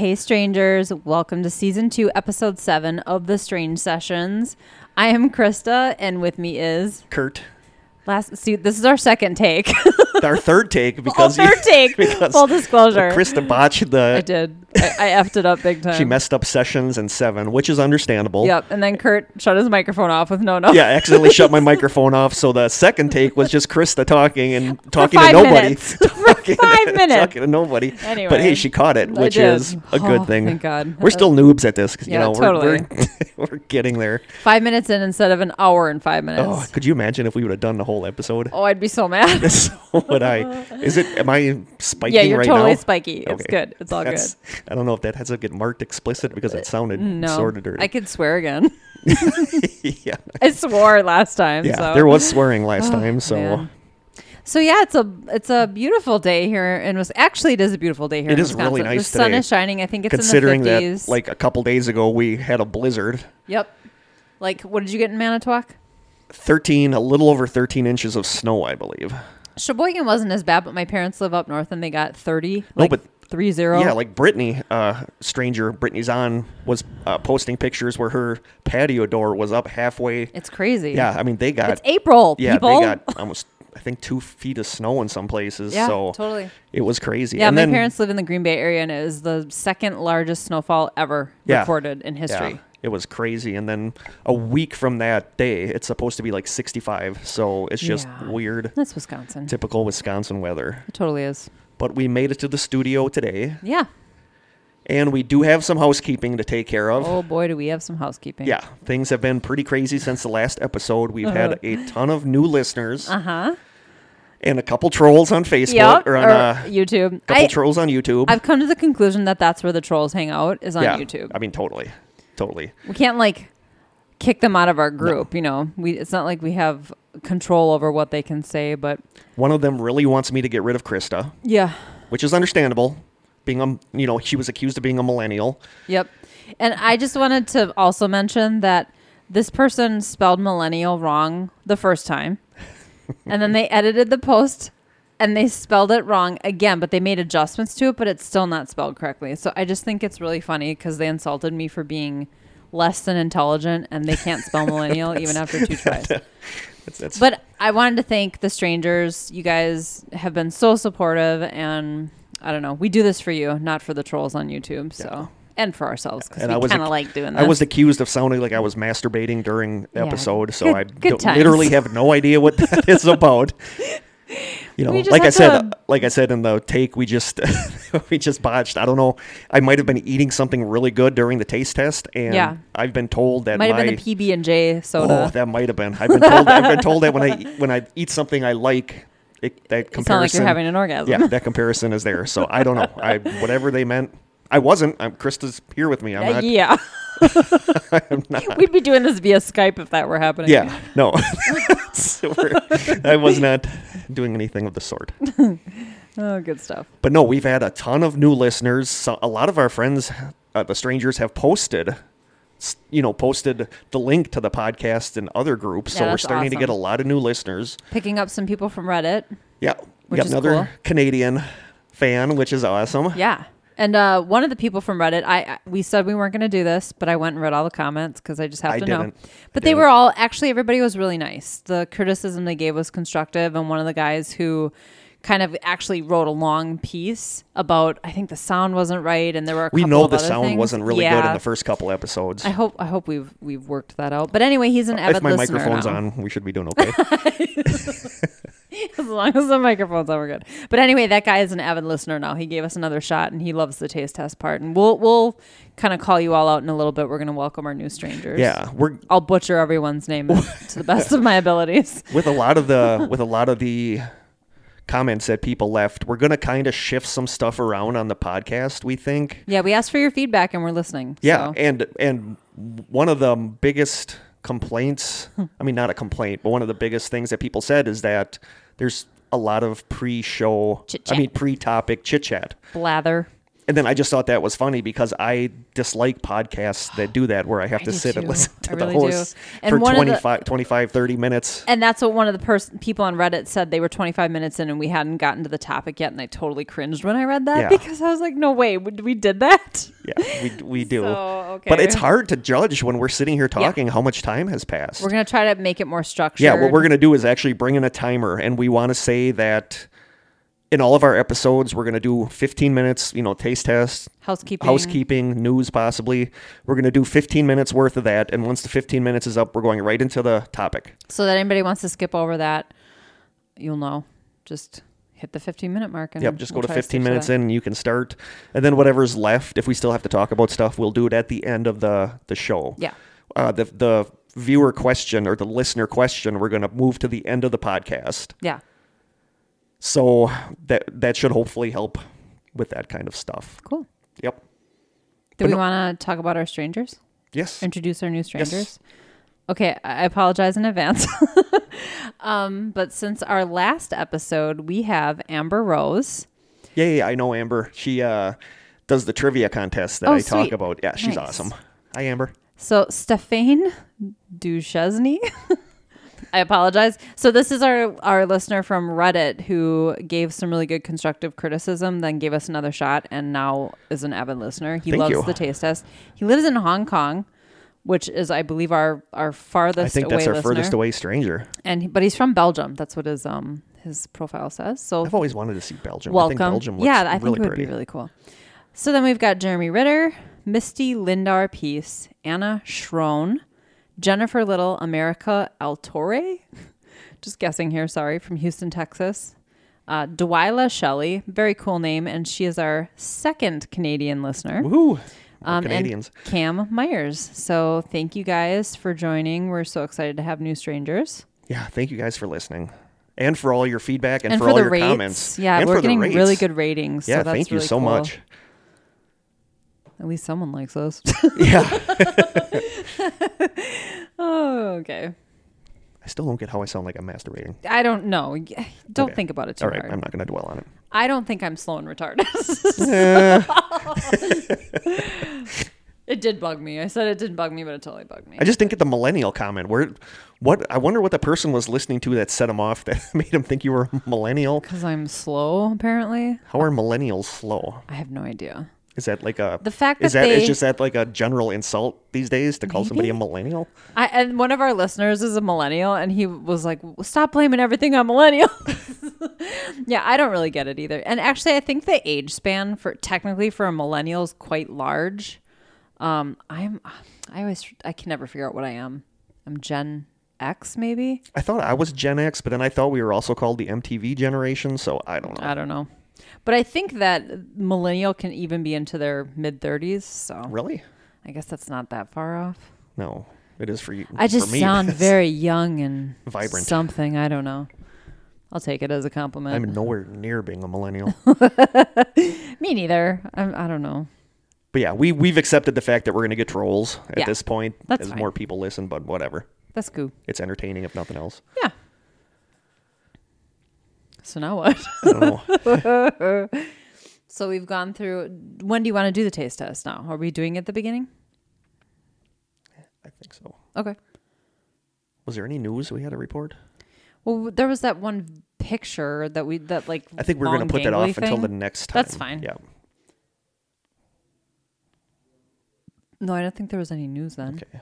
[0.00, 0.90] Hey, strangers.
[0.94, 4.56] Welcome to season two, episode seven of The Strange Sessions.
[4.96, 7.42] I am Krista, and with me is Kurt.
[8.10, 8.36] Last.
[8.36, 9.72] See, this is our second take.
[10.22, 11.96] Our third take because third take.
[11.96, 13.10] because Full disclosure.
[13.12, 14.16] Krista botched the.
[14.18, 14.59] I did.
[14.76, 15.94] I, I effed it up big time.
[15.96, 18.46] She messed up sessions and seven, which is understandable.
[18.46, 18.66] Yep.
[18.70, 20.72] And then Kurt shut his microphone off with no no.
[20.72, 24.54] Yeah, I accidentally shut my microphone off, so the second take was just Krista talking
[24.54, 25.54] and talking five to nobody.
[25.62, 25.94] minutes.
[26.40, 27.14] For five minutes.
[27.20, 27.94] talking to nobody.
[28.02, 28.30] Anyway.
[28.30, 29.54] but hey, she caught it, I which did.
[29.56, 30.46] is a good Oh, thing.
[30.46, 30.96] thank God.
[30.98, 31.96] We're still uh, noobs at this.
[31.96, 32.86] 'cause, Yeah, you know, we're, totally.
[33.36, 34.22] we're, we're getting there.
[34.42, 36.48] Five minutes in instead of an hour and five oh, minutes.
[36.48, 38.48] Oh, could you imagine if we would have done the whole episode?
[38.52, 39.50] Oh, I'd be so mad.
[39.50, 39.72] so
[40.08, 40.38] would I.
[40.82, 41.06] Is it?
[41.18, 42.76] Am I spiking yeah, you're right totally now?
[42.76, 43.18] spiky.
[43.18, 43.44] It's Okay.
[43.50, 43.74] good.
[43.80, 44.59] It's all That's- good.
[44.68, 47.56] I don't know if that has to get marked explicit because it sounded No, sort
[47.56, 47.82] of dirty.
[47.82, 48.70] I could swear again.
[49.82, 51.64] yeah, I swore last time.
[51.64, 51.76] yeah.
[51.76, 51.94] so.
[51.94, 53.70] There was swearing last oh, time, so man.
[54.44, 57.78] So yeah, it's a it's a beautiful day here and was Actually, it is a
[57.78, 58.32] beautiful day here.
[58.32, 59.80] It is really nice The sun today, is shining.
[59.82, 61.08] I think it's considering in the that 50s.
[61.08, 63.74] like a couple days ago we had a blizzard, yep.
[64.40, 65.76] Like, what did you get in Manitowoc?
[66.30, 69.12] thirteen, a little over thirteen inches of snow, I believe.
[69.56, 72.60] Sheboygan wasn't as bad, but my parents live up north and they got thirty.
[72.60, 73.80] No, Like but- three zero.
[73.80, 79.34] Yeah, like Brittany, uh, stranger Brittany's on was uh, posting pictures where her patio door
[79.36, 80.24] was up halfway.
[80.34, 80.92] it's crazy.
[80.92, 82.36] Yeah, I mean they got it's April.
[82.38, 82.80] yeah people.
[82.80, 85.72] they got almost I think two feet of snow in some places.
[85.74, 86.50] yeah, so totally.
[86.72, 87.38] it was crazy.
[87.38, 89.46] Yeah, and my then, parents live in the Green Bay area, and it is the
[89.48, 91.60] second largest snowfall ever Yeah.
[91.60, 92.50] recorded in history.
[92.54, 93.54] Yeah, it was crazy.
[93.54, 93.92] And then
[94.26, 97.24] a week from that day, it's supposed to be like 65.
[97.24, 98.28] So it's just Yeah.
[98.30, 99.46] weird, That's Wisconsin.
[99.46, 100.82] typical Wisconsin weather.
[100.88, 101.48] It totally is.
[101.80, 103.84] But we made it to the studio today, Yeah.
[104.84, 107.06] and we do have some housekeeping to take care of.
[107.08, 108.46] Oh boy, do we have some housekeeping.
[108.46, 111.10] Yeah, things have been pretty crazy since the last episode.
[111.10, 113.56] We've had a ton of new listeners Uh huh.
[114.42, 116.06] and a couple trolls on Facebook Yep.
[116.06, 117.14] or on or uh, YouTube.
[117.16, 118.26] A couple I, trolls on YouTube.
[118.28, 120.98] I've come to the conclusion that that's where the trolls hang out is on yeah,
[120.98, 121.30] YouTube.
[121.34, 121.90] I mean, totally,
[122.36, 122.72] totally.
[122.86, 123.48] we can't like
[124.18, 125.34] kick them out of our group.
[125.34, 126.92] You know, we it's not like we have
[127.22, 129.00] control over what they can say, but
[129.36, 131.74] One of them really wants me to get rid of Krista, yeah.
[132.08, 132.96] which is understandable.
[133.44, 135.60] Being a, you know, she was accused of being a millennial.
[135.88, 136.08] Yep.
[136.58, 138.92] And I just wanted to also mention that
[139.28, 142.38] this person spelled millennial wrong the first time.
[143.26, 144.70] and then they edited the post
[145.18, 148.46] and they spelled it wrong again, but they made adjustments to it, but it's still
[148.46, 149.36] not spelled correctly.
[149.36, 152.26] So I just think it's really funny because they insulted me for being
[152.72, 156.06] less than intelligent and they can't spell millennial even after two tries.
[156.98, 159.30] That's But I wanted to thank the strangers.
[159.32, 162.74] You guys have been so supportive, and I don't know.
[162.74, 164.92] We do this for you, not for the trolls on YouTube.
[164.92, 167.42] So and for ourselves because we was kind of ac- like doing this.
[167.42, 170.06] I was accused of sounding like I was masturbating during Yeah.
[170.06, 173.52] episode, so Good- I good literally have no idea what that is about.
[174.76, 177.40] You know, like I said, to- uh, like I said in the take, we just
[178.10, 178.76] we just botched.
[178.76, 179.16] I don't know.
[179.50, 182.56] I might have been eating something really good during the taste test, and Yeah.
[182.74, 185.24] I've been told that might my have been the PB and J soda.
[185.26, 185.94] oh, that might have been.
[185.94, 186.48] I've been told.
[186.48, 189.06] I've been told that when I when I eat something I like,
[189.42, 190.20] it, that you sound comparison.
[190.20, 191.10] like you're having an orgasm.
[191.10, 192.24] yeah, that comparison is there.
[192.26, 192.88] So I don't know.
[192.96, 194.14] I whatever they meant.
[194.50, 194.96] I wasn't.
[195.00, 196.16] I'm, Krista's here with me.
[196.16, 196.44] I'm Uh, not.
[196.44, 196.76] yeah.
[197.92, 198.56] I'm not.
[198.58, 200.50] We'd be doing this via Skype if that were happening.
[200.50, 201.12] Yeah, no.
[201.92, 203.66] So we're- I was not
[204.12, 205.12] doing anything of the sort.
[206.16, 206.86] Oh, good stuff.
[207.02, 208.88] But no, we've had a ton of new listeners.
[208.88, 210.10] So a lot of our friends,
[210.54, 211.96] uh, the strangers, have posted,
[212.58, 215.94] s- you know, posted the link to the podcast in other groups.
[215.94, 217.76] Yeah, so we're that's starting to get a lot of new listeners.
[217.90, 219.24] Picking up some people from Reddit.
[219.60, 220.68] Yeah, we Which got is another cool.
[220.84, 221.42] Canadian
[221.92, 223.12] fan, which is awesome.
[223.16, 223.44] Yeah.
[223.80, 226.42] And uh, one of the people from Reddit, I I- we said we weren't going
[226.42, 228.72] to do this, but I went and read all the comments because I just have
[228.74, 229.12] I to know.
[229.54, 231.62] But they were all actually everybody was really nice.
[231.64, 234.70] The criticism they gave was constructive, and one of the guys who
[235.22, 239.48] kind of actually wrote a long piece about I think the sound wasn't right, and
[239.48, 240.58] there were a We know the sound things.
[240.58, 242.44] wasn't really good in the first couple episodes.
[242.44, 244.30] I hope I hope we've we've worked that out.
[244.30, 245.96] But anyway, he's an avid if my microphone's now.
[245.96, 246.92] on, we should be doing okay.
[248.98, 250.44] as long as the microphone's on, we're good.
[250.68, 252.34] But anyway, that guy is an avid listener now.
[252.34, 254.60] He gave us another shot, and he loves the taste test part.
[254.60, 255.38] And we'll we'll
[255.76, 257.08] kind of call you all out in a little bit.
[257.08, 258.38] We're going to welcome our new strangers.
[258.38, 260.28] yeah, we're I'll butcher everyone's name
[260.68, 262.02] to the best of my abilities.
[262.12, 264.00] with a lot of the with a lot of the
[264.86, 266.04] comments that people left.
[266.04, 268.84] We're gonna kind of shift some stuff around on the podcast.
[268.84, 269.44] We think.
[269.46, 271.18] Yeah, we asked for your feedback, and we're listening.
[271.22, 271.54] Yeah, so.
[271.56, 272.36] and and
[272.88, 275.28] one of the biggest complaints,
[275.60, 278.02] I mean not a complaint, but one of the biggest things that people said is
[278.02, 278.38] that
[278.80, 281.18] there's a lot of pre-show, I Chit-chat.
[281.18, 282.54] mean pre-topic chit chat.
[282.72, 283.28] Blather.
[283.70, 287.46] And then I just thought that was funny because I dislike podcasts that do that
[287.46, 288.30] where I have I to sit and too.
[288.30, 289.00] listen I to the really do.
[289.16, 291.64] hosts And for one of the- 25, 25, 30 minutes.
[291.68, 293.70] And that's what one of the pers- people on Reddit said.
[293.70, 296.10] They were 25 minutes in and we hadn't gotten to the topic yet.
[296.10, 297.68] And I totally cringed when I read that Yeah.
[297.68, 299.88] because I was like, no way, we, we did that.
[300.04, 301.02] Yeah, we, we do.
[301.02, 301.14] So,
[301.60, 301.70] okay.
[301.70, 305.00] But it's hard to judge when we're sitting here talking how much time has passed.
[305.00, 306.42] We're going to try to make it more structured.
[306.42, 308.90] Yeah, what we're going to do is actually bring in a timer, and we want
[308.90, 309.86] to say that
[310.70, 314.08] in all of our episodes, we're going to do 15 minutes, you know, taste test,
[314.20, 314.66] Housekeeping.
[314.66, 316.30] housekeeping, news possibly.
[316.64, 319.36] We're going to do 15 minutes worth of that, and once the 15 minutes is
[319.36, 320.94] up, we're going right into the topic.
[321.08, 322.72] So that anybody wants to skip over that,
[323.56, 324.04] you'll know.
[324.44, 324.82] Just
[325.12, 326.14] hit the 15 minute mark.
[326.14, 327.34] And Yep, just we'll go to 15 minutes that.
[327.34, 328.14] in, and you can start,
[328.54, 331.12] and then whatever's left, if we still have to talk about stuff, we'll do it
[331.12, 332.76] at the end of the the show.
[332.78, 332.94] Yeah.
[333.34, 334.06] Uh, the the
[334.36, 337.58] viewer question or the listener question, we're going to move to the end of the
[337.58, 338.32] podcast.
[338.40, 338.60] Yeah.
[339.80, 340.30] So
[340.66, 341.98] that that should hopefully help
[342.54, 343.60] with that kind of stuff.
[343.64, 343.86] Cool.
[344.22, 344.36] Yep.
[344.38, 344.44] Do
[345.38, 346.96] But we no- want to talk about our strangers?
[347.32, 347.62] Yes.
[347.62, 348.78] Introduce our new strangers?
[349.48, 351.06] Okay, I apologize in advance.
[352.20, 356.26] um, but since our last episode, we have Amber Rose.
[356.74, 357.70] Yeah, yeah, I know Amber.
[357.74, 358.34] She uh
[358.86, 360.80] does the trivia contest that Oh, I talk about.
[360.82, 361.18] Yeah, she's Nice.
[361.18, 361.54] awesome.
[361.94, 362.32] Hi Amber.
[362.56, 363.72] So Stephane
[364.38, 365.18] Duchesne.
[366.32, 366.98] I apologize.
[367.16, 372.00] So this is our our listener from Reddit who gave some really good constructive criticism,
[372.00, 374.78] then gave us another shot, and now is an avid listener.
[374.78, 375.22] He Thank loves you.
[375.22, 375.84] the taste test.
[376.14, 377.24] He lives in Hong Kong,
[377.84, 380.50] which is, I believe, our our farthest I think away that's our listener.
[380.50, 381.46] furthest away stranger.
[381.64, 382.74] And but he's from Belgium.
[382.74, 384.80] That's what his um his profile says.
[384.80, 386.12] So I've always wanted to see Belgium.
[386.12, 386.30] I welcome.
[386.30, 387.64] think Belgium looks yeah, I think really it would pretty.
[387.64, 388.10] be really cool.
[388.72, 393.38] So then we've got Jeremy Ritter, Misty Lindar Peace, Anna Schroen,
[394.00, 396.40] Jennifer Little, America Altore.
[397.22, 399.36] Just guessing here, sorry, from Houston, Texas.
[399.86, 404.62] Uh, Dwyla Shelley, very cool name, and she is our second Canadian listener.
[404.62, 405.00] Woohoo.
[405.42, 406.10] Um, Canadians.
[406.24, 407.18] Cam Myers.
[407.18, 409.48] So thank you guys for joining.
[409.48, 411.26] We're so excited to have new strangers.
[411.48, 412.70] Yeah, thank you guys for listening.
[413.18, 414.84] And for all your feedback and, And for, for all your rates.
[414.84, 415.38] comments.
[415.38, 417.08] Yeah, and we're getting really good ratings.
[417.08, 417.84] Yeah, so that's thank you really so cool.
[417.84, 418.18] much.
[420.00, 421.02] At least someone likes us.
[421.38, 421.68] Yeah.
[424.18, 425.14] oh, okay.
[426.02, 427.54] I still don't get how I sound like I'm masturbating.
[427.68, 428.36] I don't know.
[428.92, 429.14] Don't Okay.
[429.14, 429.92] think about it too All right, hard.
[429.92, 430.66] I'm not going to dwell on it.
[430.90, 432.24] I don't think I'm slow and retarded.
[432.88, 433.42] Eh.
[436.06, 436.80] it did bug me.
[436.80, 438.38] I said it didn't bug me, but it totally bugged me.
[438.40, 439.68] I just didn't get the millennial comment.
[439.68, 439.90] Where,
[440.40, 440.66] what?
[440.70, 442.84] I wonder what the person was listening to that set him off.
[442.86, 444.60] That made him think you were a millennial.
[444.60, 446.38] Because I'm slow, apparently.
[446.46, 447.82] How are millennials slow?
[447.88, 448.70] I have no idea.
[448.96, 451.06] Is that like a The fact is that that they- is just that like a
[451.06, 453.68] general insult these days to call somebody a millennial?
[453.96, 457.60] I and one of our listeners is a millennial, and he was like, "Stop blaming
[457.60, 458.50] everything on millennials."
[459.86, 461.00] yeah, I don't really get it either.
[461.06, 465.40] And actually, I think the age span for technically for a millennial is quite large.
[465.98, 466.80] Um, I'm,
[467.30, 469.04] I always, I can never figure out what I am.
[469.46, 470.06] I'm Gen
[470.40, 471.22] X, maybe.
[471.34, 473.66] I thought I was Gen X, but then I thought we were also called the
[473.66, 474.78] MTV generation.
[474.78, 475.46] So I don't know.
[475.46, 475.86] I don't know.
[476.44, 480.02] But I think that millennial can even be into their mid 30s.
[480.02, 480.82] So really?
[481.24, 482.58] I guess that's not that far off.
[482.96, 483.26] No,
[483.58, 484.06] it is for you.
[484.16, 486.66] I just for me, sound very young and Vibrant.
[486.66, 487.16] Something.
[487.16, 487.68] I don't know.
[488.52, 489.54] I'll take it as a compliment.
[489.54, 491.14] I'm nowhere near being a millennial.
[492.60, 493.20] Me neither.
[493.34, 494.08] I'm, I don't know.
[494.72, 497.26] but yeah, we we've accepted the fact that we're going to get trolls at Yeah,
[497.26, 498.18] this point that's as fine.
[498.18, 498.86] more people listen.
[498.88, 500.10] But whatever, That's cool.
[500.26, 501.42] it's entertaining if nothing else.
[501.62, 501.70] Yeah.
[504.22, 504.78] So now what?
[505.04, 506.48] I don't know.
[507.28, 508.28] so we've gone through.
[508.62, 510.04] When do you want to do the taste test now?
[510.08, 511.08] Are we doing it at the beginning?
[513.04, 513.54] I think so.
[513.76, 513.96] Okay.
[515.26, 516.54] Was there any news we had to report?
[517.24, 520.06] Well, there was that one picture that we that like.
[520.18, 522.02] I think we're going to put that gangly off until the next time.
[522.02, 522.42] That's fine.
[522.42, 522.54] Yeah.
[526.20, 527.54] No, I don't think there was any news then.
[527.54, 527.80] Okay.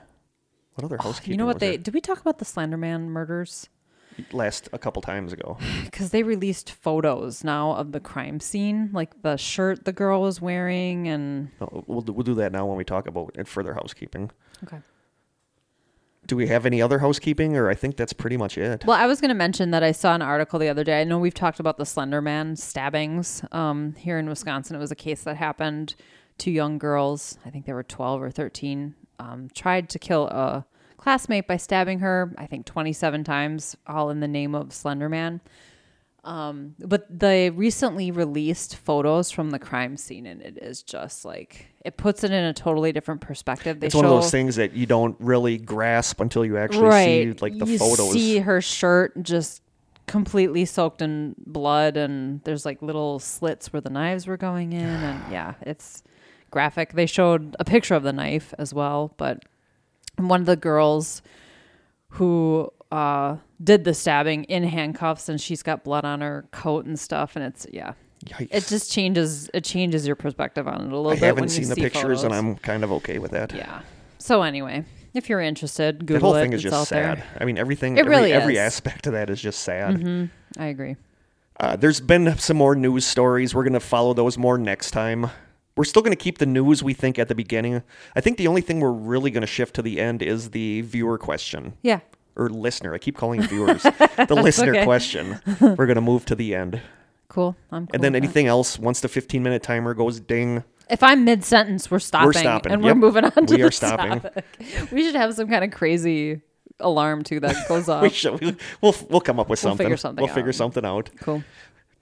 [0.75, 1.33] What other housekeeping?
[1.33, 1.79] You know what was they there?
[1.79, 1.95] did?
[1.95, 3.69] We talk about the Slenderman murders
[4.33, 5.57] last a couple times ago.
[5.85, 10.41] because they released photos now of the crime scene, like the shirt the girl was
[10.41, 13.75] wearing, and No, we'll do, we'll do that now when we talk about it further
[13.75, 14.31] housekeeping.
[14.65, 14.79] okay.
[16.27, 18.85] Do we have any other housekeeping, or I think that's pretty much it?
[18.85, 21.01] Well, I was going to mention that I saw an article the other day.
[21.01, 24.77] I know we've talked about the Slender Man stabbings um, here in Wisconsin.
[24.77, 25.95] It was a case that happened.
[26.37, 30.67] Two young girls, I think they were 12 or 13, um, tried to kill a
[30.99, 35.41] classmate by stabbing her, I think 27 times, all in the name of Slender Man.
[36.25, 41.69] Um, but they recently released photos from the crime scene, and it is just like
[41.87, 43.81] it puts it in a totally different perspective.
[43.81, 46.91] They it's show one of those things that you don't really grasp until you actually
[46.91, 48.13] see like the you photos.
[48.13, 49.63] see her shirt just
[50.07, 54.83] completely soaked in blood and there's like little slits where the knives were going in
[54.83, 56.03] and yeah, it's
[56.51, 56.93] graphic.
[56.93, 59.45] They showed a picture of the knife as well, but
[60.19, 61.23] one of the girls
[62.11, 66.99] who uh did the stabbing in handcuffs and she's got blood on her coat and
[66.99, 67.93] stuff and it's yeah.
[68.27, 68.49] Yikes.
[68.51, 71.23] It just changes it changes your perspective on it a little I bit.
[71.23, 72.35] haven't when seen you the see pictures, and.
[72.35, 73.53] I'm kind of okay with that.
[73.53, 73.83] Yeah.
[74.19, 74.85] So anyway,
[75.15, 76.41] if you're interested, Google That whole it.
[76.43, 77.19] thing is it's just sad.
[77.19, 77.25] there.
[77.41, 77.97] I mean, everything.
[77.97, 78.59] It every, really every is.
[78.61, 80.31] aspect of that is just sad.
[80.59, 80.97] I agree.
[81.61, 83.55] Uh, there's been some more news stories.
[83.55, 85.31] We're going to follow those more next time.
[85.79, 87.83] We're still going to keep the news, we think, at the beginning.
[88.17, 90.81] I think the only thing we're really going to shift to the end is the
[90.83, 91.75] viewer question.
[91.83, 92.01] Yeah.
[92.35, 92.93] Or listener.
[92.95, 93.83] I keep calling viewers.
[93.85, 94.85] the listener okay.
[94.85, 95.41] question.
[95.61, 96.81] We're going to move to the end.
[97.29, 97.57] Cool.
[97.71, 98.27] I'm cool And then with that.
[98.27, 102.27] anything else, once the 15 minute timer goes ding, If I'm mid sentence, we're stopping.
[102.27, 102.73] We're stopping.
[102.73, 102.91] And Yep.
[102.97, 104.21] we're moving on to We are the stopping.
[104.21, 104.45] topic.
[104.91, 106.41] We should have some kind of crazy
[106.81, 108.03] alarm too that goes off.
[108.03, 109.85] we should, we, we'll, we'll come up with We'll something.
[109.85, 111.11] figure something We'll figure something out.
[111.21, 111.43] cool.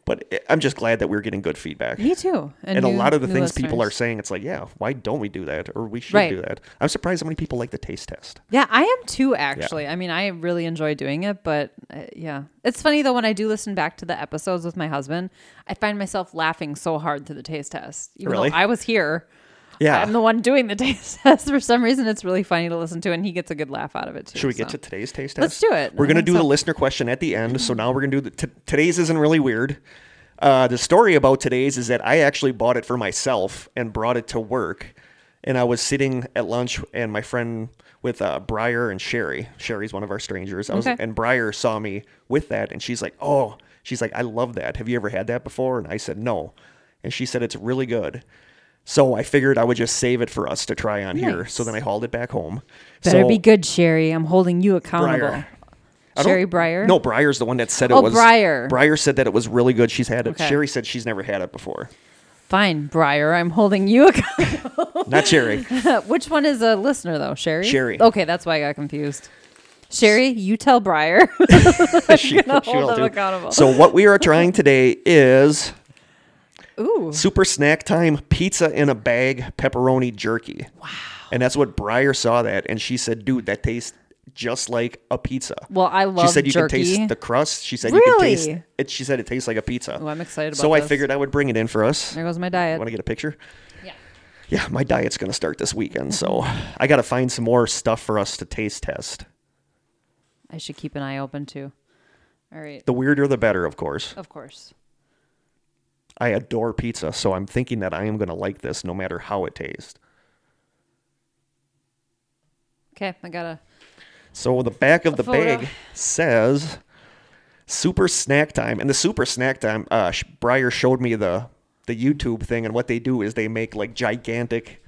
[0.06, 1.98] But I'm just glad that we're getting good feedback.
[1.98, 2.52] Me too.
[2.62, 5.18] and a new- lot of the things people are saying, it's like, yeah, why don't
[5.20, 5.68] we do that?
[5.74, 6.30] Or we should Right.
[6.30, 6.60] do that.
[6.80, 8.40] I'm surprised how many people like the taste test.
[8.50, 9.34] Yeah, I am too.
[9.34, 13.24] Actually, I mean, I really enjoy doing it, but uh, yeah, it's funny though when
[13.24, 15.30] I do listen back to the episodes with my husband,
[15.66, 18.12] I find myself laughing so hard through the taste test.
[18.16, 18.50] Even Really?
[18.50, 19.26] though I was here,
[19.80, 20.00] Yeah.
[20.00, 21.48] I'm the one doing the taste test.
[21.48, 23.94] For some reason, it's really funny to listen to, and he gets a good laugh
[23.96, 24.38] out of it too.
[24.38, 25.42] Should we get to today's taste test?
[25.42, 25.94] Let's do it.
[25.94, 27.60] We're going to do the listener question at the end.
[27.60, 28.30] So now we're going to do the.
[28.30, 29.78] T- today's isn't really weird.
[30.38, 34.16] Uh, the story about today's is that I actually bought it for myself and brought
[34.16, 34.94] it to work.
[35.44, 37.68] And I was sitting at lunch, and my friend
[38.02, 39.48] with uh, Briar and Sherry.
[39.56, 40.68] Sherry's one of our strangers.
[40.70, 41.02] I was, Okay.
[41.02, 44.76] and Briar saw me with that, and she's like, "Oh, she's like, I love that.
[44.76, 46.52] Have you ever had that before?" And I said, "No,"
[47.02, 48.22] and she said it's really good.
[48.88, 51.44] So I figured I would just save it for us to try on here.
[51.44, 52.62] So then I hauled it back home.
[53.02, 54.12] Better so, be good, Sherry.
[54.12, 55.18] I'm holding you accountable.
[55.28, 55.48] Briar.
[56.22, 56.86] Sherry Breyer.
[56.86, 58.14] No, Briar's the one that said it Oh, was.
[58.14, 58.68] Briar.
[58.68, 59.90] Briar said that it was really good.
[59.90, 60.30] She's had it.
[60.30, 60.48] Okay.
[60.48, 61.90] Sherry said she's never had it before.
[62.48, 63.34] Fine, Briar.
[63.34, 65.04] I'm holding you accountable.
[65.08, 65.62] Not Sherry.
[66.06, 67.34] Which one is a listener though?
[67.34, 67.66] Sherry.
[67.66, 68.00] Sherry.
[68.00, 69.28] Okay, that's why I got confused.
[69.90, 71.28] Sherry, you tell Briar.
[72.16, 73.50] she, hold accountable.
[73.50, 75.72] So what we are trying today is
[76.78, 77.10] Ooh.
[77.12, 80.66] super snack time pizza in a bag pepperoni jerky.
[80.82, 80.88] Wow.
[81.32, 83.92] And that's what Briar saw that, and she said, "Dude, that tastes
[84.34, 86.28] just like a pizza." Well, I love it.
[86.28, 86.84] she said you jerky.
[86.84, 87.64] can taste the crust.
[87.64, 88.62] She said you can taste Really?
[88.78, 88.90] it.
[88.90, 89.98] She said it tastes like a pizza.
[90.00, 90.88] Oh, I'm excited about so I this.
[90.88, 92.14] figured I would bring it in for us.
[92.14, 92.78] There goes my diet.
[92.78, 93.36] Want to get a picture?
[93.84, 93.92] Yeah.
[94.48, 96.42] Yeah, my diet's going to start this weekend, so
[96.78, 99.24] I got to find some more stuff for us to taste test.
[100.50, 101.72] I should keep an eye open too.
[102.54, 102.84] All right.
[102.86, 104.12] The weirder, the better, of course.
[104.16, 104.72] Of course.
[106.18, 109.18] I adore pizza, so I'm thinking that I am going to like this no matter
[109.18, 109.98] how it tastes.
[112.96, 113.60] Okay, I gotta.
[114.32, 115.58] So the back of the photo.
[115.58, 116.78] bag says
[117.66, 119.86] super snack time, and the super snack time.
[119.90, 121.48] Uh, Briar showed me the
[121.86, 124.82] the YouTube thing, and what they do is they make like gigantic,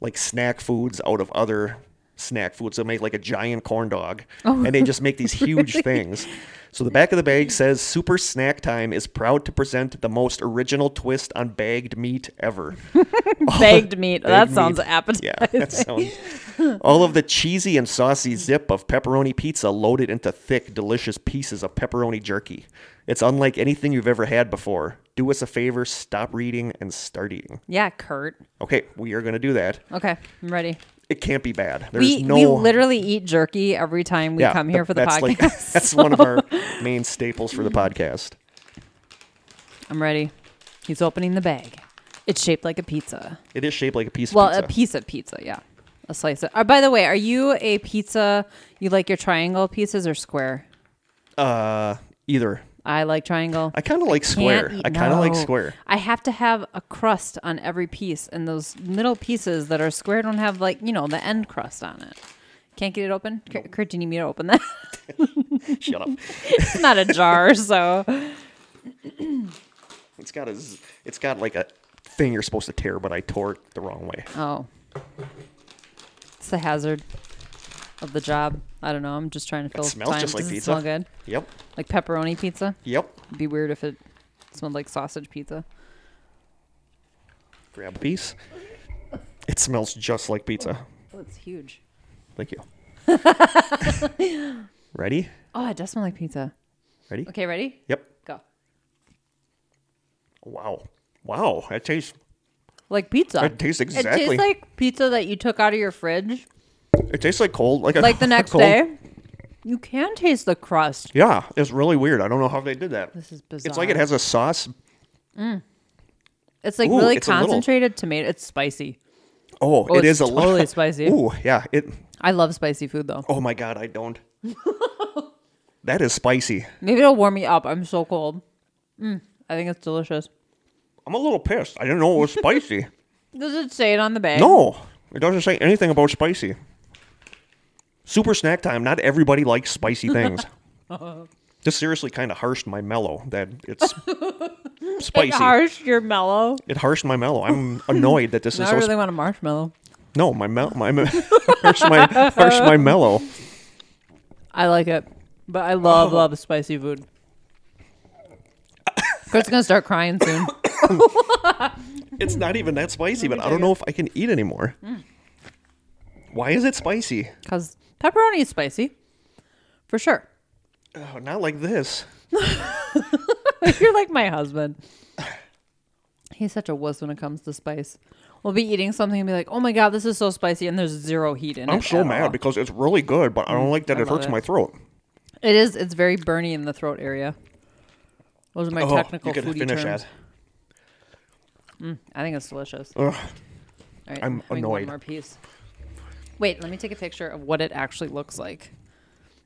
[0.00, 1.78] like snack foods out of other
[2.20, 2.76] snack foods.
[2.76, 6.26] They make like a giant corn dog, Oh, and they just make these huge things.
[6.72, 10.08] So the back of the bag says Super Snack Time is proud to present the
[10.08, 12.76] most original twist on bagged meat ever.
[13.58, 14.22] Bagged meat.
[14.22, 15.26] that Bagged sounds appetizing.
[15.26, 16.12] Yeah, that sounds.
[16.82, 21.62] All of the cheesy and saucy zip of pepperoni pizza loaded into thick, delicious pieces
[21.64, 22.66] of pepperoni jerky.
[23.08, 24.98] It's unlike anything you've ever had before.
[25.16, 27.60] Do us a favor, stop reading and start eating.
[27.66, 28.36] Yeah, Kurt.
[28.60, 29.80] Okay, we are going to do that.
[29.90, 30.76] Okay, I'm ready.
[31.10, 31.88] It can't be bad.
[31.92, 32.34] There's We no.
[32.36, 35.22] we literally eat jerky every time we yeah, come here for the that's podcast.
[35.22, 35.38] like-
[35.72, 36.38] that's one of our
[36.82, 38.30] main staples for the podcast.
[39.90, 40.30] I'm ready.
[40.86, 41.74] He's opening the bag.
[42.26, 43.38] It's shaped like a pizza.
[43.54, 44.36] It is shaped like a piece of pizza.
[44.36, 44.64] Well, pizza.
[44.64, 45.58] a piece of pizza, yeah.
[46.08, 46.50] A slice of.
[46.54, 48.46] Uh, by the way, are you a pizza?
[48.78, 50.64] You like your triangle pizzas or square?
[51.38, 51.96] uh,
[52.28, 52.62] either.
[52.84, 53.72] I like triangle.
[53.74, 54.72] I kind of like square.
[54.72, 55.74] eat- I kind of like square.
[55.86, 59.90] I have to have a crust on every piece, and those middle pieces that are
[59.90, 62.16] square don't have like you know the end crust on it.
[62.76, 63.42] Can't get it open.
[63.50, 64.60] Kurt, Kurt, do you need me to open that?
[65.80, 66.08] Shut up.
[66.44, 68.04] it's not a jar, so
[70.18, 70.56] It's got a.
[71.04, 71.66] It's got like a
[72.02, 74.24] thing you're supposed to tear, but I tore it the wrong way.
[74.36, 74.66] oh,
[76.38, 77.02] it's the hazard
[78.02, 78.60] of the job.
[78.82, 79.12] I don't know.
[79.12, 80.20] I'm just trying to fill it smells time.
[80.20, 80.64] just like Does it pizza.
[80.64, 81.06] smell good?
[81.26, 81.48] Yep.
[81.76, 82.74] Like pepperoni pizza.
[82.84, 83.10] Yep.
[83.26, 83.96] It'd be weird if it
[84.52, 85.64] smelled like sausage pizza.
[87.72, 88.34] Grab a piece.
[89.48, 90.86] It smells just like pizza.
[91.14, 91.80] Oh, it's huge.
[92.36, 92.60] Thank you.
[94.94, 95.28] Ready?
[95.54, 96.52] Oh, it does smell like pizza.
[97.10, 97.26] Ready?
[97.28, 97.80] Okay, ready?
[97.88, 98.06] Yep.
[98.24, 98.40] Go.
[100.44, 100.84] Wow.
[101.24, 101.64] Wow.
[101.70, 102.12] That tastes.
[102.88, 103.44] Like pizza.
[103.44, 104.10] It tastes exactly.
[104.10, 106.46] It tastes like pizza that you took out of your fridge,
[106.94, 107.82] it tastes like cold.
[107.82, 108.96] Like a like the next cold- day.
[109.62, 111.10] You can taste the crust.
[111.14, 112.22] Yeah, it's really weird.
[112.22, 113.12] I don't know how they did that.
[113.14, 113.68] This is bizarre.
[113.68, 114.68] It's like it has a sauce.
[116.62, 118.28] It's like Ooh, really it's a little- concentrated tomato.
[118.28, 118.98] It's spicy.
[119.60, 121.08] Oh, Oh, it it's is a totally little spicy.
[121.08, 121.64] Ooh, yeah.
[121.72, 121.90] It.
[122.20, 123.24] I love spicy food though.
[123.28, 124.18] Oh my god, I don't.
[125.84, 126.66] that is spicy.
[126.80, 127.66] Maybe it'll warm me up.
[127.66, 128.42] I'm so cold.
[129.00, 130.28] Mm, I think it's delicious.
[131.06, 131.76] I'm a little pissed.
[131.80, 132.86] I didn't know it was spicy.
[133.38, 134.40] Does it say it on the bag?
[134.40, 134.76] No,
[135.14, 136.54] it doesn't say anything about spicy.
[138.10, 138.82] Super snack time.
[138.82, 140.44] Not everybody likes spicy things.
[141.62, 143.22] this seriously kind of harshed my mellow.
[143.28, 143.94] That it's
[144.98, 145.28] spicy.
[145.28, 146.56] It harsh, you're mellow.
[146.66, 147.44] It harshed my mellow.
[147.44, 148.76] I'm annoyed that this is so spicy.
[148.76, 148.86] I so.
[148.88, 149.72] really sp- want a marshmallow.
[150.16, 153.22] no, my mel, my harshed my harshed my mellow.
[154.52, 155.06] I like it,
[155.46, 157.04] but I love love spicy food.
[159.30, 160.48] Kurt's gonna start crying soon.
[162.18, 164.74] It's not even that spicy, but I don't know if I can eat anymore.
[164.84, 165.04] Mm.
[166.32, 167.28] Why is it spicy?
[167.42, 168.92] Because pepperoni is spicy.
[169.88, 170.28] For sure.
[170.94, 172.04] Oh, not like this.
[173.80, 174.76] You're like my husband.
[176.34, 177.98] He's such a wuss when it comes to spice.
[178.42, 180.66] We'll be eating something and be like, oh my God, this is so spicy.
[180.66, 181.72] And there's zero heat in it.
[181.72, 182.28] I'm so at mad all.
[182.30, 184.30] because it's really good, but I don't mm, like that I it love hurts it.
[184.30, 184.74] my throat.
[185.42, 185.76] It is.
[185.76, 187.34] It's very burny in the throat area.
[188.54, 190.02] Those are my Oh, technical you could foodie finish terms.
[190.02, 191.82] that.
[191.82, 192.92] Mm, I think it's delicious.
[192.96, 193.02] Ugh.
[193.02, 193.12] All
[194.08, 194.86] right, I'm having One annoyed.
[194.88, 195.36] more piece.
[196.40, 198.72] Wait, let me take a picture of what it actually looks like.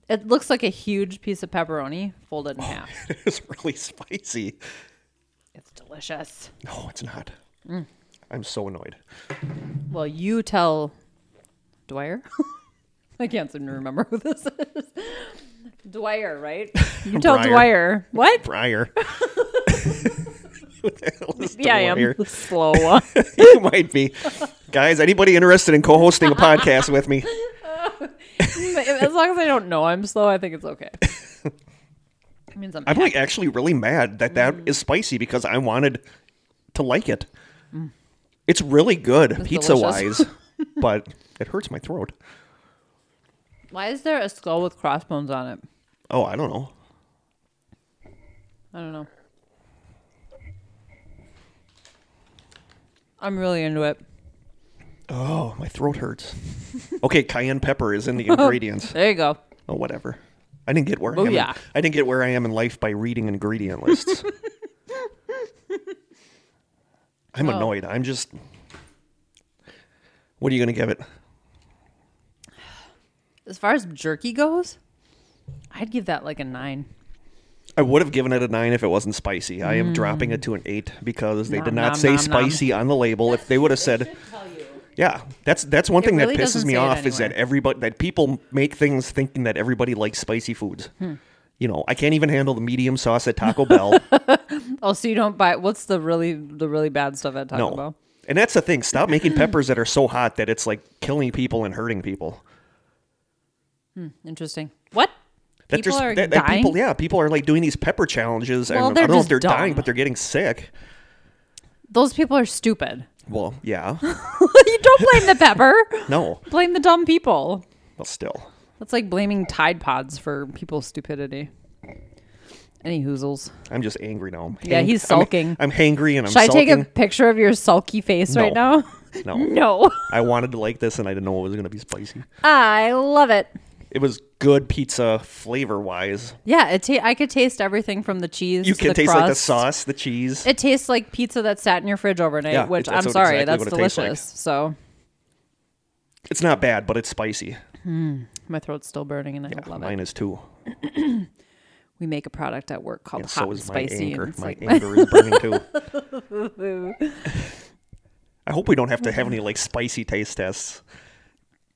[0.09, 2.89] It looks like a huge piece of pepperoni folded in half.
[3.27, 4.59] it's really spicy.
[5.55, 6.51] It's delicious.
[6.65, 7.33] No, it's not.
[7.69, 7.87] Mm.
[8.31, 8.95] I'm so annoyed.
[9.91, 10.93] Well, you tell
[11.89, 12.23] Dwyer.
[13.21, 14.47] I can't seem to remember who this
[14.77, 14.85] is.
[15.91, 16.71] Dwyer, right?
[17.05, 18.07] You tell Dwyer.
[18.13, 18.45] What?
[18.45, 18.91] Briar.
[20.85, 22.15] What the hell is Yeah, I am Dwyer?
[22.15, 23.03] the slow one.
[23.39, 24.13] you might be.
[24.71, 27.25] Guys, anybody interested in co-hosting a podcast with me?
[28.41, 30.91] as long as I don't know I'm slow, I think it's okay.
[32.51, 34.69] It means I'm, I'm like actually really mad that that Mm.
[34.69, 36.01] is spicy because I wanted
[36.75, 37.27] to like it.
[38.47, 40.25] It's really good pizza wise,
[40.77, 41.09] but
[41.41, 42.13] it hurts my throat.
[43.71, 45.61] Why is there a skull with crossbones on it?
[46.11, 46.69] Oh, I don't know.
[48.73, 49.07] I don't know.
[53.25, 53.99] I'm really into it.
[55.09, 56.35] Oh, my throat hurts.
[57.05, 58.91] Okay, cayenne pepper is in the ingredients.
[58.95, 59.37] There you go.
[59.69, 60.17] Oh, whatever.
[60.67, 61.27] I didn't get where I am.
[61.27, 61.57] in- Booyah.
[61.75, 64.25] I didn't get where I am in life by reading ingredient lists.
[67.35, 67.57] I'm Oh.
[67.57, 67.85] annoyed.
[67.85, 68.31] I'm just.
[70.39, 71.01] What are you gonna give it?
[73.47, 74.79] As far as jerky goes,
[75.71, 76.87] I'd give that like a nine.
[77.77, 79.63] I would have given it a nine if it wasn't spicy.
[79.63, 82.17] I am dropping it to an eight because they Nom, did not nom, say nom,
[82.17, 82.25] nom.
[82.25, 83.33] spicy on the label.
[83.33, 84.17] If they would have said,
[84.97, 87.19] yeah, that's that's one It thing really that pisses doesn't me say it off is
[87.19, 87.41] that anywhere.
[87.43, 90.91] everybody that people make things thinking that everybody likes spicy foods.
[90.99, 91.15] Hmm.
[91.59, 93.99] You know, I can't even handle the medium sauce at Taco Bell.
[94.83, 97.77] Oh, so you don't buy what's the really the really bad stuff at Taco no,
[97.77, 97.95] Bell?
[98.29, 98.83] and that's the thing.
[98.83, 102.45] Stop making peppers that are so hot that it's like killing people and hurting people.
[104.25, 104.71] Interesting.
[104.93, 105.11] What?
[105.69, 106.63] That people just- are that, that dying.
[106.63, 108.71] people, yeah, people are like doing these pepper challenges.
[108.71, 110.71] Well, and I don't know if they're dying, but they're getting sick.
[111.91, 113.07] Those people are stupid.
[113.27, 115.73] Well, yeah, you don't blame the pepper.
[116.11, 117.65] no, Blame the dumb people.
[117.97, 118.51] well, still.
[118.79, 121.49] That's like blaming Tide Pods for people's stupidity.
[122.85, 123.51] Any hoozles.
[123.71, 124.45] I'm just angry now.
[124.45, 125.57] I'm Yeah, he's I'm- sulking.
[125.59, 126.33] I'm, hangry and I'm sulking.
[126.33, 126.67] Should I sulking.
[126.77, 128.83] take a picture of your sulky face right now?
[129.25, 129.91] No, No.
[130.13, 132.23] I wanted to like this and I didn't know it was going to be spicy.
[132.43, 133.47] I love it.
[133.91, 136.35] It was good pizza flavor wise.
[136.45, 138.67] Yeah, it ta- I could taste everything from the cheese.
[138.69, 140.47] You to can the taste like the sauce, the cheese.
[140.47, 143.13] It tastes like pizza that sat in your fridge overnight, Yeah, which that's I'm what-
[143.13, 144.05] sorry, exactly that's what it tastes like.
[144.07, 144.21] delicious.
[144.41, 144.75] So
[146.31, 147.57] it's not bad, but it's spicy.
[147.83, 150.39] Hmm, my throat's still burning, and I love mine is too.
[152.01, 153.95] We make a product at work called And Hot so and is my Spicy.
[153.95, 154.25] and anger.
[154.25, 155.61] it's My like- anger is burning too.
[158.47, 160.83] I hope we don't have to have any like spicy taste tests.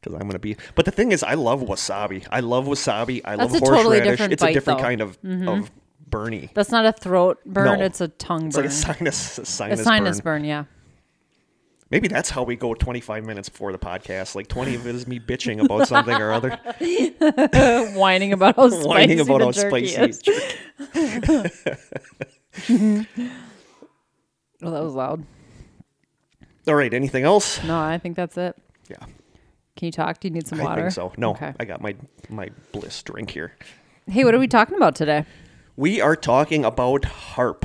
[0.00, 2.26] Because I'm gonna be, but the thing is, I love wasabi.
[2.30, 3.20] I love wasabi.
[3.24, 4.10] I That's love a totally horseradish.
[4.10, 4.84] different it's a bite, different though.
[4.84, 5.44] Mm-hmm.
[5.46, 5.70] kind of of
[6.08, 6.52] burny.
[6.54, 7.84] That's not a throat burn; No.
[7.84, 8.64] it's a tongue It's burn.
[8.64, 10.42] like a sinus, a a sinus, sinus burn.
[10.42, 10.48] burn.
[10.48, 10.64] Yeah.
[11.90, 14.34] Maybe that's how we go 25 minutes before the podcast.
[14.34, 16.50] Like 20 of it is me bitching about something or other,
[17.98, 20.30] Whining about how spicy whining about the how jerky spicy.
[22.68, 23.06] is.
[24.60, 25.24] Oh, that was loud.
[26.66, 27.62] All right, anything else?
[27.64, 28.56] No, I think that's it.
[28.90, 28.96] Yeah,
[29.78, 30.20] Can you talk?
[30.20, 30.80] Do you need some water?
[30.80, 31.12] I think so.
[31.16, 31.54] No, Okay.
[31.58, 31.94] I got my
[32.28, 33.52] my bliss drink here.
[34.06, 35.24] Hey, what are we talking about today?
[35.76, 37.64] We are talking about harp.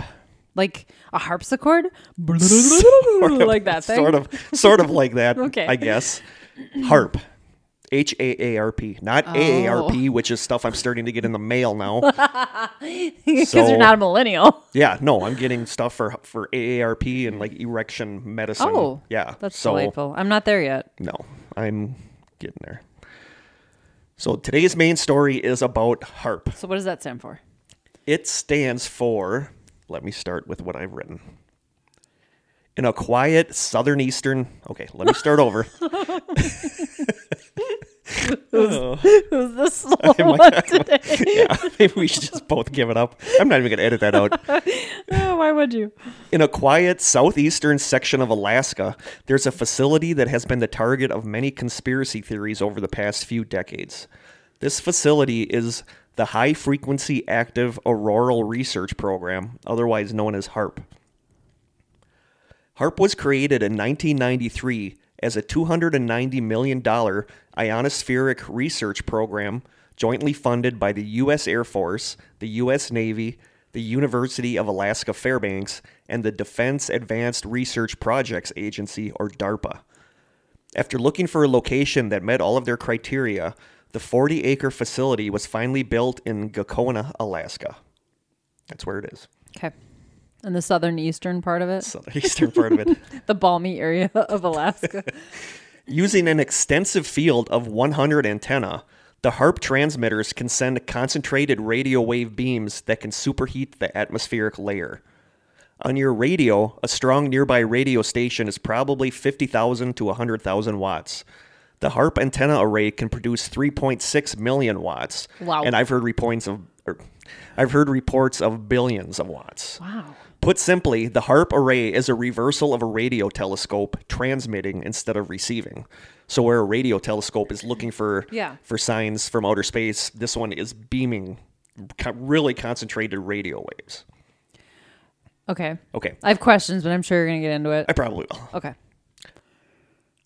[0.55, 1.85] Like a harpsichord?
[2.37, 3.95] Sort of- like that thing?
[3.97, 5.37] Sort of, sort of like that.
[5.39, 5.65] Okay.
[5.67, 6.21] I guess.
[6.85, 7.17] Harp.
[7.91, 9.33] H A A R P, not Oh.
[9.33, 12.01] AARP, which is stuff I'm starting to get in the mail now.
[13.25, 14.63] Because So- you're not a millennial.
[14.73, 18.69] yeah, no, I'm getting stuff for for AARP and like erection medicine.
[18.71, 20.13] Oh, yeah, That's so delightful.
[20.17, 20.91] I'm not there yet.
[20.99, 21.13] no,
[21.55, 21.95] I'm
[22.39, 22.81] getting there.
[24.17, 26.53] So today's main story is about HAARP.
[26.55, 27.39] So what does that stand for?
[28.05, 29.51] It stands for,
[29.87, 31.19] let me start with what I've written.
[32.75, 35.67] In a quiet southern eastern, okay, let me start over.
[38.51, 40.99] Oh, Who's the slow one today?
[41.25, 43.19] yeah, maybe we should just both give it up.
[43.39, 44.39] I'm not even going to edit that out.
[45.11, 45.91] Oh, why would you?
[46.31, 51.11] In a quiet southeastern section of Alaska, there's a facility that has been the target
[51.11, 54.07] of many conspiracy theories over the past few decades.
[54.59, 55.83] This facility is
[56.15, 60.79] the High Frequency Active Auroral Research Program, otherwise known as HAARP.
[62.79, 69.63] HAARP was created in 1993 as a $290 million ionospheric research program
[69.95, 71.47] jointly funded by the U.S.
[71.47, 72.91] Air Force, the U.S.
[72.91, 73.39] Navy,
[73.71, 79.79] the University of Alaska Fairbanks, and the Defense Advanced Research Projects Agency, or DARPA.
[80.75, 83.55] After looking for a location that met all of their criteria,
[83.91, 87.77] the 40 acre facility was finally built in Gakona, Alaska.
[88.67, 89.27] That's where it is.
[89.55, 89.71] Okay.
[90.43, 92.97] And the southern eastern part of it, So the eastern part of it.
[93.27, 95.03] the balmy area of Alaska.
[95.85, 98.83] Using an extensive field of 100 antenna,
[99.21, 105.01] the HAARP transmitters can send concentrated radio wave beams that can superheat the atmospheric layer.
[105.81, 111.23] On your radio, a strong nearby radio station is probably 50,000 to 100,000 watts.
[111.79, 115.27] The HAARP antenna array can produce 3.6 million watts.
[115.41, 115.63] Wow.
[115.63, 116.97] And I've heard reports of or,
[117.57, 119.79] I've heard reports of billions of watts.
[119.79, 120.15] wow.
[120.43, 125.29] Put simply, the HAARP array is a reversal of a radio telescope transmitting instead of
[125.29, 125.85] receiving.
[126.27, 128.57] So where a radio telescope is looking for Yeah.
[128.61, 131.39] for signs from outer space, this one is beaming
[132.15, 134.03] really concentrated radio waves.
[135.47, 135.77] Okay.
[135.95, 137.85] Okay, I have questions, but I'm sure you're going to get into it.
[137.87, 138.49] I probably will.
[138.53, 138.73] Okay.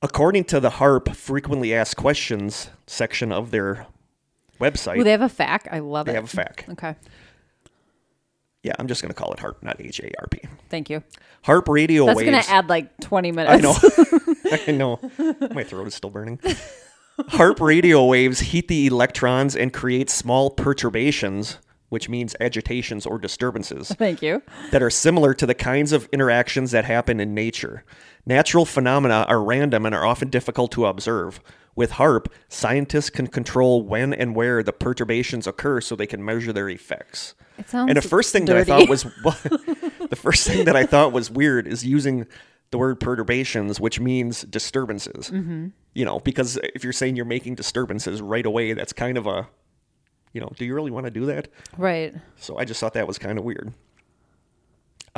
[0.01, 3.85] According to the HAARP frequently asked questions section of their
[4.59, 5.67] website, Ooh, they have a fact.
[5.71, 6.13] I love they it.
[6.13, 6.65] They have a fact.
[6.69, 6.95] Okay.
[8.63, 10.39] Yeah, I'm just going to call it HAARP, not H A R P.
[10.69, 11.03] Thank you.
[11.45, 12.31] HAARP radio waves That's waves.
[12.31, 13.53] going to add like 20 minutes.
[13.53, 14.59] I know.
[14.67, 15.49] I know.
[15.53, 16.39] My throat is still burning.
[17.19, 21.57] HAARP radio waves heat the electrons and create small perturbations,
[21.89, 24.41] which means agitations or disturbances, Thank you.
[24.71, 27.83] that are similar to the kinds of interactions that happen in nature.
[28.25, 31.39] Natural phenomena are random and are often difficult to observe.
[31.77, 36.51] With HAARP, scientists can control when and where the perturbations occur so they can measure
[36.51, 37.35] their effects.
[37.59, 38.63] It sounds And the first thing dirty.
[38.63, 39.03] that I thought was
[40.09, 42.25] the first thing that I thought was weird is using
[42.71, 45.29] the word perturbations, which means disturbances.
[45.29, 45.67] Mm-hmm.
[45.93, 49.47] You know, because if you're saying you're making disturbances right away, that's kind of a,
[50.33, 51.47] you know, do you really want to do that?
[51.77, 52.15] Right.
[52.37, 53.71] So I just thought that was kind of weird.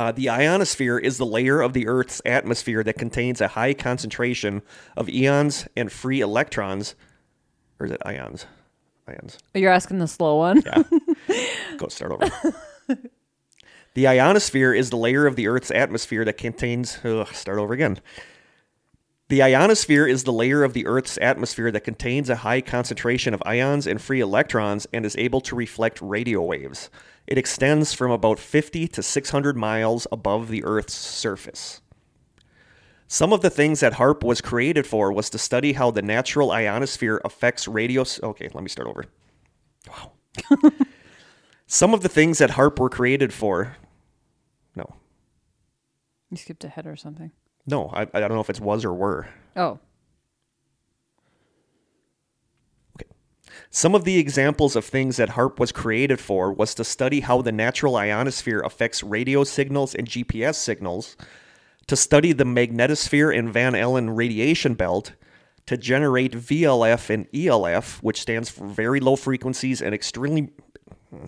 [0.00, 4.62] Uh, the ionosphere is the layer of the Earth's atmosphere that contains a high concentration
[4.96, 6.94] of ions and free electrons.
[7.78, 8.46] Or is it ions?
[9.06, 9.36] Ions.
[9.52, 10.62] You're asking the slow one.
[10.64, 10.84] Yeah.
[11.76, 12.30] Go start over.
[13.92, 16.98] the ionosphere is the layer of the Earth's atmosphere that contains.
[17.04, 17.98] Ugh, start over again.
[19.30, 23.40] The ionosphere is the layer of the Earth's atmosphere that contains a high concentration of
[23.46, 26.90] ions and free electrons and is able to reflect radio waves.
[27.28, 31.80] It extends from about 50 to 600 miles above the Earth's surface.
[33.06, 36.50] Some of the things that HAARP was created for was to study how the natural
[36.50, 38.04] ionosphere affects radio.
[38.24, 39.04] Okay, let me start over.
[39.88, 40.10] Wow.
[41.68, 43.76] Some of the things that HAARP were created for.
[44.74, 44.92] No,
[46.32, 47.30] You skipped ahead or something.
[47.70, 49.28] No, I, I don't know if it's was or were.
[49.54, 49.78] Oh.
[52.96, 53.08] Okay.
[53.70, 57.42] Some of the examples of things that HAARP was created for was to study how
[57.42, 61.16] the natural ionosphere affects radio signals and GPS signals,
[61.86, 65.12] to study the magnetosphere and Van Allen radiation belt,
[65.66, 70.50] to generate VLF and ELF, which stands for very low frequencies and extremely
[71.10, 71.26] hmm,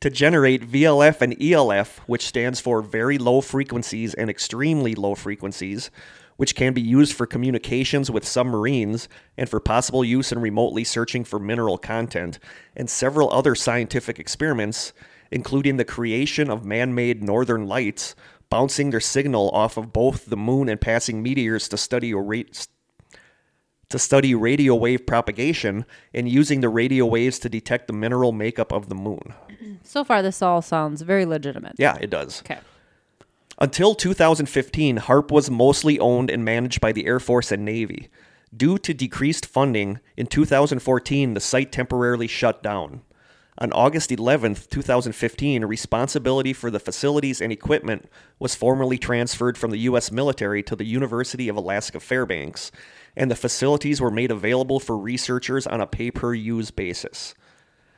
[0.00, 5.90] to generate VLF and ELF, which stands for very low frequencies and extremely low frequencies,
[6.36, 11.22] which can be used for communications with submarines and for possible use in remotely searching
[11.22, 12.38] for mineral content,
[12.74, 14.94] and several other scientific experiments,
[15.30, 18.14] including the creation of man made northern lights,
[18.48, 22.66] bouncing their signal off of both the moon and passing meteors to study rate
[23.90, 28.72] to study radio wave propagation and using the radio waves to detect the mineral makeup
[28.72, 29.34] of the moon.
[29.82, 31.74] So far, this all sounds very legitimate.
[31.76, 32.40] Yeah, it does.
[32.40, 32.58] Okay.
[33.58, 38.08] Until 2015, HAARP was mostly owned and managed by the Air Force and Navy.
[38.56, 43.02] Due to decreased funding, in 2014, the site temporarily shut down.
[43.58, 49.80] On August 11th, 2015, responsibility for the facilities and equipment was formally transferred from the
[49.80, 50.10] U.S.
[50.10, 52.72] military to the University of Alaska Fairbanks,
[53.16, 57.34] and the facilities were made available for researchers on a pay per use basis.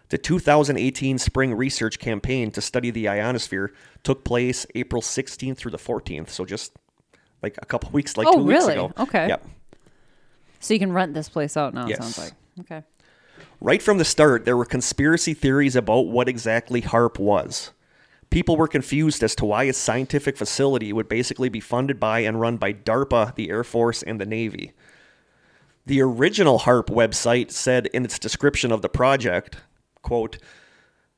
[0.09, 3.73] The 2018 spring research campaign to study the ionosphere
[4.03, 6.73] took place April 16th through the 14th, so just
[7.43, 8.73] like a couple weeks, like Oh, two weeks really?
[8.75, 8.93] ago.
[8.99, 9.29] Okay.
[9.29, 9.47] Yep.
[10.61, 11.87] So you can rent this place out now.
[11.87, 11.99] It Yes.
[11.99, 12.83] sounds like okay.
[13.61, 17.73] Right from the start, there were conspiracy theories about what exactly HAARP was.
[18.31, 22.41] People were confused as to why a scientific facility would basically be funded by and
[22.41, 24.73] run by DARPA, the Air Force, and the Navy.
[25.85, 29.57] The original HAARP website said in its description of the project,
[30.03, 30.39] quote,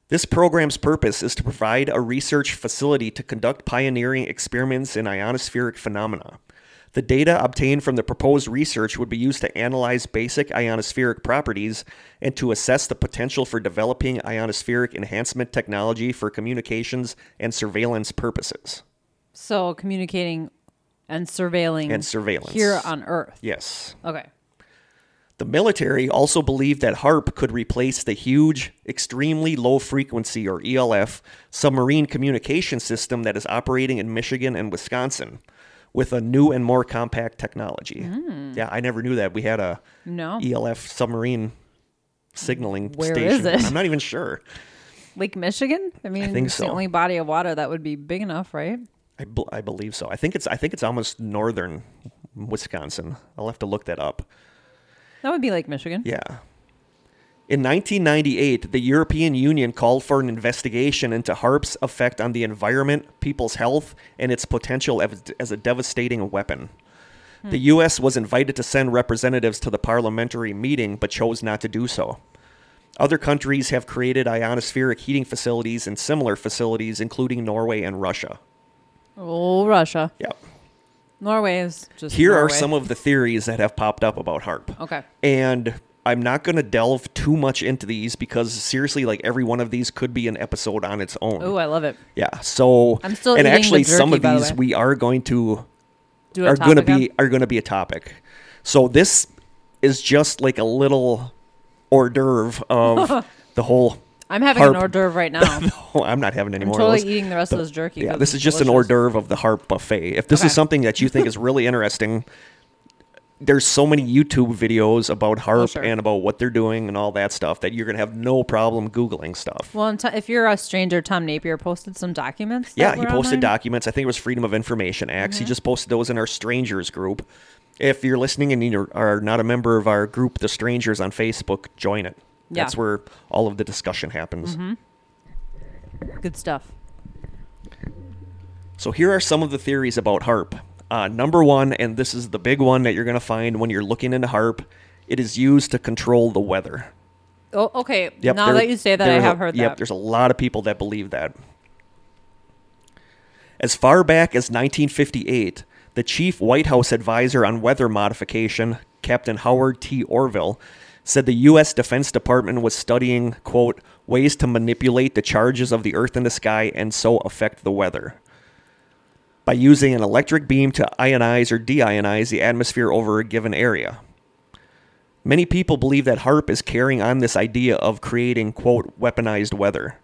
[0.09, 5.77] this program's purpose is to provide a research facility to conduct pioneering experiments in ionospheric
[5.77, 6.39] phenomena.
[6.93, 11.85] The data obtained from the proposed research would be used to analyze basic ionospheric properties
[12.21, 18.83] and to assess the potential for developing ionospheric enhancement technology for communications and surveillance purposes.
[19.33, 20.51] So communicating
[21.09, 22.53] and surveilling And surveillance.
[22.53, 23.39] here on Earth.
[23.43, 23.97] Yes.
[24.05, 24.27] Okay.
[25.39, 31.23] The military also believed that HAARP could replace the huge, extremely low frequency, or ELF,
[31.51, 35.41] submarine communication system that is operating in Michigan and Wisconsin
[35.93, 38.03] with a new and more compact technology.
[38.03, 38.53] Hmm.
[38.55, 39.35] Yeah, I never knew that.
[39.35, 40.39] We had a No.
[40.43, 41.53] ELF submarine
[42.35, 43.29] signaling Where station.
[43.29, 43.65] is it?
[43.65, 44.41] I'm not even sure.
[45.17, 45.93] Lake Michigan?
[46.05, 46.65] I mean, I think it's so.
[46.65, 48.79] the only body of water that would be big enough, right?
[49.19, 50.09] I, bel I believe so.
[50.11, 51.85] I think it's I think it's almost northern
[52.35, 53.17] Wisconsin.
[53.39, 54.23] I'll have to look that up.
[55.25, 56.03] That would be Lake Michigan.
[56.05, 56.21] Yeah.
[57.49, 63.09] In 1998, the European Union called for an investigation into HAARP's effect on the environment,
[63.21, 66.69] people's health, and its potential as, as a devastating weapon.
[67.41, 67.49] Hmm.
[67.49, 67.99] The U.S.
[67.99, 72.19] was invited to send representatives to the parliamentary meeting, but chose not to do so.
[72.99, 78.41] Other countries have created ionospheric heating facilities and similar facilities, including Norway and Russia.
[79.17, 80.13] Oh, Russia.
[80.19, 80.37] Yep.
[81.21, 82.17] Norway is just.
[82.17, 82.45] Here Norway.
[82.45, 84.81] are some of the theories that have popped up about HAARP.
[84.81, 85.03] Okay.
[85.23, 89.61] And I'm not going to delve too much into these because seriously, like every one
[89.61, 91.43] of these could be an episode on its own.
[91.43, 91.97] Oh, I love it.
[92.15, 92.41] Yeah.
[92.41, 95.65] So I'm still and actually some of by the these we are going to
[96.35, 98.15] Do are going to be on- are going to be a topic.
[98.63, 99.27] So this
[99.81, 101.33] is just like a little
[101.91, 103.99] hors d'oeuvre of the whole
[104.31, 105.61] I'm having harp- an hors d'oeuvre right now.
[105.95, 107.11] Oh, I'm not having any I'm more totally of those.
[107.11, 108.01] eating the rest of this jerky.
[108.03, 108.89] Yeah, this is just an hors delicious.
[108.89, 110.17] d'oeuvre of the harp buffet.
[110.17, 110.47] If this Okay.
[110.47, 112.25] is something that you think is really interesting,
[113.41, 115.83] there's so many YouTube videos about harp Oh, sure.
[115.85, 118.89] and about what they're doing and all that stuff that you're gonna have no problem
[118.89, 119.75] googling stuff.
[119.75, 122.73] Well, and t- if you're a stranger, Tom Napier posted some documents.
[122.77, 123.41] yeah, he posted online.
[123.41, 123.87] documents.
[123.87, 125.37] I think it was Freedom of Information Acts.
[125.37, 125.45] Mm-hmm.
[125.45, 127.27] He just posted those in our strangers group.
[127.81, 131.11] If you're listening and you are not a member of our group, The Strangers on
[131.11, 132.17] Facebook, join it.
[132.51, 132.63] Yeah.
[132.65, 134.57] That's where all of the discussion happens.
[136.21, 136.71] Good stuff.
[138.77, 140.55] So here are some of the theories about harp.
[140.91, 143.71] Uh, number one, and this is the big one that you're going to find when
[143.71, 144.63] you're looking into harp,
[145.07, 146.87] it is used to control the weather.
[147.53, 148.11] Oh, okay.
[148.21, 149.59] Yep, now there- that you say that, I there's a- have heard that.
[149.61, 151.35] Yep, there's a lot of people that believe that.
[153.61, 159.81] As far back as 1958, the chief White House advisor on weather modification, Captain Howard
[159.81, 160.03] T.
[160.05, 160.61] Orville,
[161.05, 161.75] said the U.S.
[161.75, 166.31] Defense Department was studying, quote, ways to manipulate the charges of the Earth and the
[166.31, 168.17] sky and so affect the weather.
[169.45, 174.01] By using an electric beam to ionize or deionize the atmosphere over a given area.
[175.23, 179.99] Many people believe that HAARP is carrying on this idea of creating, quote, weaponized weather.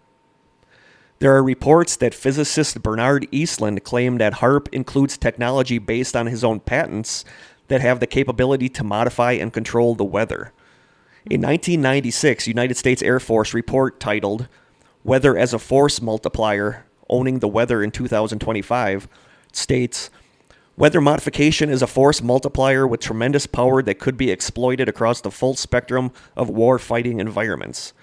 [1.19, 6.43] There are reports that physicist Bernard Eastlund claimed that HAARP includes technology based on his
[6.43, 7.23] own patents
[7.67, 10.53] that have the capability to modify and control the weather.
[11.29, 14.47] A 1996 United States Air Force report titled
[15.03, 19.07] Weather as a Force Multiplier Owning the Weather in 2025
[19.53, 20.09] states
[20.75, 25.29] Weather modification is a force multiplier with tremendous power that could be exploited across the
[25.29, 27.93] full spectrum of war fighting environments.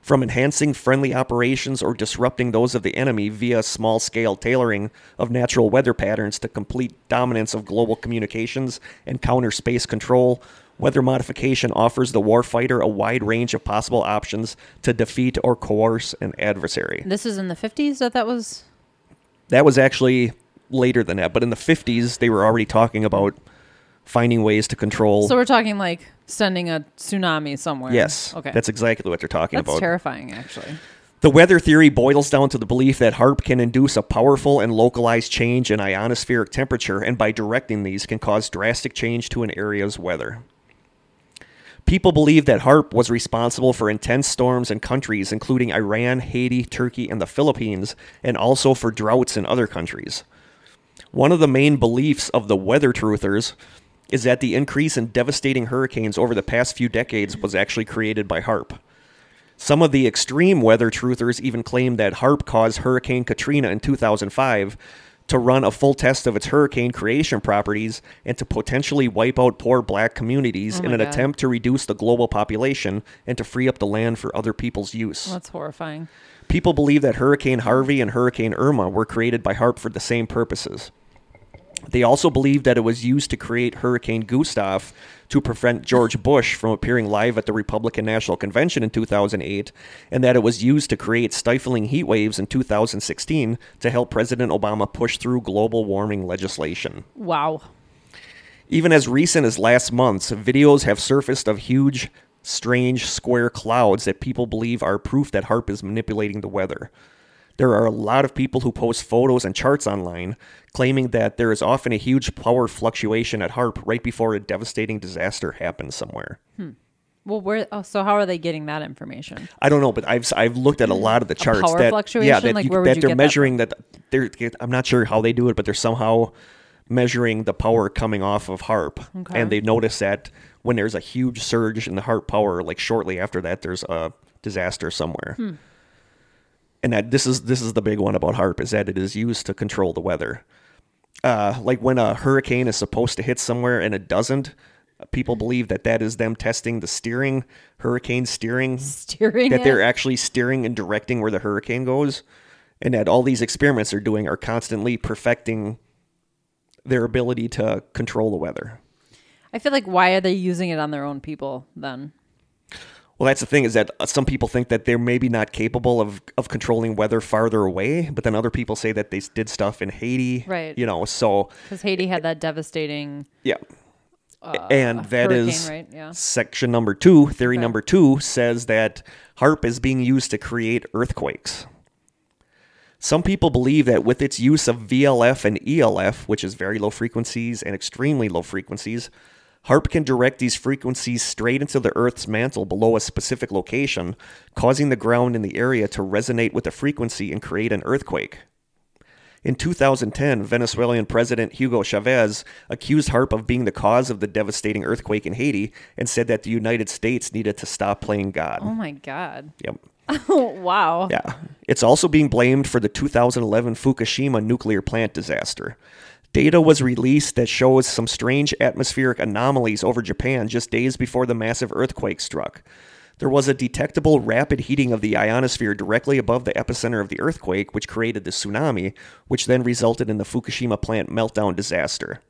[0.00, 5.32] From enhancing friendly operations or disrupting those of the enemy via small scale tailoring of
[5.32, 10.40] natural weather patterns to complete dominance of global communications and counter space control,
[10.78, 16.14] weather modification offers the warfighter a wide range of possible options to defeat or coerce
[16.20, 17.02] an adversary.
[17.06, 18.64] This is in the 50s that that was.
[19.48, 20.32] That was actually
[20.70, 23.34] later than that, but in the 50s, they were already talking about
[24.04, 25.26] finding ways to control.
[25.28, 27.92] So we're talking like sending a tsunami somewhere.
[27.92, 28.50] yes, Okay.
[28.52, 29.80] that's exactly what they're talking That's about.
[29.80, 30.76] terrifying, actually.
[31.20, 34.72] The weather theory boils down to the belief that HAARP can induce a powerful and
[34.72, 39.50] localized change in ionospheric temperature, and by directing these, can cause drastic change to an
[39.58, 40.42] area's weather.
[41.88, 47.08] People believe that HAARP was responsible for intense storms in countries including Iran, Haiti, Turkey,
[47.08, 50.22] and the Philippines, and also for droughts in other countries.
[51.12, 53.54] One of the main beliefs of the weather truthers
[54.12, 58.28] is that the increase in devastating hurricanes over the past few decades was actually created
[58.28, 58.78] by HAARP.
[59.56, 64.76] Some of the extreme weather truthers even claim that HAARP caused Hurricane Katrina in 2005
[65.28, 69.58] to run a full test of its hurricane creation properties and to potentially wipe out
[69.58, 71.08] poor black communities Oh in an God.
[71.08, 74.94] attempt to reduce the global population and to free up the land for other people's
[74.94, 75.26] use.
[75.26, 76.08] That's horrifying.
[76.48, 80.26] People believe that Hurricane Harvey and Hurricane Irma were created by HAARP for the same
[80.26, 80.90] purposes.
[81.86, 84.92] They also believe that it was used to create Hurricane Gustav
[85.28, 89.72] to prevent George Bush from appearing live at the Republican National Convention in 2008,
[90.10, 94.50] and that it was used to create stifling heat waves in 2016 to help President
[94.50, 97.04] Obama push through global warming legislation.
[97.14, 97.62] Wow.
[98.68, 102.10] Even as recent as last month, videos have surfaced of huge,
[102.42, 106.90] strange square clouds that people believe are proof that HAARP is manipulating the weather.
[107.58, 110.36] There are a lot of people who post photos and charts online
[110.72, 114.98] claiming that there is often a huge power fluctuation at HAARP right before a devastating
[114.98, 116.38] disaster happens somewhere.
[117.24, 117.66] Well, where?
[117.70, 119.50] Oh, so how are they getting that information?
[119.60, 122.14] I don't know, but I've I've looked at a lot of the charts power that
[122.24, 123.74] yeah that, Like, you, where that they're get that measuring that
[124.10, 126.32] they're I'm not sure how they do it, but they're somehow
[126.88, 129.38] measuring the power coming off of HAARP, Okay.
[129.38, 130.30] and they notice that
[130.62, 134.12] when there's a huge surge in the HAARP power, like shortly after that, there's a
[134.40, 135.34] disaster somewhere.
[135.36, 135.50] Hmm.
[136.82, 139.16] And that this is this is the big one about HAARP is that it is
[139.16, 140.44] used to control the weather.
[141.24, 144.54] Uh, like when a hurricane is supposed to hit somewhere and it doesn't,
[145.10, 147.44] people believe that that is them testing the steering,
[147.78, 149.64] hurricane steering Steering that it?
[149.64, 152.22] they're actually steering and directing where the hurricane goes,
[152.80, 155.78] and that all these experiments they're doing are constantly perfecting
[156.84, 158.80] their ability to control the weather.
[159.52, 162.12] I feel like why are they using it on their own people then?
[163.18, 166.00] Well, that's the thing is that uh, some people think that they're maybe not capable
[166.00, 169.82] of, of controlling weather farther away, but then other people say that they did stuff
[169.82, 170.44] in Haiti.
[170.46, 170.78] Right.
[170.78, 173.26] You know, so Because Haiti had that devastating.
[173.42, 173.56] yeah.
[174.70, 175.88] and that is Uh, right?
[175.92, 176.12] Yeah.
[176.12, 177.26] section number two.
[177.30, 177.60] Theory Okay.
[177.62, 179.02] number two says that
[179.38, 181.66] HAARP is being used to create earthquakes.
[183.00, 186.90] Some people believe that with its use of VLF and ELF, which is very low
[186.90, 189.10] frequencies and extremely low frequencies,
[189.66, 194.16] HAARP can direct these frequencies straight into the Earth's mantle below a specific location,
[194.54, 198.38] causing the ground in the area to resonate with the frequency and create an earthquake.
[199.44, 204.84] In 2010, Venezuelan President Hugo Chavez accused HAARP of being the cause of the devastating
[204.84, 208.60] earthquake in Haiti and said that the United States needed to stop playing God.
[208.62, 209.52] Oh my God.
[209.64, 209.76] Yep.
[210.28, 211.08] Oh, wow.
[211.10, 211.34] Yeah.
[211.68, 215.76] It's also being blamed for the 2011 Fukushima nuclear plant disaster.
[216.32, 221.34] Data was released that shows some strange atmospheric anomalies over Japan just days before the
[221.34, 222.62] massive earthquake struck.
[223.18, 227.20] There was a detectable rapid heating of the ionosphere directly above the epicenter of the
[227.20, 228.94] earthquake, which created the tsunami,
[229.26, 232.20] which then resulted in the Fukushima plant meltdown disaster.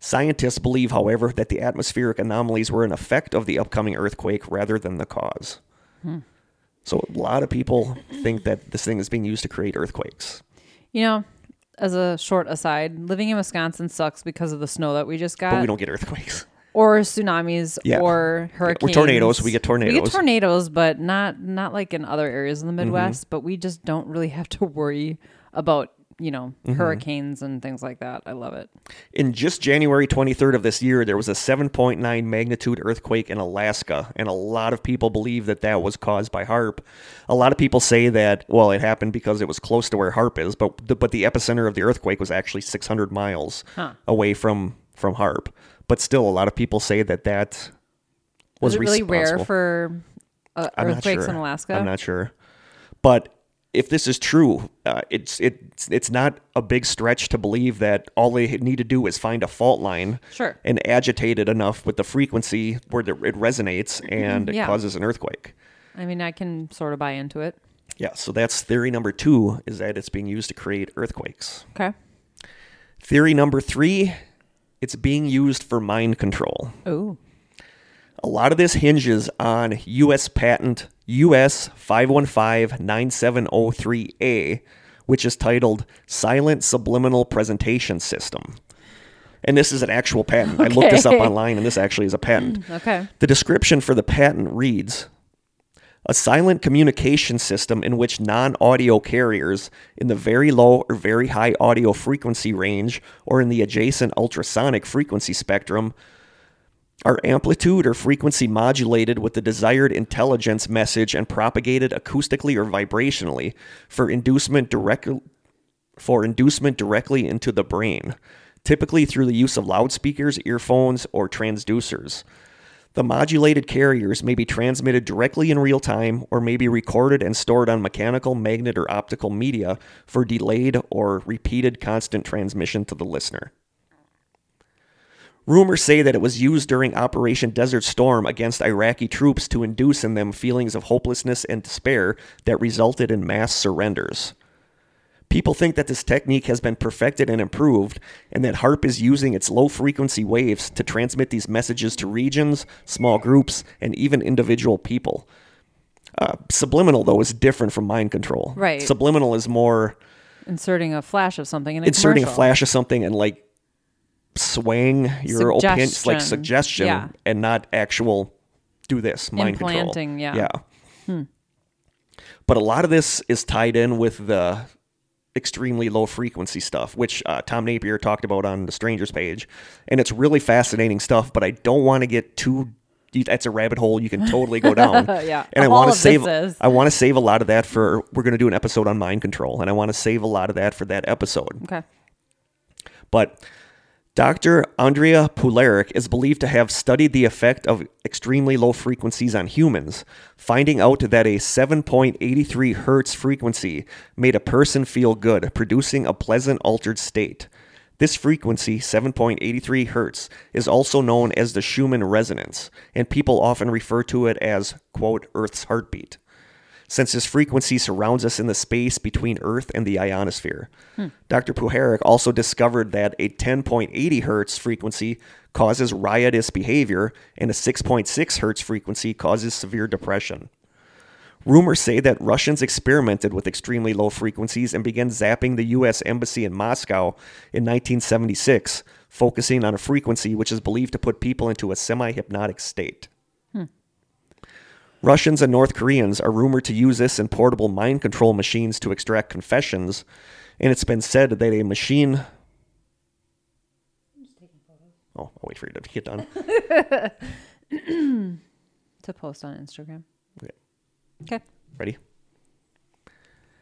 [0.00, 4.78] Scientists believe, however, that the atmospheric anomalies were an effect of the upcoming earthquake rather
[4.78, 5.60] than the cause.
[6.02, 6.18] Hmm.
[6.84, 10.42] So a lot of people think that this thing is being used to create earthquakes.
[10.92, 11.24] You know,
[11.78, 15.38] as a short aside, living in Wisconsin sucks because of the snow that we just
[15.38, 15.52] got.
[15.52, 16.46] But we don't get earthquakes.
[16.74, 18.00] or tsunamis Yeah.
[18.00, 18.90] or hurricanes.
[18.90, 19.42] Or tornadoes.
[19.42, 19.94] We get tornadoes.
[19.94, 20.68] We get tornadoes.
[20.68, 22.92] but not not like in other areas in the Mm-hmm.
[22.92, 23.30] Midwest.
[23.30, 25.18] But we just don't really have to worry
[25.52, 26.74] about you know Mm-hmm.
[26.74, 28.22] hurricanes and things like that.
[28.26, 28.70] I love it.
[29.12, 34.12] In just January 23rd of this year, there was a 7.9 magnitude earthquake in Alaska,
[34.16, 36.78] and a lot of people believe that that was caused by HAARP.
[37.28, 40.12] A lot of people say that, well, it happened because it was close to where
[40.12, 43.92] HAARP is, but the, but the epicenter of the earthquake was actually 600 miles Huh.
[44.08, 45.48] away from, from HAARP.
[45.88, 47.70] But still, a lot of people say that that
[48.60, 50.00] was Is it really rare for
[50.56, 51.28] uh, earthquakes sure.
[51.28, 51.74] in Alaska?
[51.74, 52.32] I'm not sure,
[53.02, 53.33] but
[53.74, 58.08] if this is true, uh, it's it's it's not a big stretch to believe that
[58.16, 60.58] all they need to do is find a fault line, Sure.
[60.64, 65.02] and agitate it enough with the frequency where the, it resonates and it causes an
[65.04, 65.54] earthquake.
[65.96, 67.56] I mean, I can sort of buy into it.
[67.98, 71.64] Yeah, so that's theory number two is that it's being used to create earthquakes.
[71.76, 71.92] Okay.
[73.00, 74.14] Theory number three,
[74.80, 76.72] it's being used for mind control.
[76.86, 77.16] Oh.
[78.22, 80.28] A lot of this hinges on U.S.
[80.28, 84.60] patent US 5159703A,
[85.06, 88.56] which is titled Silent Subliminal Presentation System.
[89.44, 90.60] And this is an actual patent.
[90.60, 92.64] I looked this up online, and this actually is a patent.
[92.64, 93.06] Hmm, okay.
[93.18, 95.10] The description for the patent reads
[96.06, 101.26] A silent communication system in which non audio carriers in the very low or very
[101.28, 105.92] high audio frequency range or in the adjacent ultrasonic frequency spectrum
[107.04, 113.54] are amplitude or frequency modulated with the desired intelligence message and propagated acoustically or vibrationally
[113.88, 115.08] for inducement direct,
[115.98, 118.14] for inducement directly into the brain,
[118.64, 122.24] typically through the use of loudspeakers, earphones, or transducers.
[122.94, 127.36] The modulated carriers may be transmitted directly in real time or may be recorded and
[127.36, 133.04] stored on mechanical, magnet, or optical media for delayed or repeated constant transmission to the
[133.04, 133.52] listener.
[135.46, 140.02] Rumors say that it was used during Operation Desert Storm against Iraqi troops to induce
[140.02, 142.16] in them feelings of hopelessness and despair
[142.46, 144.32] that resulted in mass surrenders.
[145.28, 147.98] People think that this technique has been perfected and improved,
[148.30, 152.64] and that HAARP is using its low frequency waves to transmit these messages to regions,
[152.84, 155.28] small groups, and even individual people.
[156.16, 158.54] Uh, subliminal, though, is different from mind control.
[158.56, 158.80] Right.
[158.80, 159.96] Subliminal is more
[160.46, 163.44] Inserting a flash of something in a inserting a flash of something and like
[164.36, 166.86] swaying your opinions, like Suggestion.
[166.86, 167.08] Yeah.
[167.24, 168.34] and not actual
[168.88, 169.70] do this mind control.
[169.70, 170.48] Implanting, yeah.
[171.06, 171.22] Yeah.
[172.46, 174.66] But a lot of this is tied in with the
[175.36, 179.48] extremely low frequency stuff, which uh, Tom Napier talked about on the Strangers page,
[179.88, 181.32] and it's really fascinating stuff.
[181.32, 182.70] But I don't want to get too.
[183.12, 185.06] That's a rabbit hole you can totally go down.
[185.24, 185.46] Yeah.
[185.52, 186.26] and I want to save.
[186.60, 188.04] I want to save a lot of that for.
[188.12, 190.26] We're going to do an episode on mind control, and I want to save a
[190.26, 191.62] lot of that for that episode.
[191.64, 191.82] Okay.
[193.10, 193.40] But
[194.16, 194.64] Dr.
[194.78, 200.04] Andrija Puharich is believed to have studied the effect of extremely low frequencies on humans,
[200.36, 203.84] finding out that a 7.83 hertz frequency
[204.16, 207.48] made a person feel good, producing a pleasant altered state.
[207.98, 214.04] This frequency, 7.83 hertz, is also known as the Schumann resonance, and people often refer
[214.04, 216.18] to it as, quote, Earth's heartbeat
[216.88, 220.68] since this frequency surrounds us in the space between Earth and the ionosphere.
[221.28, 221.54] Dr.
[221.54, 225.18] Puharich also discovered that a 10.80 hertz frequency
[225.52, 230.50] causes riotous behavior, and a 6.6 hertz frequency causes severe depression.
[231.46, 236.02] Rumors say that Russians experimented with extremely low frequencies and began zapping the U.S.
[236.06, 237.08] Embassy in Moscow
[237.52, 242.12] in 1976, focusing on a frequency which is believed to put people into a semi
[242.12, 243.08] hypnotic state.
[245.04, 248.90] Russians and North Koreans are rumored to use this in portable mind control machines to
[248.90, 250.04] extract confessions,
[250.58, 252.24] and it's been said that a machine.
[255.16, 256.26] Oh, I'll wait for you to get done.
[259.04, 260.02] To post on Instagram.
[260.42, 260.54] Okay.
[261.22, 261.44] Okay.
[261.76, 261.98] Ready?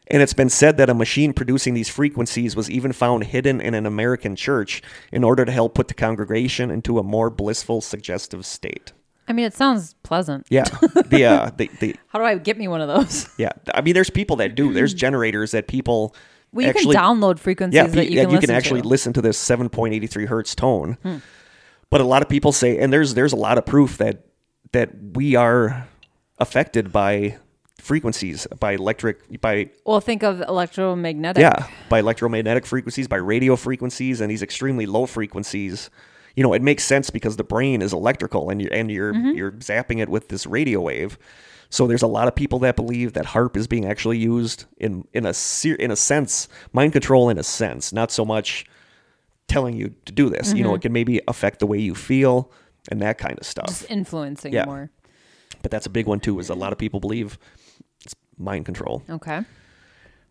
[0.07, 3.73] And it's been said that a machine producing these frequencies was even found hidden in
[3.73, 4.81] an American church
[5.11, 8.93] in order to help put the congregation into a more blissful, suggestive state.
[9.27, 10.47] I mean, it sounds pleasant.
[10.49, 10.63] Yeah,
[11.07, 13.29] the uh, the, the How do I get me one of those?
[13.37, 13.51] yeah.
[13.73, 14.73] I mean, there's people that do.
[14.73, 16.15] There's generators that people
[16.51, 18.87] Well, you actually can download frequencies yeah, that you yeah, can, you can actually to.
[18.87, 18.91] Hmm.
[18.91, 20.97] listen to this 7.83 hertz tone.
[21.89, 24.25] But a lot of people say, and there's there's a lot of proof that
[24.71, 25.87] that we are
[26.39, 27.37] affected by
[27.79, 31.41] frequencies, by electric, by Well, think of electromagnetic.
[31.41, 35.89] yeah, by electromagnetic frequencies, by radio frequencies, and these extremely low frequencies.
[36.35, 39.35] You know, it makes sense because the brain is electrical, and you're and you're Mm-hmm.
[39.37, 41.17] you're zapping it with this radio wave.
[41.69, 45.07] So there's a lot of people that believe that HAARP is being actually used in
[45.13, 48.65] in a ser- in a sense, mind control in a sense, not so much
[49.47, 50.49] telling you to do this.
[50.49, 50.57] Mm-hmm.
[50.57, 52.51] You know, it can maybe affect the way you feel
[52.89, 53.67] and that kind of stuff.
[53.67, 54.65] Just influencing Yeah.
[54.65, 54.89] more.
[55.61, 56.39] But that's a big one too.
[56.39, 57.37] Is a lot of people believe
[58.05, 59.03] it's mind control.
[59.09, 59.41] Okay.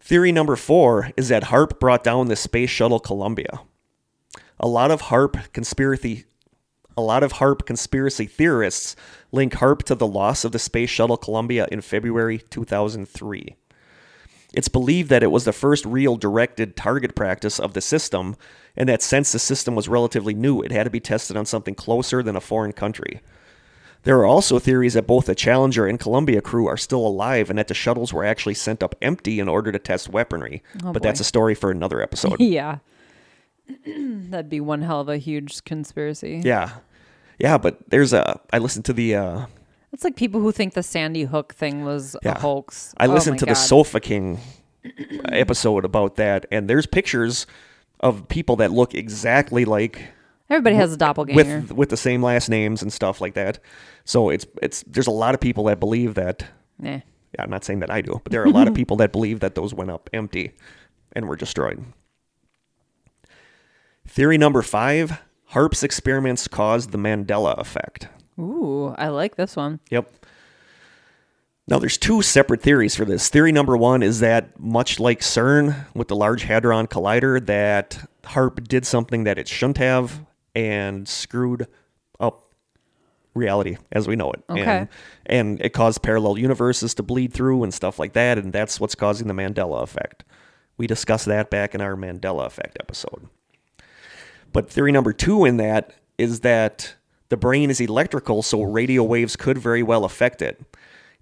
[0.01, 3.61] Theory number four is that HAARP brought down the space shuttle Columbia.
[4.63, 6.25] A lot of HAARP conspiracy
[6.97, 8.95] a lot of HAARP conspiracy theorists
[9.33, 13.57] link HAARP to the loss of the space shuttle Columbia in February 2003.
[14.53, 18.37] It's believed that it was the first real directed target practice of the system,
[18.77, 21.75] and that since the system was relatively new, it had to be tested on something
[21.75, 23.21] closer than a foreign country.
[24.03, 27.59] There are also theories that both the Challenger and Columbia crew are still alive and
[27.59, 30.63] that the shuttles were actually sent up empty in order to test weaponry.
[30.85, 31.09] Oh, but boy.
[31.09, 32.41] that's a story for another episode.
[32.41, 32.79] Yeah.
[33.87, 36.41] That'd be one hell of a huge conspiracy.
[36.45, 36.71] yeah.
[37.39, 39.47] Yeah, but there's a I listened to the uh
[39.93, 42.33] It's like people who think the Sandy Hook thing was Yeah.
[42.37, 42.95] a hoax.
[42.99, 43.61] I Oh listened my to the God.
[43.61, 44.39] Sofa King
[45.31, 47.47] episode about that and there's pictures
[48.01, 50.01] of people that look exactly like
[50.51, 51.61] Everybody has a doppelganger.
[51.61, 53.59] with with the same last names and stuff like that.
[54.05, 56.45] So it's it's there's a lot of people that believe that
[56.79, 56.91] Nah.
[57.35, 59.11] Yeah, I'm not saying that I do, but there are a lot of people that
[59.13, 60.53] believe that those went up empty
[61.15, 61.83] and were destroyed.
[64.07, 65.21] Theory number five
[65.53, 68.09] HAARP's experiments caused the Mandela effect.
[68.39, 69.81] Ooh, I like this one.
[69.91, 70.11] Yep.
[71.69, 73.29] Now, there's two separate theories for this.
[73.29, 78.67] Theory number one is that, much like CERN with the Large Hadron Collider, that HAARP
[78.67, 80.25] did something that it shouldn't have
[80.55, 81.69] and screwed
[82.19, 82.53] up
[83.35, 84.43] reality as we know it.
[84.51, 84.63] Okay.
[84.63, 84.89] And,
[85.27, 88.39] and it caused parallel universes to bleed through and stuff like that.
[88.39, 90.25] And that's what's causing the Mandela effect.
[90.77, 93.29] We discussed that back in our Mandela effect episode.
[94.53, 96.95] But theory number two in that is that
[97.29, 100.61] the brain is electrical, so radio waves could very well affect it.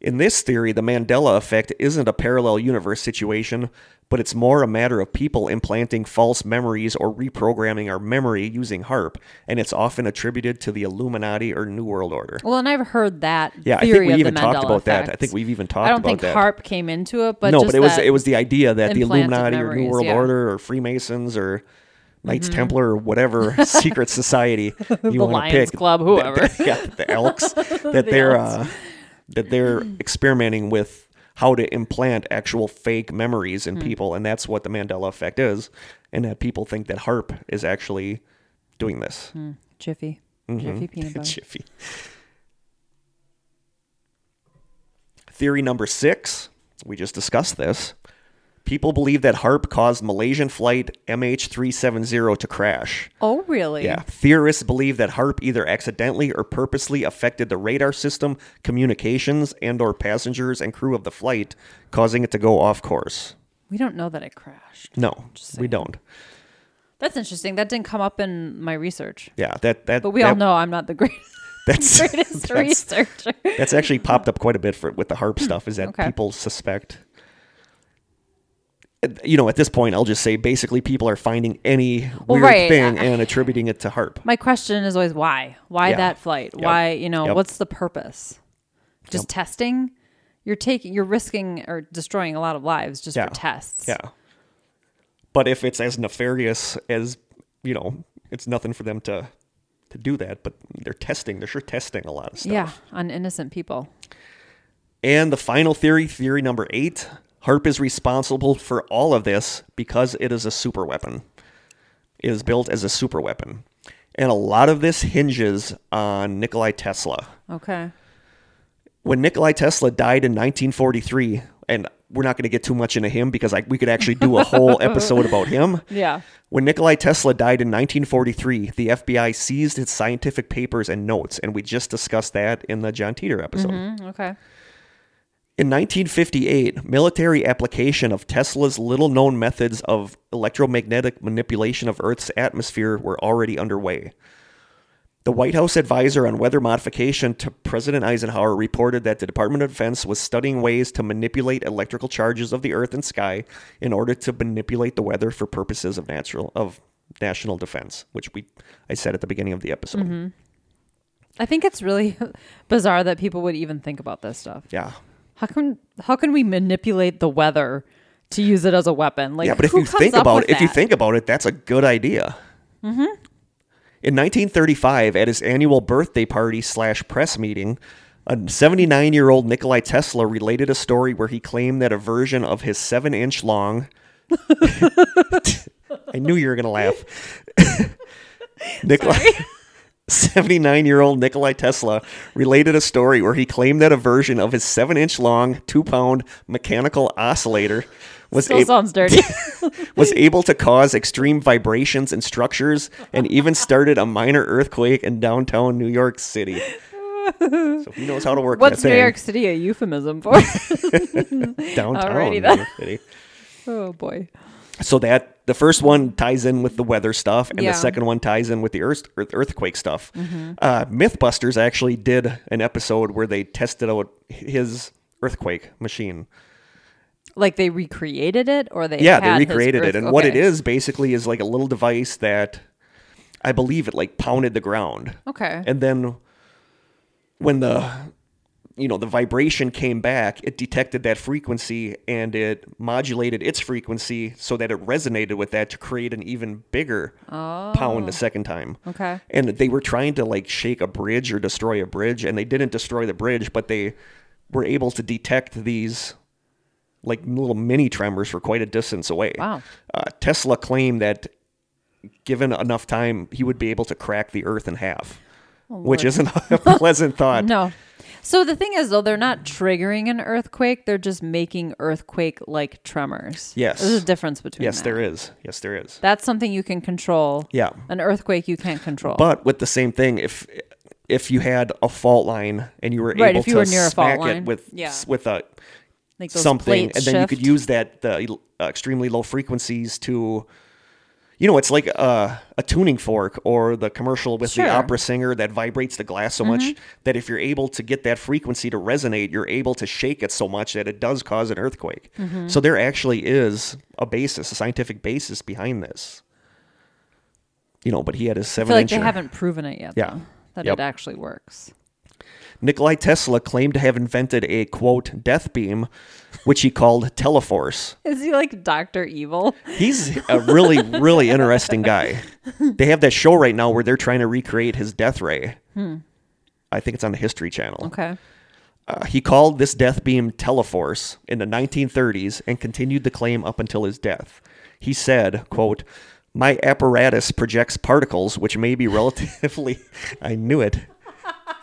[0.01, 3.69] In this theory, the Mandela effect isn't a parallel universe situation,
[4.09, 8.83] but it's more a matter of people implanting false memories or reprogramming our memory using
[8.85, 9.17] HAARP,
[9.47, 12.41] and it's often attributed to the Illuminati or New World Order.
[12.43, 13.53] Well, and I've heard that.
[13.65, 15.11] Yeah, I think we even talked about that.
[15.11, 16.35] I think we've even talked I don't think that.
[16.35, 19.03] HAARP came into it, but no, but it was it was the idea that the
[19.03, 20.15] Illuminati or New World yeah.
[20.15, 21.63] Order or Freemasons or
[22.23, 26.37] Knights Templar or whatever secret society you want to Lions pick, Club, whoever.
[26.49, 28.67] that- yeah, the Elks, that they're uh,
[29.29, 31.07] that they're experimenting with
[31.37, 35.71] how to implant actual fake memories in people, and that's what the Mandela effect is,
[36.13, 38.21] and that people think that HAARP is actually
[38.79, 39.33] doing this.
[39.79, 40.59] Jiffy, Mm-hmm.
[40.59, 41.25] Jiffy peanut butter.
[41.27, 41.65] Jiffy.
[45.31, 46.49] Theory number six,
[46.85, 47.95] we just discussed this.
[48.65, 53.11] People believe that HAARP caused Malaysian flight MH370 to crash.
[53.21, 53.85] Oh, really?
[53.85, 54.03] Yeah.
[54.03, 59.93] Theorists believe that HAARP either accidentally or purposely affected the radar system, communications, and or
[59.93, 61.57] passengers and crew of the flight,
[61.91, 63.35] causing it to go off course.
[63.71, 64.97] We don't know that it crashed.
[64.97, 65.27] No,
[65.59, 65.97] we don't.
[66.99, 67.55] That's interesting.
[67.55, 69.31] That didn't come up in my research.
[69.37, 71.21] Yeah, that that But we that- all know I'm not the greatest,
[71.67, 73.33] that's greatest that's, researcher.
[73.57, 75.45] that's actually popped up quite a bit for with the HAARP hmm.
[75.45, 76.07] stuff is that Okay.
[76.07, 76.99] people suspect
[79.25, 82.43] you know at this point i'll just say basically people are finding any Well, weird
[82.43, 82.69] right.
[82.69, 85.57] thing and attributing it to HAARP My question is always why?
[85.69, 85.97] Why Yeah.
[85.97, 86.51] that flight?
[86.55, 86.63] Yep.
[86.65, 87.35] Why, you know, Yep.
[87.37, 88.39] what's the purpose?
[89.09, 89.93] Just testing?
[90.45, 93.29] You're taking you're risking or destroying a lot of lives just Yeah.
[93.29, 93.87] for tests.
[93.89, 93.99] yeah
[95.33, 97.17] but if it's as nefarious as
[97.63, 99.29] you know it's nothing for them to
[99.91, 103.11] to do that but they're testing they're sure testing a lot of stuff Yeah, on
[103.11, 103.89] innocent people.
[105.03, 107.09] And the final theory, theory number eight,
[107.45, 111.23] HAARP is responsible for all of this because it is a super weapon.
[112.19, 113.65] It is built as a super weapon.
[114.17, 117.27] And a lot of this hinges on Nikolai Tesla.
[117.49, 117.93] Okay.
[119.03, 123.09] When Nikolai Tesla died in 1943, and we're not going to get too much into
[123.09, 125.81] him because I, we could actually do a whole episode about him.
[125.89, 126.21] Yeah.
[126.51, 131.55] When Nikolai Tesla died in 1943, the FBI seized his scientific papers and notes, and
[131.55, 133.71] we just discussed that in the John Titor episode.
[133.71, 134.35] Mm, Okay.
[135.61, 142.97] In 1958, military application of Tesla's little known methods of electromagnetic manipulation of Earth's atmosphere
[142.97, 144.13] were already underway.
[145.25, 149.69] The White House advisor on weather modification to President Eisenhower reported that the Department of
[149.69, 153.45] Defense was studying ways to manipulate electrical charges of the earth and sky
[153.83, 156.81] in order to manipulate the weather for purposes of natural of
[157.21, 158.47] national defense, which we
[158.89, 160.05] I said at the beginning of the episode.
[160.05, 160.29] Mm-hmm.
[161.39, 162.17] I think it's really
[162.69, 164.65] bizarre that people would even think about this stuff.
[164.71, 164.93] Yeah.
[165.41, 167.87] How can how can we manipulate the weather
[168.29, 169.37] to use it as a weapon?
[169.37, 171.53] Like yeah, but if you think about it, if you think about it, that's a
[171.53, 172.37] good idea.
[172.85, 173.25] Mm-hmm.
[174.03, 177.79] In 1935, at his annual birthday party slash press meeting,
[178.27, 182.45] a 79 year old Nikolai Tesla related a story where he claimed that a version
[182.45, 183.89] of his seven inch long.
[186.13, 187.43] I knew you were going to laugh.
[188.85, 189.25] Nikolai.
[190.11, 192.03] 79 year old Nikolai Tesla
[192.35, 195.85] related a story where he claimed that a version of his 7 inch long, 2
[195.85, 197.85] pound mechanical oscillator
[198.31, 199.21] was, still ab- sounds dirty.
[199.97, 205.21] was able to cause extreme vibrations in structures and even started a minor earthquake in
[205.21, 206.61] downtown New York City.
[207.39, 208.95] So he knows how to work What's New.
[208.95, 210.33] York City a euphemism for?
[211.75, 212.57] downtown Alrighty New.
[212.57, 212.99] York City.
[213.67, 214.29] oh boy.
[214.83, 217.71] So that the first one ties in with the weather stuff, and Yeah.
[217.71, 217.77] Mm-hmm.
[217.77, 220.11] the second one ties in with the earth, earth earthquake stuff.
[220.17, 226.27] Uh, MythBusters actually did an episode where they tested out his earthquake machine.
[227.37, 231.15] Like they recreated it, or they yeah, they recreated it, and what it is basically
[231.15, 232.61] is like a little device that
[233.43, 235.63] I believe it like pounded the ground, Okay.
[235.67, 236.17] and then
[237.39, 237.89] when the
[238.77, 244.35] you know the vibration came back, it detected that frequency and it modulated its frequency
[244.37, 248.77] so that it resonated with that to create an even bigger pound the second time.
[248.87, 249.21] okay.
[249.31, 252.45] And they were trying to like shake a bridge or destroy a bridge, and they
[252.45, 253.95] didn't destroy the bridge, but they
[254.51, 256.15] were able to detect these
[257.03, 259.33] like little mini tremors for quite a distance away.
[259.39, 259.63] Wow.
[259.95, 261.27] Uh, Tesla claimed that
[262.25, 265.21] given enough time, he would be able to crack the Earth in half,
[265.69, 267.45] which isn't a pleasant thought.
[267.45, 267.73] No.
[268.23, 273.53] So the thing is, though, they're not triggering an earthquake; they're just making earthquake-like tremors.
[273.57, 273.81] Yes.
[273.81, 274.65] there's a difference between.
[274.65, 274.85] Yes, that.
[274.85, 275.31] there is.
[275.45, 275.99] Yes, there is.
[276.01, 277.49] That's something you can control.
[277.53, 277.71] Yeah.
[277.89, 279.17] An earthquake you can't control.
[279.17, 280.47] But with the same thing, if
[281.09, 283.65] if you had a fault line and you were Right, able if you to were
[283.67, 284.45] near a fault smack it line.
[284.45, 284.93] with Yeah.
[285.07, 285.43] with a
[286.21, 290.47] Like those something, and then you could use that the uh, extremely low frequencies to,
[291.41, 294.65] you know, it's like a, a tuning fork or the commercial with Sure.
[294.67, 294.73] Mm-hmm.
[294.75, 296.63] the opera singer that vibrates the glass so much
[297.05, 300.31] that if you're able to get that frequency to resonate, you're able to shake it
[300.31, 302.13] so much that it does cause an earthquake.
[302.19, 302.47] Mm-hmm.
[302.49, 306.23] So there actually is a basis, a scientific basis behind this.
[307.85, 309.95] You know, but he had his I seven feel like they haven't proven it yet,
[309.97, 310.11] Yeah.
[310.11, 310.21] though,
[310.55, 310.75] that Yep.
[310.79, 311.73] it actually works.
[312.63, 315.87] Nikolai Tesla claimed to have invented a quote death beam,
[316.45, 317.97] which he called Teleforce.
[318.05, 319.55] Is he like Doctor Evil?
[319.67, 322.23] He's a really, really interesting guy.
[322.59, 325.57] They have that show right now where they're trying to recreate his death ray.
[326.73, 327.87] I think it's on the History Channel.
[327.87, 328.17] Okay.
[328.87, 333.61] Uh, he called this death beam Teleforce in the 1930s and continued the claim up
[333.61, 334.41] until his death.
[334.81, 335.85] He said, quote,
[336.35, 339.79] my apparatus projects particles which may be relatively
[340.23, 340.79] I knew it.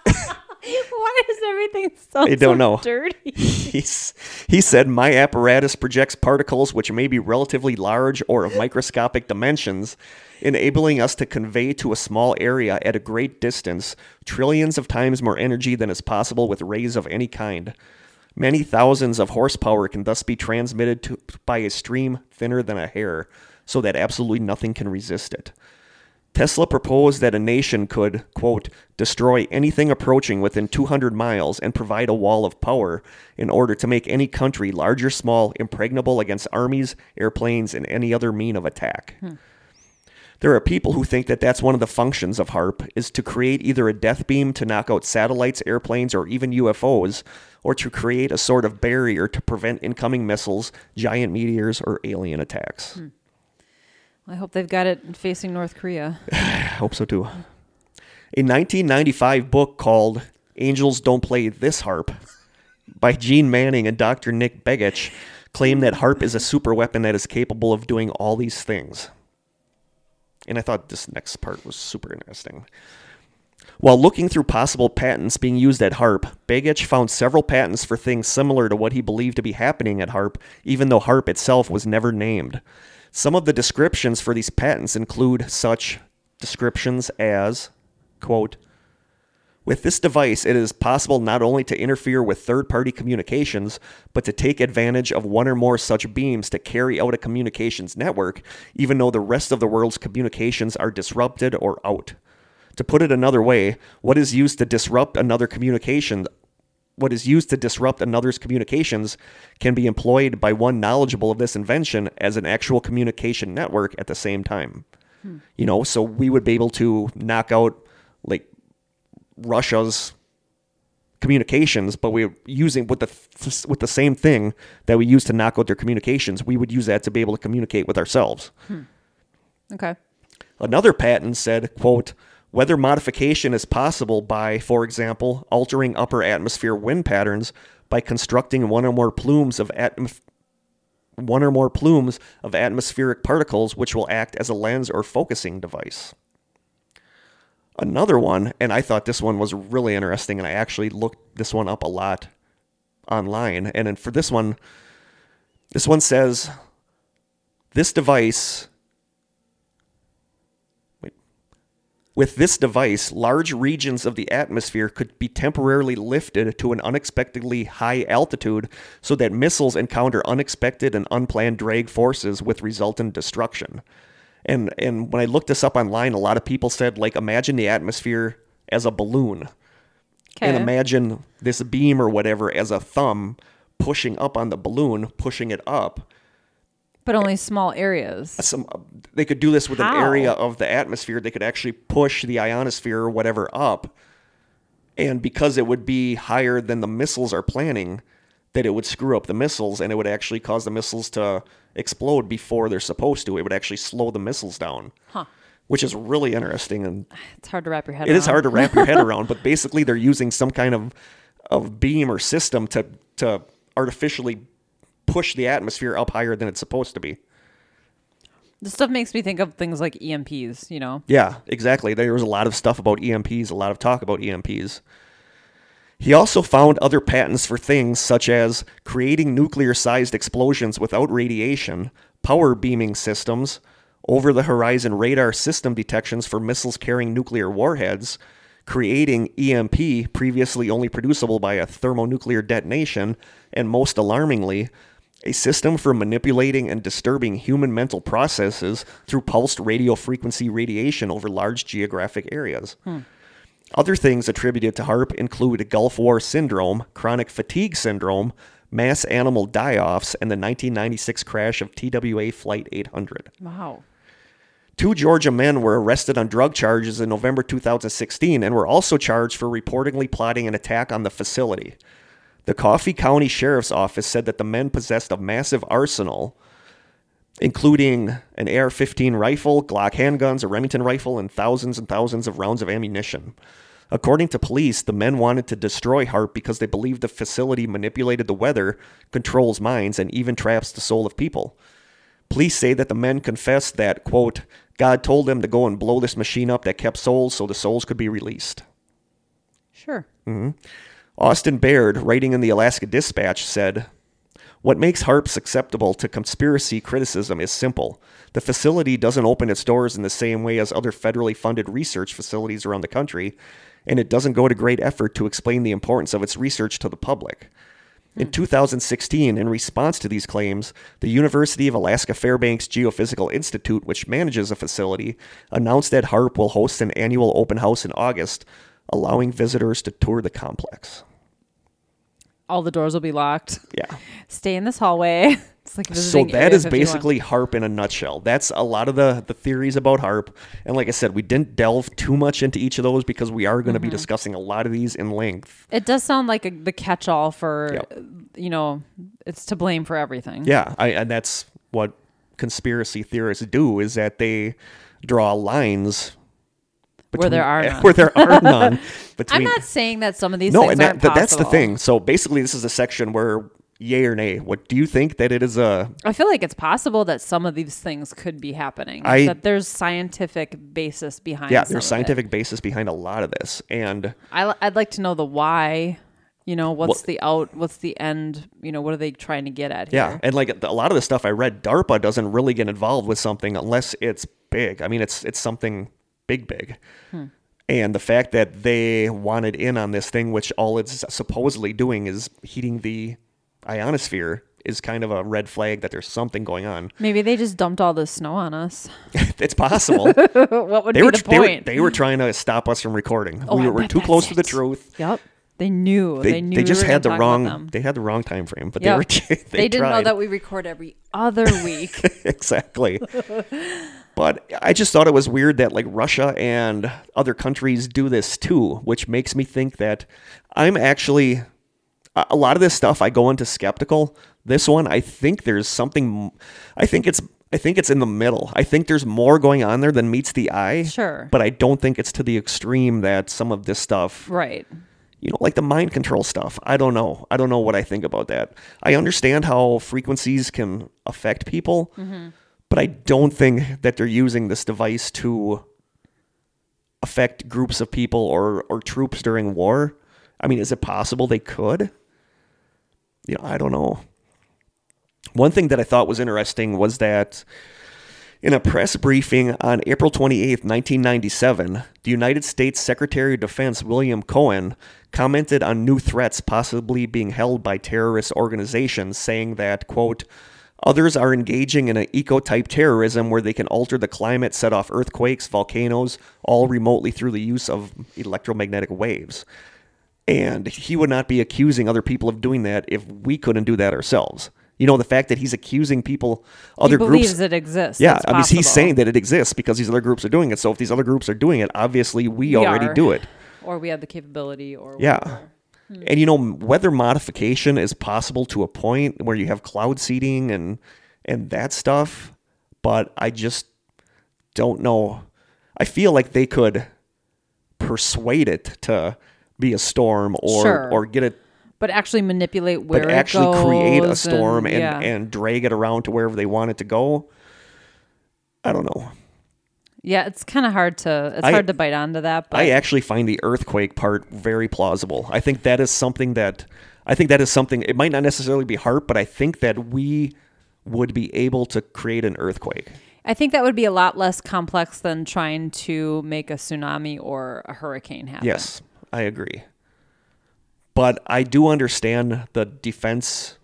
[0.89, 2.79] Why is everything so, I don't so know.
[2.81, 3.31] dirty?
[3.35, 4.13] He's,
[4.47, 9.97] he said, My apparatus projects particles which may be relatively large or of microscopic dimensions,
[10.41, 13.95] enabling us to convey to a small area at a great distance
[14.25, 17.73] trillions of times more energy than is possible with rays of any kind.
[18.35, 22.87] Many thousands of horsepower can thus be transmitted to, by a stream thinner than a
[22.87, 23.27] hair,
[23.65, 25.51] so that absolutely nothing can resist it.
[26.37, 32.09] Tesla proposed that a nation could, quote, destroy anything approaching within 200 miles and provide
[32.09, 33.01] a wall of power
[33.37, 38.13] in order to make any country, large or small, impregnable against armies, airplanes, and any
[38.13, 39.15] other mean of attack.
[39.19, 39.33] Hmm.
[40.39, 43.23] There are people who think that that's one of the functions of HAARP is to
[43.23, 47.23] create either a death beam to knock out satellites, airplanes, or even UFOs,
[47.63, 52.39] or to create a sort of barrier to prevent incoming missiles, giant meteors, or alien
[52.39, 52.93] attacks.
[52.93, 53.07] Hmm.
[54.29, 56.19] I hope they've got it facing North Korea.
[56.31, 57.23] I hope so too.
[58.35, 60.21] A 1995 book called
[60.57, 62.13] Angels Don't Play This HAARP
[62.99, 64.33] by Jeane Manning and Dr.
[64.33, 65.13] Nick Begich
[65.53, 69.09] claim that HAARP is a super weapon that is capable of doing all these things.
[70.45, 72.65] And I thought this next part was super interesting.
[73.79, 78.27] While looking through possible patents being used at HAARP, Begich found several patents for things
[78.27, 81.87] similar to what he believed to be happening at HAARP, even though HAARP itself was
[81.87, 82.61] never named.
[83.17, 85.99] Some of the descriptions for these patents include such
[86.39, 87.71] descriptions as,
[88.21, 88.57] quote,
[89.65, 93.79] with this device, it is possible not only to interfere with third party communications,
[94.13, 97.97] but to take advantage of one or more such beams to carry out a communications
[97.97, 98.43] network,
[98.75, 102.13] even though the rest of the world's communications are disrupted or out.
[102.75, 106.27] To put it another way, what is used to disrupt another communication
[106.97, 109.17] what is used to disrupt another's communications
[109.59, 114.07] can be employed by one knowledgeable of this invention as an actual communication network at
[114.07, 114.83] the same time.
[115.57, 117.77] You know, so we would be able to knock out
[118.23, 118.47] like
[119.37, 120.13] Russia's
[121.19, 124.53] communications, but we're using with the with the same thing
[124.85, 126.45] that we use to knock out their communications.
[126.45, 128.51] We would use that to be able to communicate with ourselves.
[128.67, 128.83] Hmm.
[129.73, 129.95] Okay.
[130.59, 132.13] Another patent said, quote,
[132.51, 137.53] weather modification is possible by, for example, altering upper atmosphere wind patterns
[137.89, 140.21] by constructing one or more plumes of atmos-
[141.15, 145.59] one or more plumes of atmospheric particles which will act as a lens or focusing
[145.59, 146.13] device.
[147.79, 151.53] Another one, and I thought this one was really interesting, and I actually looked this
[151.53, 152.27] one up a lot
[153.09, 153.67] online.
[153.67, 154.57] And for this one,
[155.73, 156.49] this one says
[157.73, 158.67] this device
[162.17, 167.65] With this device, large regions of the atmosphere could be temporarily lifted to an unexpectedly
[167.65, 168.69] high altitude
[169.03, 173.83] so that missiles encounter unexpected and unplanned drag forces with resultant destruction.
[174.43, 177.55] And and when I looked this up online, a lot of people said like imagine
[177.55, 178.37] the atmosphere
[178.69, 179.49] as a balloon
[180.37, 180.47] Okay.
[180.47, 183.37] and imagine this beam or whatever as a thumb
[183.77, 186.11] pushing up on the balloon, pushing it up.
[187.07, 188.31] But only small areas.
[188.31, 188.67] Some
[189.13, 191.19] they could do this with an area of the atmosphere.
[191.19, 193.95] They could actually push the ionosphere or whatever up,
[194.97, 198.01] and because it would be higher than the missiles are planning,
[198.53, 201.43] that it would screw up the missiles and it would actually cause the missiles to
[201.75, 203.37] explode before they're supposed to.
[203.37, 205.25] It would actually slow the missiles down, Huh.
[205.67, 207.05] which is really interesting and
[207.37, 208.17] It's hard to wrap your head it around.
[208.17, 210.93] is hard to wrap your head around, but basically they're using some kind of
[211.49, 212.85] of beam or system to
[213.17, 213.41] to
[213.77, 214.39] artificially
[215.07, 217.17] push the atmosphere up higher than it's supposed to be.
[218.61, 221.03] This stuff makes me think of things like EMPs, you know?
[221.07, 221.93] Yeah, exactly.
[221.93, 224.81] There was a lot of stuff about EMPs, a lot of talk about EMPs.
[225.99, 231.91] He also found other patents for things such as creating nuclear sized explosions without radiation,
[232.21, 233.59] power beaming systems,
[234.07, 238.17] over the horizon radar system detections for missiles carrying nuclear warheads,
[238.65, 243.15] creating EMP, previously only producible by a thermonuclear detonation,
[243.53, 244.69] and most alarmingly,
[245.23, 251.27] a system for manipulating and disturbing human mental processes through pulsed radio frequency radiation over
[251.27, 252.75] large geographic areas.
[252.83, 252.99] Hmm.
[253.75, 258.31] Other things attributed to HAARP include Gulf War syndrome, chronic fatigue syndrome,
[258.71, 263.31] mass animal die offs, and the 1996 crash of TWA Flight 800.
[263.41, 263.83] Wow.
[264.77, 269.35] Two Georgia men were arrested on drug charges in November 2016 and were also charged
[269.35, 271.75] for reportedly plotting an attack on the facility.
[272.47, 276.37] The Coffee County Sheriff's Office said that the men possessed a massive arsenal,
[277.41, 282.39] including an AR 15 rifle, Glock handguns, a Remington rifle, and thousands and thousands of
[282.39, 283.33] rounds of ammunition.
[283.91, 288.27] According to police, the men wanted to destroy HAARP because they believed the facility manipulated
[288.27, 288.79] the weather,
[289.11, 291.57] controls minds, and even traps the soul of people.
[292.29, 294.43] Police say that the men confessed that, quote,
[294.77, 297.53] God told them to go and blow this machine up that kept souls so the
[297.53, 298.63] souls could be released.
[299.73, 300.07] Sure.
[300.25, 300.51] Mm-hmm.
[301.19, 303.87] Austin Baird, writing in the Alaska Dispatch, said,
[304.61, 307.99] What makes HAARP susceptible to conspiracy criticism is simple.
[308.33, 312.13] The facility doesn't open its doors in the same way as other federally funded research
[312.13, 313.35] facilities around the country,
[313.87, 316.89] and it doesn't go to great effort to explain the importance of its research to
[316.89, 317.49] the public.
[318.15, 318.31] In hmm.
[318.31, 324.49] 2016, in response to these claims, the University of Alaska Fairbanks Geophysical Institute, which manages
[324.49, 325.17] the facility,
[325.51, 328.45] announced that HAARP will host an annual open house in August,
[328.91, 331.03] allowing visitors to tour the complex.
[332.49, 333.59] All the doors will be locked.
[333.77, 333.93] Yeah.
[334.29, 335.35] Stay in this hallway.
[335.67, 336.69] It's like So that is 51.
[336.69, 338.21] basically HAARP in a nutshell.
[338.21, 340.29] That's a lot of the, the theories about HAARP.
[340.63, 343.45] And like I said, we didn't delve too much into each of those because we
[343.45, 343.87] are going to Mm-hmm.
[343.87, 345.67] be discussing a lot of these in length.
[345.69, 347.99] It does sound like a, the catch-all for, Yep.
[348.37, 348.81] you know,
[349.25, 350.45] it's to blame for everything.
[350.45, 351.91] Yeah, I, and that's what
[352.37, 354.55] conspiracy theorists do is that they
[355.05, 356.13] draw lines
[357.15, 357.81] Where there are none.
[357.83, 358.79] where there are none
[359.15, 361.77] between I'm not saying that some of these no, things and that, that's the thing.
[361.77, 363.49] So basically, this is a section where
[363.79, 364.39] yay or nay.
[364.39, 365.91] What do you think that it is a?
[366.05, 369.05] I feel like it's possible that some of these things could be happening.
[369.05, 371.51] I- that there's scientific basis behind.
[371.51, 375.13] Yeah, there's scientific basis behind a lot of this, and I, would like to know
[375.13, 375.99] the why.
[376.45, 377.55] You know, what's Well- the out?
[377.55, 378.49] What's the end?
[378.61, 380.95] You know, what are they trying to get at yeah, and like a lot of
[380.95, 384.81] the stuff I read, DARPA doesn't really get involved with something unless it's big.
[384.81, 385.89] I mean, it's it's something
[386.27, 386.77] big, big.
[387.11, 387.25] Hmm.
[387.69, 392.07] And the fact that they wanted in on this thing, which all it's supposedly doing
[392.07, 393.17] is heating the
[393.67, 396.91] ionosphere, is kind of a red flag that there's something going on.
[396.99, 398.87] Maybe they just dumped all the snow on us.
[399.13, 400.05] it's possible.
[400.33, 401.65] what would they be were the they were point?
[401.65, 403.43] they were trying to stop us from recording.
[403.47, 404.93] Oh, we I were too close to the truth.
[404.97, 405.19] Yep.
[405.57, 406.21] They knew.
[406.21, 406.55] They, They, knew.
[406.55, 408.45] they we just were had the gonna talk about wrong they had the wrong time
[408.45, 408.91] frame, but Yep.
[408.93, 411.99] they were they, They didn't know that we record every other week.
[412.25, 412.99] exactly.
[414.17, 418.35] But I just thought it was weird that like Russia and other countries do this
[418.35, 420.05] too, which makes me think that
[420.55, 421.43] I'm actually
[422.15, 424.17] a lot of this stuff I go into skeptical.
[424.43, 426.31] This one, I think there's something.
[426.75, 427.21] I think it's.
[427.53, 428.51] I think it's in the middle.
[428.55, 430.83] I think there's more going on there than meets the eye.
[430.83, 431.29] Sure.
[431.31, 434.65] But I don't think it's to the extreme that some of this stuff right.
[435.21, 436.57] you know, like the mind control stuff.
[436.63, 437.27] I don't know.
[437.29, 438.53] I don't know what I think about that.
[438.81, 442.29] I understand how frequencies can affect people, mm-hmm.
[442.69, 445.63] But I don't think that they're using this device to
[447.01, 449.97] affect groups of people or, or troops during war.
[450.41, 451.91] I mean, is it possible they could?
[453.27, 454.01] You know, I don't know.
[455.33, 457.43] One thing that I thought was interesting was that
[458.41, 464.21] in a press briefing on April 28, 1997, the United States Secretary of Defense William
[464.21, 464.75] Cohen
[465.11, 470.23] commented on new threats possibly being held by terrorist organizations, saying that, quote,
[470.83, 474.71] Others are engaging in an eco type terrorism where they can alter the climate, set
[474.73, 479.43] off earthquakes, volcanoes, all remotely through the use of electromagnetic waves.
[480.27, 483.75] And he would not be accusing other people of doing that if we couldn't do
[483.77, 484.51] that ourselves.
[484.77, 486.45] You know, the fact that he's accusing people,
[486.77, 487.39] other he believes groups.
[487.39, 487.99] it exists.
[487.99, 490.59] Yeah, I mean, he's saying that it exists because these other groups are doing it.
[490.59, 492.93] So if these other groups are doing it, obviously we, We already are.
[492.93, 493.23] do it.
[493.63, 495.15] or we have the capability, or Yeah.
[495.17, 495.51] whatever.
[495.89, 500.51] And you know, weather modification is possible to a point where you have cloud seeding
[500.51, 500.79] and
[501.25, 502.33] and that stuff,
[502.81, 503.67] but I just
[504.53, 505.23] don't know.
[505.77, 506.85] I feel like they could
[507.79, 509.17] persuade it to
[509.59, 510.91] be a storm or Sure.
[510.91, 511.39] or get it
[511.79, 514.99] But actually manipulate where but actually create a storm and, yeah.
[514.99, 517.29] and drag it around to wherever they want it to go.
[518.63, 519.11] I don't know.
[520.07, 522.49] Yeah, it's kind of hard to it's I- hard to bite onto that.
[522.49, 525.27] But I actually find the earthquake part very plausible.
[525.29, 526.65] I think that is something that
[527.05, 529.87] I think that is something it might not necessarily be HAARP, but I think that
[529.87, 530.33] we
[530.85, 532.89] would be able to create an earthquake.
[533.25, 537.19] I think that would be a lot less complex than trying to make a tsunami
[537.21, 538.47] or a hurricane happen.
[538.47, 538.81] Yes,
[539.11, 539.63] I agree.
[540.93, 543.56] But I do understand the defense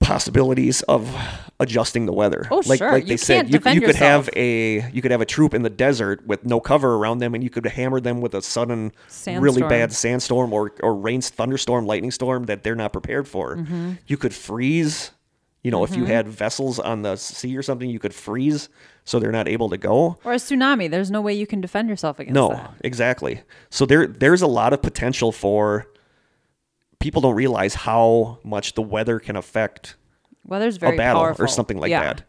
[0.00, 1.14] possibilities of
[1.58, 2.46] adjusting the weather.
[2.50, 2.92] Oh, like, sure.
[2.92, 5.54] Like You they said, can't you, you could have a you could have a troop
[5.54, 8.42] in the desert with no cover around them, and you could hammer them with a
[8.42, 8.92] sudden,
[9.26, 13.56] really bad sandstorm or or rain, thunderstorm, lightning storm that they're not prepared for.
[13.56, 13.92] Mm-hmm.
[14.06, 15.10] You could freeze.
[15.62, 18.68] You know, if you had vessels on the sea or something, you could freeze
[19.04, 20.16] so they're not able to go.
[20.22, 20.88] Or a tsunami.
[20.88, 22.74] There's no way you can defend yourself against No, that.
[22.84, 23.40] exactly.
[23.70, 25.88] So there there's a lot of potential for
[27.06, 29.94] people don't realize how much the weather can affect
[30.44, 31.44] Weather's very a battle powerful.
[31.44, 32.02] or something like Yeah.
[32.02, 32.22] that.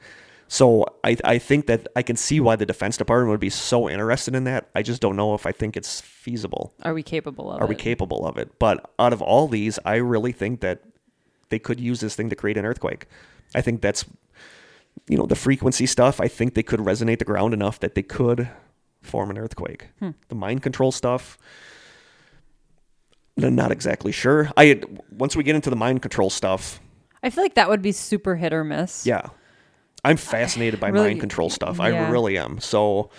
[0.48, 3.90] So I I think that I can see why the defense department would be so
[3.90, 4.70] interested in that.
[4.76, 6.74] I just don't know if I think it's feasible.
[6.84, 7.62] Are we capable of it?
[7.64, 7.70] Are it?
[7.70, 8.60] we capable of it?
[8.60, 10.78] But out of all these, I really think that
[11.50, 13.08] they could use this thing to create an earthquake.
[13.56, 14.06] I think that's
[15.10, 18.04] you know, the frequency stuff, I think they could resonate the ground enough that they
[18.04, 18.50] could
[19.02, 19.88] form an earthquake.
[20.00, 20.12] Hmm.
[20.30, 21.38] The mind control stuff,
[23.38, 24.50] not exactly sure.
[24.58, 24.82] I
[25.12, 26.80] once we get into the mind control stuff,
[27.24, 29.06] I feel like that would be super hit or miss.
[29.06, 29.30] yeah.
[30.04, 31.80] I'm fascinated by Really- mind control stuff.
[31.80, 32.60] I really am.
[32.60, 33.10] So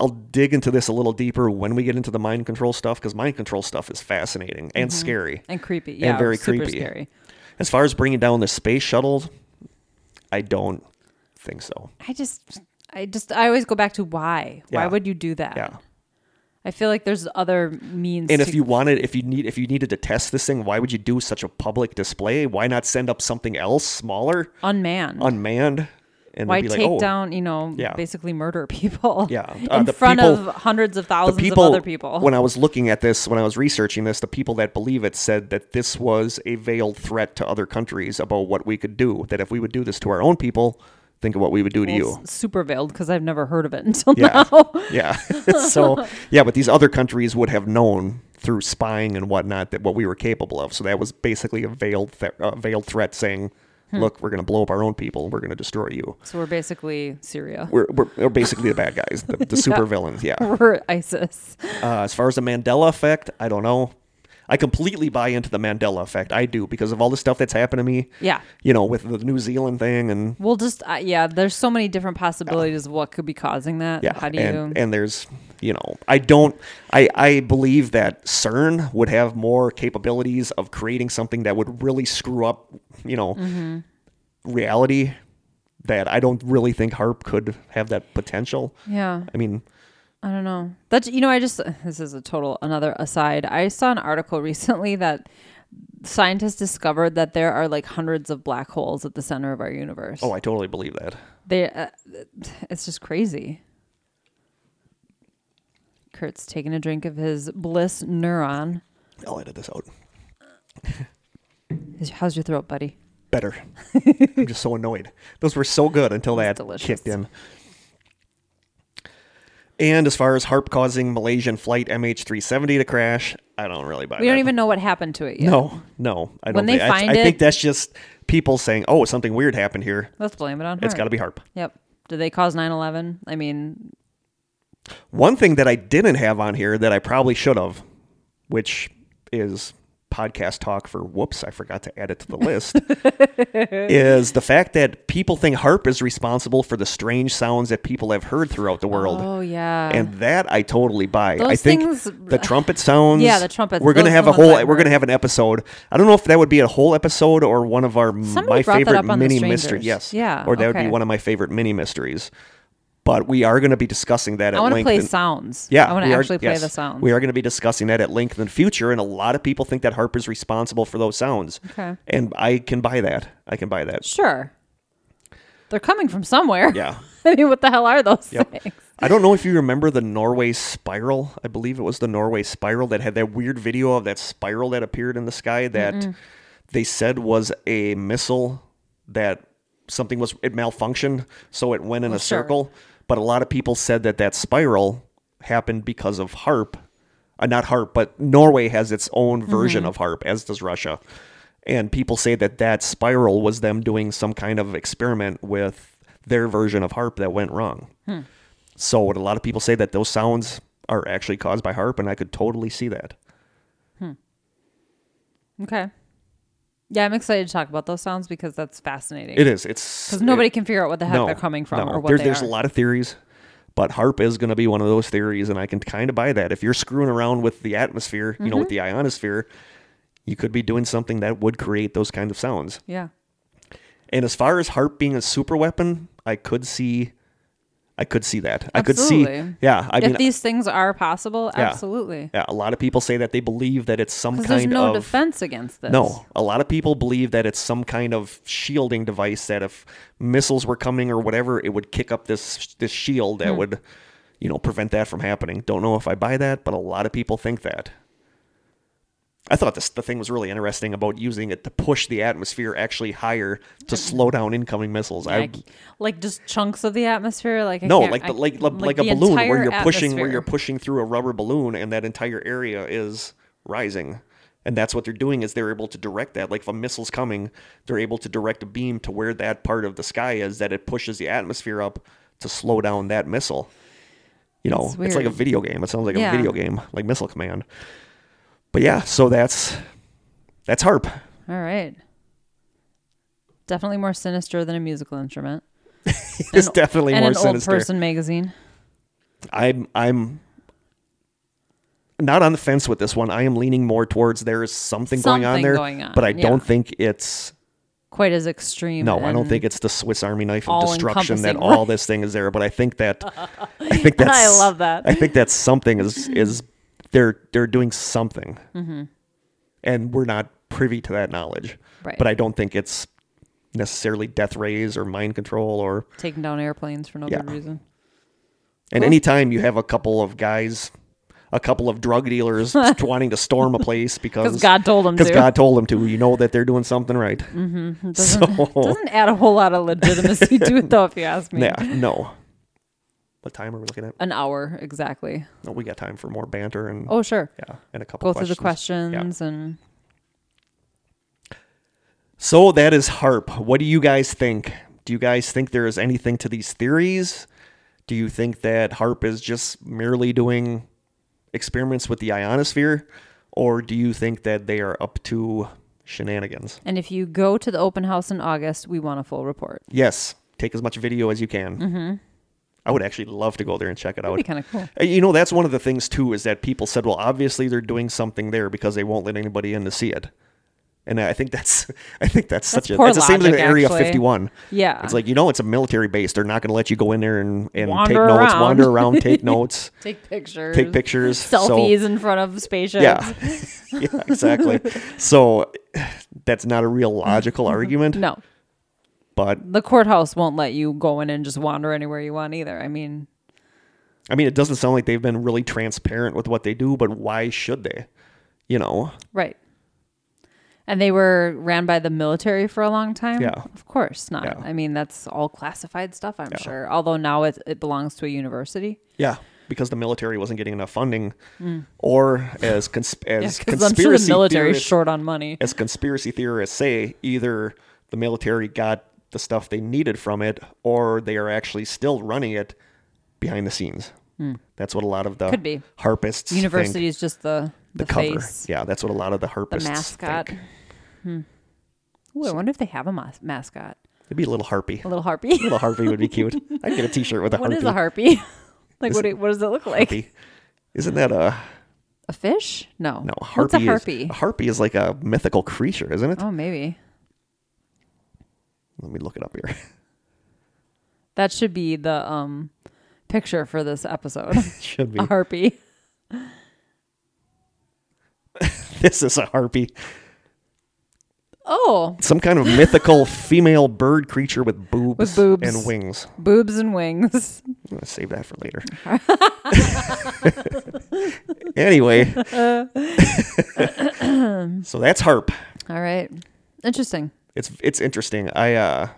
[0.00, 2.98] I'll dig into this a little deeper when we get into the mind control stuff
[2.98, 4.98] because mind control stuff is fascinating and mm-hmm.
[4.98, 5.42] scary.
[5.48, 5.92] And creepy.
[5.92, 6.10] Yeah.
[6.10, 6.78] And very super creepy.
[6.78, 7.08] scary.
[7.58, 9.24] As far as bringing down the space shuttle,
[10.32, 10.82] I don't
[11.36, 11.90] think so.
[12.08, 12.60] I just,
[12.92, 14.62] I just, I always go back to why.
[14.70, 15.56] Why would you do that?
[15.56, 15.76] Yeah.
[16.64, 18.30] I feel like there's other means.
[18.30, 20.64] And to, if you wanted, if you need, if you needed to test this thing,
[20.64, 22.46] why would you do such a public display?
[22.46, 25.88] Why not send up something else smaller, unmanned, unmanned,
[26.34, 27.94] and why be like, take oh, down, you know, Yeah.
[27.94, 29.26] basically murder people?
[29.30, 29.54] Yeah.
[29.56, 32.20] in Uh, the front people- of hundreds of thousands people, of other people.
[32.20, 35.02] When I was looking at this, when I was researching this, the people that believe
[35.02, 38.98] it said that this was a veiled threat to other countries about what we could
[38.98, 39.24] do.
[39.30, 40.78] That if we would do this to our own people,
[41.20, 42.18] think of what we would do to Well, you.
[42.22, 44.44] it's super veiled because I've never heard of it until Yeah.
[44.50, 44.70] now.
[44.90, 45.12] yeah.
[45.68, 49.94] so yeah, but these other countries would have known through spying and whatnot that what
[49.94, 50.72] we were capable of.
[50.72, 53.50] So that was basically a veiled th- uh, veiled threat saying,
[53.90, 53.98] Hmm.
[53.98, 55.28] "Look, we're going to blow up our own people.
[55.30, 56.16] We're going to destroy you.
[56.22, 57.68] So we're basically Syria.
[57.72, 60.36] We're we're, we're basically the bad guys, the, the super villains." Yeah.
[60.40, 61.56] We're ISIS.
[61.82, 63.90] Uh, as far as the Mandela effect, I don't know.
[64.52, 66.32] I completely buy into the Mandela effect.
[66.32, 68.08] I do because of all the stuff that's happened to me.
[68.20, 68.40] Yeah.
[68.62, 71.86] You know, with the New Zealand thing and We'll just, uh, yeah, there's so many
[71.88, 74.02] different possibilities of what could be causing that.
[74.02, 75.26] yeah, How do you, and and there's
[75.62, 76.54] you know, I don't,
[76.92, 82.04] I I believe that CERN would have more capabilities of creating something that would really
[82.04, 82.66] screw up,
[83.04, 83.78] you know, Mm-hmm.
[84.44, 85.12] reality.
[85.84, 88.74] That I don't really think HAARP could have that potential.
[88.86, 89.62] yeah, I mean,
[90.22, 90.74] I don't know.
[90.90, 93.44] That's, you know, I just, this is a total, another aside.
[93.46, 95.28] I saw an article recently that
[96.02, 99.70] scientists discovered that there are like hundreds of black holes at the center of our
[99.70, 100.20] universe.
[100.22, 101.14] oh, I totally believe that.
[101.46, 101.88] They, uh,
[102.70, 103.62] it's just crazy.
[106.12, 108.82] Kurt's taking a drink of his bliss neuron.
[109.26, 109.86] I'll edit this out.
[111.98, 112.96] Is- How's your throat, buddy?
[113.30, 113.54] better.
[114.36, 115.12] I'm just so annoyed.
[115.38, 117.28] Those were so good until that kicked in.
[119.80, 124.18] And as far as HAARP causing Malaysian flight MH370 to crash, I don't really buy
[124.20, 124.32] We that.
[124.32, 125.50] don't even know what happened to it yet.
[125.50, 126.56] No, no, I don't.
[126.56, 129.84] When they think, I- find I, think that's just people saying, "Oh, something weird happened
[129.84, 130.78] here." Let's blame it on.
[130.82, 131.38] It's got to be HAARP.
[131.54, 131.78] Yep.
[132.08, 133.18] Did they cause 9/11?
[133.26, 133.92] I mean,
[135.10, 137.82] One thing that I didn't have on here that I probably should have,
[138.48, 138.90] which
[139.32, 139.72] is
[140.10, 142.76] podcast talk for whoops, I forgot to add it to the list,
[143.54, 148.12] is the fact that people think HAARP is responsible for the strange sounds that people
[148.12, 149.18] have heard throughout the world.
[149.20, 149.90] oh yeah.
[149.94, 151.38] And that I totally buy.
[151.40, 153.22] I think things- the trumpet sounds.
[153.22, 154.64] Yeah, the trumpets, We're gonna have a whole.
[154.66, 155.62] We're gonna have an episode.
[155.90, 158.48] I don't know if that would be a whole episode or one of our Somebody
[158.48, 159.84] my favorite up on the mini mysteries.
[159.84, 160.12] Yes.
[160.12, 162.30] Yeah, Or that would be one of my favorite mini mysteries.
[163.10, 165.66] But we are going to be discussing that at I want to play in- sounds.
[165.68, 167.02] yeah, I want to are- actually play yes, the sounds.
[167.02, 169.34] We are going to be discussing that at length in the future, and a lot
[169.34, 171.58] of people think that HAARP is responsible for those sounds.
[171.72, 171.96] Okay.
[172.06, 173.26] And I can buy that.
[173.48, 174.04] I can buy that.
[174.04, 174.52] Sure.
[175.70, 176.70] They're coming from somewhere.
[176.74, 176.98] Yeah.
[177.24, 178.50] I mean, what the hell are those Yep.
[178.62, 178.74] things?
[179.00, 181.32] I don't know if you remember the Norway spiral.
[181.42, 184.70] I believe it was the Norway spiral that had that weird video of that spiral
[184.70, 186.14] that appeared in the sky that
[186.70, 188.62] they said was a missile
[189.08, 189.42] that
[189.88, 192.38] something was it malfunctioned, so it went in Well, a sure.
[192.42, 192.70] circle.
[193.10, 195.04] But a lot of people said that that spiral
[195.42, 196.76] happened because of HAARP.
[197.40, 199.50] Uh, not HAARP, but Norway has its own mm-hmm.
[199.50, 201.00] version of HAARP, as does Russia.
[201.66, 206.46] And people say that that spiral was them doing some kind of experiment with their
[206.46, 207.88] version of HAARP that went wrong.
[208.06, 208.20] Hmm.
[208.76, 211.98] So what a lot of people say that those sounds are actually caused by HAARP,
[211.98, 213.14] and I could totally see that.
[213.98, 214.12] Hmm.
[215.64, 215.90] Okay.
[216.90, 219.38] Yeah, I'm excited to talk about those sounds because that's fascinating.
[219.38, 219.64] It is.
[219.64, 221.92] It's because nobody can figure out what the heck no, they're coming from no.
[221.94, 222.46] or what there's they there's are.
[222.46, 223.14] a lot of theories,
[223.76, 226.16] but HAARP is going to be one of those theories, and I can kind of
[226.16, 226.50] buy that.
[226.50, 228.74] If you're screwing around with the atmosphere, you know, with Mm-hmm.
[228.74, 229.48] the ionosphere,
[230.26, 232.80] you could be doing something that would create those kind of sounds.
[232.86, 233.08] yeah.
[234.12, 237.12] And as far as HAARP being a super weapon, I could see,
[238.00, 238.70] I could see that.
[238.74, 239.22] I could see,
[239.60, 239.86] yeah.
[239.90, 241.68] I if mean, these things are possible, Yeah.
[241.68, 242.30] absolutely.
[242.32, 244.88] yeah, a lot of people say that they believe that it's some kind there's no
[244.88, 245.92] of defense against this.
[245.92, 249.84] No, a lot of people believe that it's some kind of shielding device that if
[250.18, 253.48] missiles were coming or whatever, it would kick up this this shield Hmm.
[253.48, 253.80] that would,
[254.40, 255.62] you know, prevent that from happening.
[255.66, 257.90] Don't know if I buy that, but a lot of people think that.
[259.52, 262.74] I thought this the thing was really interesting about using it to push the atmosphere
[262.78, 265.26] actually higher to slow down incoming missiles.
[265.26, 265.56] I Like,
[265.98, 267.64] like just chunks of the atmosphere.
[267.64, 270.30] Like I no, like the, I- like like, like a balloon where you're pushing where
[270.30, 273.34] you're pushing through a rubber balloon and that entire area is
[273.64, 274.20] rising.
[274.64, 276.50] And that's what they're doing is they're able to direct that.
[276.50, 277.50] Like if a missile's coming,
[277.86, 280.72] they're able to direct a beam to where that part of the sky is that
[280.72, 282.06] it pushes the atmosphere up
[282.40, 283.68] to slow down that missile.
[284.62, 285.82] You know, It's it's like a video game.
[285.82, 286.32] It sounds like Yeah.
[286.32, 287.64] a video game, like Missile Command.
[288.72, 289.76] But yeah, so that's
[290.66, 291.06] that's HAARP.
[291.48, 291.94] All right.
[293.66, 295.62] Definitely more sinister than a musical instrument.
[296.52, 297.70] It's And- definitely and more an sinister.
[297.72, 298.52] old person magazine.
[299.52, 300.40] I'm I'm
[302.20, 303.30] not on the fence with this one.
[303.30, 306.30] I am leaning more towards there is something, going on there, going on, but I
[306.30, 306.42] yeah.
[306.48, 307.52] don't think it's
[308.10, 309.04] Quite as extreme.
[309.04, 309.22] no.
[309.24, 312.32] I don't think it's the Swiss Army knife of destruction that all this thing is
[312.32, 312.50] there.
[312.50, 313.22] But I think that
[313.80, 315.04] I think that's I love that.
[315.06, 316.62] I think that something is is
[317.12, 318.58] they're they're doing something,
[319.84, 321.72] and we're not privy to that knowledge.
[321.72, 322.08] Mm-hmm.
[322.08, 322.18] Right.
[322.18, 323.06] But I don't think it's
[323.74, 327.38] necessarily death rays or mind control or taking down airplanes for no Yeah.
[327.42, 327.80] good reason.
[328.92, 330.90] And anytime you have a couple of guys,
[331.52, 335.28] a couple of drug dealers wanting to storm a place because God told them because
[335.28, 335.34] to.
[335.34, 337.38] God told them to, you know that they're doing something right.
[337.54, 338.40] doesn't, So
[338.82, 341.62] doesn't add a whole lot of legitimacy to it, though, if you ask me.
[341.62, 342.30] yeah, no.
[343.42, 344.14] What time are we looking at?
[344.20, 345.46] An hour exactly.
[345.64, 347.50] No, we got time for more banter and Oh, sure.
[347.58, 349.10] yeah, and a couple Go through the questions.
[349.14, 349.78] questions and
[352.36, 353.58] So that is HAARP.
[353.58, 354.72] What do you guys think?
[355.04, 357.46] Do you guys think there is anything to these theories?
[358.06, 360.86] Do you think that HAARP is just merely doing
[361.52, 363.08] experiments with the ionosphere,
[363.52, 365.68] or do you think that they are up to
[366.04, 366.80] shenanigans?
[366.84, 369.80] and if you go to the open house in August, we want a full report.
[369.90, 371.76] Yes, take as much video as you can.
[371.78, 372.14] Mm-hmm.
[372.86, 374.36] I would actually love to go there and check it That'd out.
[374.36, 374.88] be kind of cool.
[375.00, 377.68] Uh, You know, that's one of the things too is that people said, well, obviously
[377.68, 380.28] they're doing something there because they won't let anybody in to see it.
[381.06, 383.88] And I think that's, I think that's, such a, it's the same thing with Area
[383.88, 384.50] 51.
[384.70, 385.02] Yeah.
[385.02, 386.32] It's like, you know, it's a military base.
[386.34, 388.88] They're not going to let you go in there and, and take Wander notes, wander
[388.88, 391.38] around, take notes, take pictures, take pictures.
[391.38, 393.02] So- selfies in front of spaceships.
[393.02, 393.98] yeah.
[393.98, 394.80] yeah, exactly.
[395.18, 395.72] So
[396.44, 398.38] that's not a real logical argument, No,
[399.36, 402.80] but the courthouse won't let you go in and just wander anywhere you want either.
[402.80, 403.26] I mean,
[404.28, 407.10] I mean, it doesn't sound like they've been really transparent with what they do, but
[407.10, 408.06] why should they?
[408.68, 409.56] You know, right.
[410.86, 413.40] And they were ran by the military for a long time.
[413.40, 413.62] Yeah.
[413.74, 414.44] Of course not.
[414.44, 414.54] Yeah.
[414.64, 416.58] I mean, that's all classified stuff, I'm Yeah.
[416.58, 416.92] sure.
[416.92, 418.98] Although now it, it belongs to a university.
[419.16, 419.36] yeah,
[419.68, 421.32] because the military wasn't getting enough funding,
[421.98, 423.24] or as cons- Mm.
[423.28, 425.56] Yeah, as because I'm sure the military short on money.
[425.60, 427.74] as conspiracy theorists say, either
[428.10, 432.52] the military got the stuff they needed from it, or they are actually still running
[432.52, 432.74] it
[433.40, 434.12] behind the scenes.
[434.76, 435.50] That's what a lot of the Hmm.
[435.50, 435.82] Could be.
[435.96, 437.08] harpists University think.
[437.10, 439.52] is just the, The, the, cover, face, yeah, that's what a lot of the the
[439.52, 440.48] harpists mascot.
[440.48, 440.60] think.
[441.22, 441.40] Hmm.
[442.38, 443.98] Ooh, I wonder if they have a mas- mascot.
[444.26, 445.02] It'd be a little harpy.
[445.04, 445.50] A little harpy.
[445.52, 446.54] A little harpy would be cute.
[446.82, 447.76] I'd get a T-shirt with a What harpy.
[447.76, 448.42] is a harpy?
[449.00, 450.08] like, Is what, it- what does it look like?
[450.08, 450.28] Harpy.
[450.94, 451.54] Isn't that a
[452.28, 452.88] A fish?
[452.98, 453.20] No.
[453.24, 453.34] no?
[453.38, 453.76] What's Harpy.
[453.82, 454.22] Is, harpy?
[454.24, 456.38] a harpy is like a mythical creature, isn't it?
[456.42, 456.96] Oh, maybe.
[459.00, 459.74] Let me look it up here.
[461.36, 462.68] That should be the um
[463.28, 464.54] picture for this episode.
[464.80, 465.20] Should be.
[465.20, 465.78] a harpy.
[469.00, 469.88] This is a harpy.
[471.64, 475.74] Oh, Some kind of mythical female bird creature with boobs, With boobs.
[475.76, 476.26] and wings.
[476.36, 477.62] boobs and wings.
[477.66, 478.82] I'm gonna save that for later.
[481.76, 482.24] anyway,
[484.82, 485.50] so that's HAARP.
[485.88, 486.30] All right.
[486.82, 487.30] Interesting.
[487.54, 488.50] It's it's interesting.
[488.54, 489.08] I uh,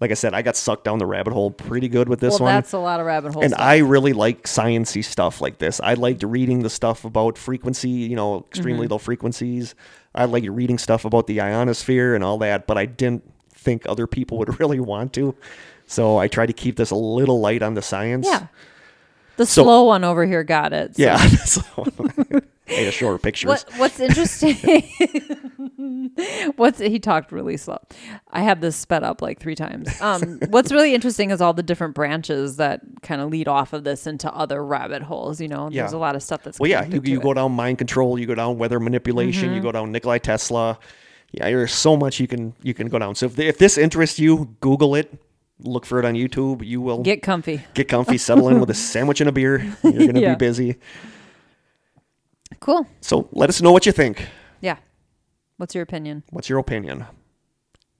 [0.00, 2.40] like I said, I got sucked down the rabbit hole pretty good with this well,
[2.48, 2.54] one.
[2.54, 3.44] that's a lot of rabbit holes.
[3.44, 5.80] and I really like sciency stuff like this.
[5.80, 9.74] I liked reading the stuff about frequency, you know, extremely low frequencies.
[10.14, 14.06] I like reading stuff about the ionosphere and all that, but I didn't think other
[14.06, 15.34] people would really want to.
[15.86, 18.26] So I tried to keep this a little light on the science.
[18.26, 18.48] yeah.
[19.36, 20.96] The So- slow one over here got it.
[20.96, 21.16] so- Yeah.
[22.68, 23.48] So, Hey, shorter pictures.
[23.48, 24.56] What What's interesting?
[26.56, 27.78] what's he talked really slow.
[28.30, 29.88] I have this sped up like three times.
[30.00, 33.84] Um, what's really interesting is all the different branches that kind of lead off of
[33.84, 35.40] this into other rabbit holes.
[35.40, 37.78] You know, there's a lot of stuff that's Well, yeah, you, you go down mind
[37.78, 39.56] control, you go down weather manipulation, Mm-hmm.
[39.56, 40.78] you go down Nikolai Tesla.
[41.32, 43.14] Yeah, there's so much you can you can go down.
[43.14, 45.12] So if, if this interests you, Google it,
[45.60, 46.64] look for it on YouTube.
[46.66, 47.62] You will get comfy.
[47.74, 49.58] get comfy, settle in with a sandwich and a beer.
[49.82, 50.34] You're gonna Yeah.
[50.34, 50.76] be busy.
[52.60, 52.86] Cool.
[53.00, 54.28] So let us know what you think.
[54.60, 54.76] Yeah.
[55.56, 56.22] What's your opinion?
[56.30, 57.06] What's your opinion?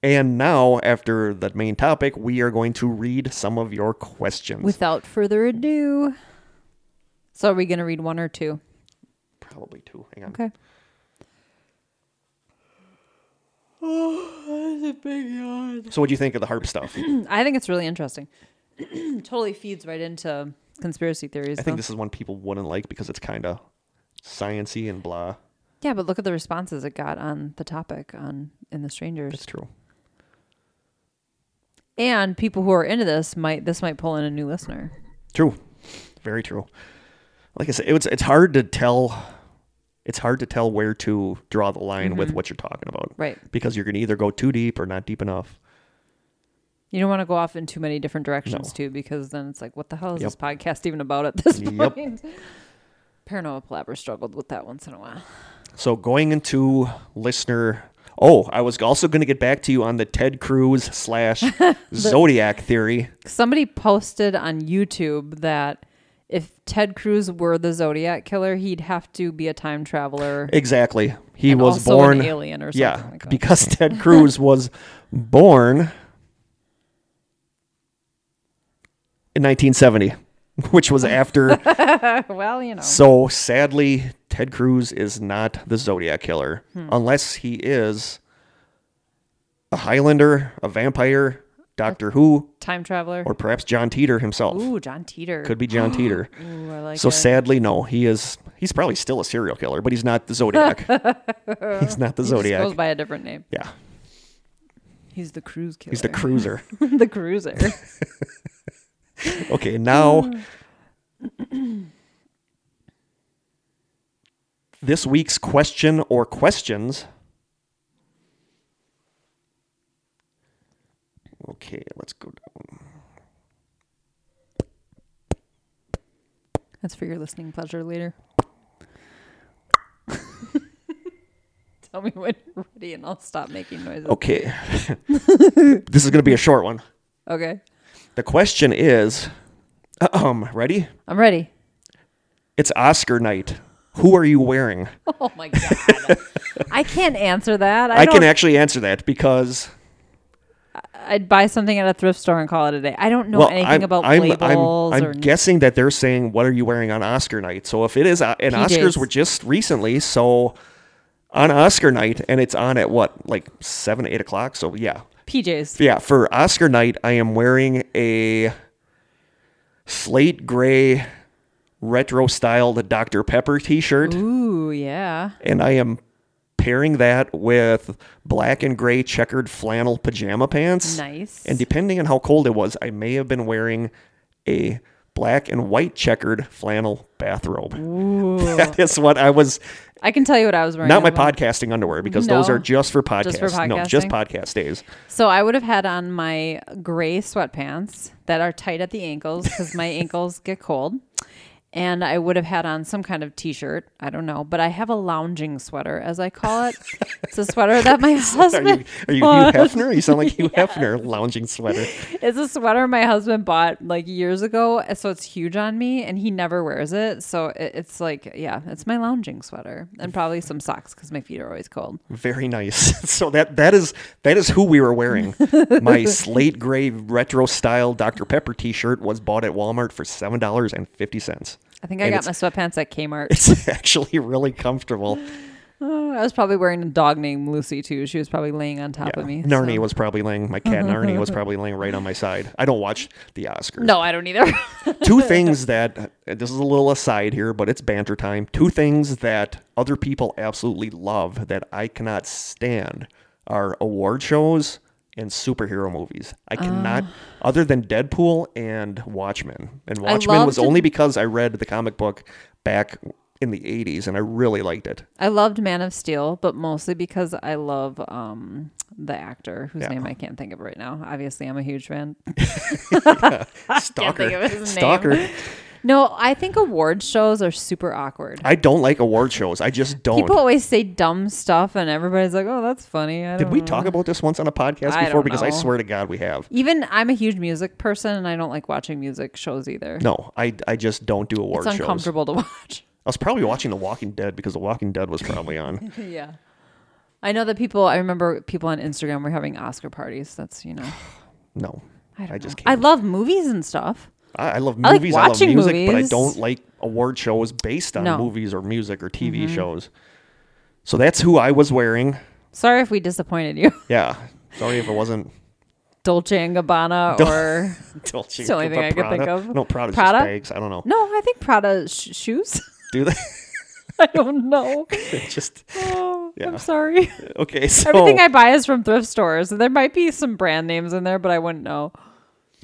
[0.03, 4.63] And now, after the main topic, we are going to read some of your questions.
[4.63, 6.13] Without further ado.
[7.33, 8.59] So are we going to read one or two?
[9.39, 10.05] Probably two.
[10.15, 10.29] Hang on.
[10.31, 10.51] Okay.
[15.91, 16.95] So, what do you think of the HAARP stuff?
[17.29, 18.27] I think it's really interesting.
[19.23, 20.51] totally feeds right into
[20.81, 21.59] conspiracy theories.
[21.59, 21.77] I think though.
[21.77, 23.59] this is one people wouldn't like because it's kind of
[24.23, 25.35] sciency and blah.
[25.81, 29.33] yeah, but look at the responses it got on the topic on in the strangers.
[29.33, 29.67] It's true.
[31.97, 34.91] And people who are into this might this might pull in a new listener.
[35.33, 35.55] True.
[36.21, 36.65] Very true.
[37.57, 39.33] Like I said, it's it's hard to tell.
[40.05, 42.35] It's hard to tell where to draw the line with mm-hmm.
[42.35, 43.37] what you're talking about, Right.
[43.51, 45.59] because you're gonna either go too deep or not deep enough.
[46.91, 48.73] You don't want to go off in too many different directions No.
[48.73, 50.27] too, because then it's like, what the hell is Yep.
[50.27, 51.95] this podcast even about at this Yep.
[51.95, 52.23] point?
[53.27, 55.21] Paranormal Palaver struggled with that once in a while.
[55.75, 57.83] So going into listener.
[58.19, 61.43] Oh, I was also going to get back to you on the Ted Cruz slash
[61.93, 63.09] Zodiac theory.
[63.25, 65.85] Somebody posted on YouTube that
[66.29, 70.49] if Ted Cruz were the Zodiac killer, he'd have to be a time traveler.
[70.51, 71.15] Exactly.
[71.35, 72.19] He was born.
[72.19, 73.29] an alien or something yeah, like that.
[73.29, 74.71] because Ted Cruz was
[75.13, 75.91] born
[79.35, 80.15] in 1970,
[80.71, 81.59] which was after.
[82.29, 82.81] well, you know.
[82.81, 86.89] so sadly, Ted Cruz is not the Zodiac killer, Hmm.
[86.91, 88.19] unless he is
[89.71, 91.43] a Highlander, a vampire,
[91.75, 93.21] Doctor Who, Time traveler.
[93.25, 94.59] or perhaps John Titor himself.
[94.59, 95.45] Ooh, John Titor.
[95.45, 96.27] Could be John Titor.
[96.41, 97.11] Ooh, I like So it.
[97.11, 98.37] sadly, no, he is.
[98.55, 100.79] He's probably still a serial killer, but he's not the Zodiac.
[101.81, 102.63] he's not the He Zodiac.
[102.63, 103.45] goes by a different name.
[103.51, 103.69] Yeah,
[105.13, 105.91] He's the cruise killer.
[105.91, 106.63] he's the cruiser.
[106.79, 107.55] the cruiser.
[109.25, 110.31] Okay, now
[114.81, 117.05] this week's question or questions.
[121.49, 122.79] Okay, let's go down.
[126.81, 128.13] That's for your listening pleasure later.
[131.91, 134.05] Tell me when you're ready and I'll stop making noises.
[134.07, 134.53] Okay,
[135.07, 136.81] this is going to be a short one.
[137.29, 137.61] Okay.
[138.17, 139.29] The question is,
[140.11, 140.87] um, ready?
[141.07, 141.51] I'm ready.
[142.57, 143.59] It's Oscar night.
[143.97, 144.89] Who are you wearing?
[145.21, 146.17] Oh my god.
[146.71, 147.91] I can't answer that.
[147.91, 149.69] I, I, can actually answer that because
[150.93, 152.95] I'd buy something at a thrift store and call it a day.
[152.97, 155.91] I don't know well, anything I'm, about I'm, labels I'm, or I'm guessing that they're
[155.91, 158.77] saying, "What are you wearing on Oscar night?" So if it is, uh, and PJs.
[158.77, 160.55] Oscars were just recently, so
[161.31, 164.55] on Oscar night, and it's on at what, like seven, eight o'clock.
[164.55, 165.79] So yeah, PJs.
[165.79, 165.99] yeah.
[165.99, 168.51] For Oscar night, I am wearing a
[169.85, 171.05] slate gray
[171.81, 175.31] retro styled Dr Pepper T-shirt, Ooh, yeah.
[175.41, 175.99] and I am
[176.57, 180.97] pairing that with black and gray checkered flannel pajama pants.
[180.97, 181.45] Nice.
[181.45, 183.91] And depending on how cold it was, I may have been wearing
[184.47, 184.79] a
[185.17, 187.73] black and white checkered flannel bathrobe.
[188.57, 189.59] That is what I was.
[190.03, 190.89] I can tell you what I was wearing.
[190.89, 193.39] Not my as podcasting underwear because those are just for podcasts.
[193.39, 194.83] Just for No, just podcast days.
[195.07, 199.45] So I would have had on my gray sweatpants that are tight at the ankles
[199.45, 200.93] because my ankles get cold.
[201.73, 203.89] And I would have had on some kind of t-shirt.
[203.99, 206.75] I don't know, but I have a lounging sweater, as I call it.
[207.23, 208.85] It's a sweater that my Are you, husband.
[209.07, 209.51] are you Hugh.
[209.51, 209.93] Hefner?
[209.93, 211.85] You sound like Hugh Hefner lounging sweater.
[212.21, 216.17] It's a sweater my husband bought like years ago, so it's huge on me, and
[216.17, 217.21] he never wears it.
[217.21, 221.21] So it, it's like, yeah, it's my lounging sweater, and probably some socks because my
[221.21, 221.99] feet are always cold.
[222.09, 222.95] Very nice.
[223.17, 225.33] So that that is that is who we were wearing.
[225.81, 230.71] My slate gray retro style Dr Pepper T-shirt was bought at Walmart for seven dollars
[230.73, 231.56] and fifty cents.
[231.83, 233.27] I think I And got my sweatpants at Kmart.
[233.31, 235.19] It's actually really comfortable.
[235.79, 238.07] Oh, I was probably wearing a dog named Lucy too.
[238.07, 239.19] She was probably laying on top Yeah.
[239.21, 239.43] of me.
[239.43, 242.51] Narnie so- was probably laying my cat Narnie was probably laying right on my side.
[242.57, 243.83] I don't watch the Oscars.
[243.83, 244.51] No, I don't either.
[245.03, 248.47] Two things that uh, this is a little aside here, but it's banter time.
[248.51, 253.07] Two things that other people absolutely love that I cannot stand
[253.45, 254.79] are award shows
[255.17, 256.33] and superhero movies.
[256.47, 257.03] I cannot
[257.41, 259.81] other than Deadpool and Watchmen.
[259.87, 262.23] And Watchmen was only because I read the comic book
[262.63, 262.97] back
[263.39, 265.03] in the 80s and I really liked it.
[265.19, 269.89] I loved Man of Steel, but mostly because I love um, the actor whose Yeah.
[269.89, 270.99] name I can't think of right now.
[271.05, 272.15] Obviously, I'm a huge fan.
[273.79, 274.29] Stalker.
[274.29, 274.65] think of his name.
[274.65, 275.29] Stalker.
[275.87, 278.41] No, I think award shows are super awkward.
[278.43, 279.61] I don't like award shows.
[279.61, 280.19] I just don't.
[280.19, 283.65] People always say dumb stuff, and everybody's like, "Oh, that's funny." I Did we know.
[283.67, 285.23] talk about this once on a podcast I before?
[285.23, 286.45] Because I swear to God, we have.
[286.49, 289.97] Even I'm a huge music person, and I don't like watching music shows either.
[290.01, 291.67] No, I, I just don't do award shows.
[291.67, 291.85] it's shows.
[291.85, 292.85] uncomfortable to watch.
[293.05, 295.93] I was probably watching The Walking Dead because The Walking Dead was probably on.
[295.97, 296.33] yeah.
[297.23, 297.85] I know that people.
[297.85, 300.35] I remember people on Instagram were having Oscar parties.
[300.35, 300.85] That's you know.
[301.55, 301.81] No,
[302.19, 302.69] I, don't I just can't.
[302.69, 304.11] I love movies and stuff.
[304.37, 305.15] I, I love I like movies.
[305.15, 306.09] I, love watching music, but I movies.
[306.09, 308.13] don't like award shows based on No.
[308.13, 308.23] Mm-hmm.
[308.23, 309.89] movies or music or TV shows.
[310.83, 312.17] So that's who I was wearing.
[312.51, 314.15] Sorry if we disappointed you, Yeah.
[314.57, 315.31] Sorry if it wasn't
[316.03, 318.43] Dolce and Gabbana Dol- or Dolce.
[318.43, 319.53] It's the only thing I could Prada- think of.
[319.53, 320.19] No, Prada's Prada?
[320.19, 320.51] just bags.
[320.51, 320.81] I don't know.
[320.85, 320.95] no.
[320.95, 322.61] I think Prada sh- shoes.
[322.93, 323.13] Do they?
[323.99, 324.85] I don't know.
[325.29, 326.47] just Oh, Yeah.
[326.49, 327.11] I'm sorry.
[327.35, 327.67] okay.
[327.67, 329.49] So Everything I buy is from thrift stores.
[329.49, 331.91] There might be some brand names in there, but I wouldn't know.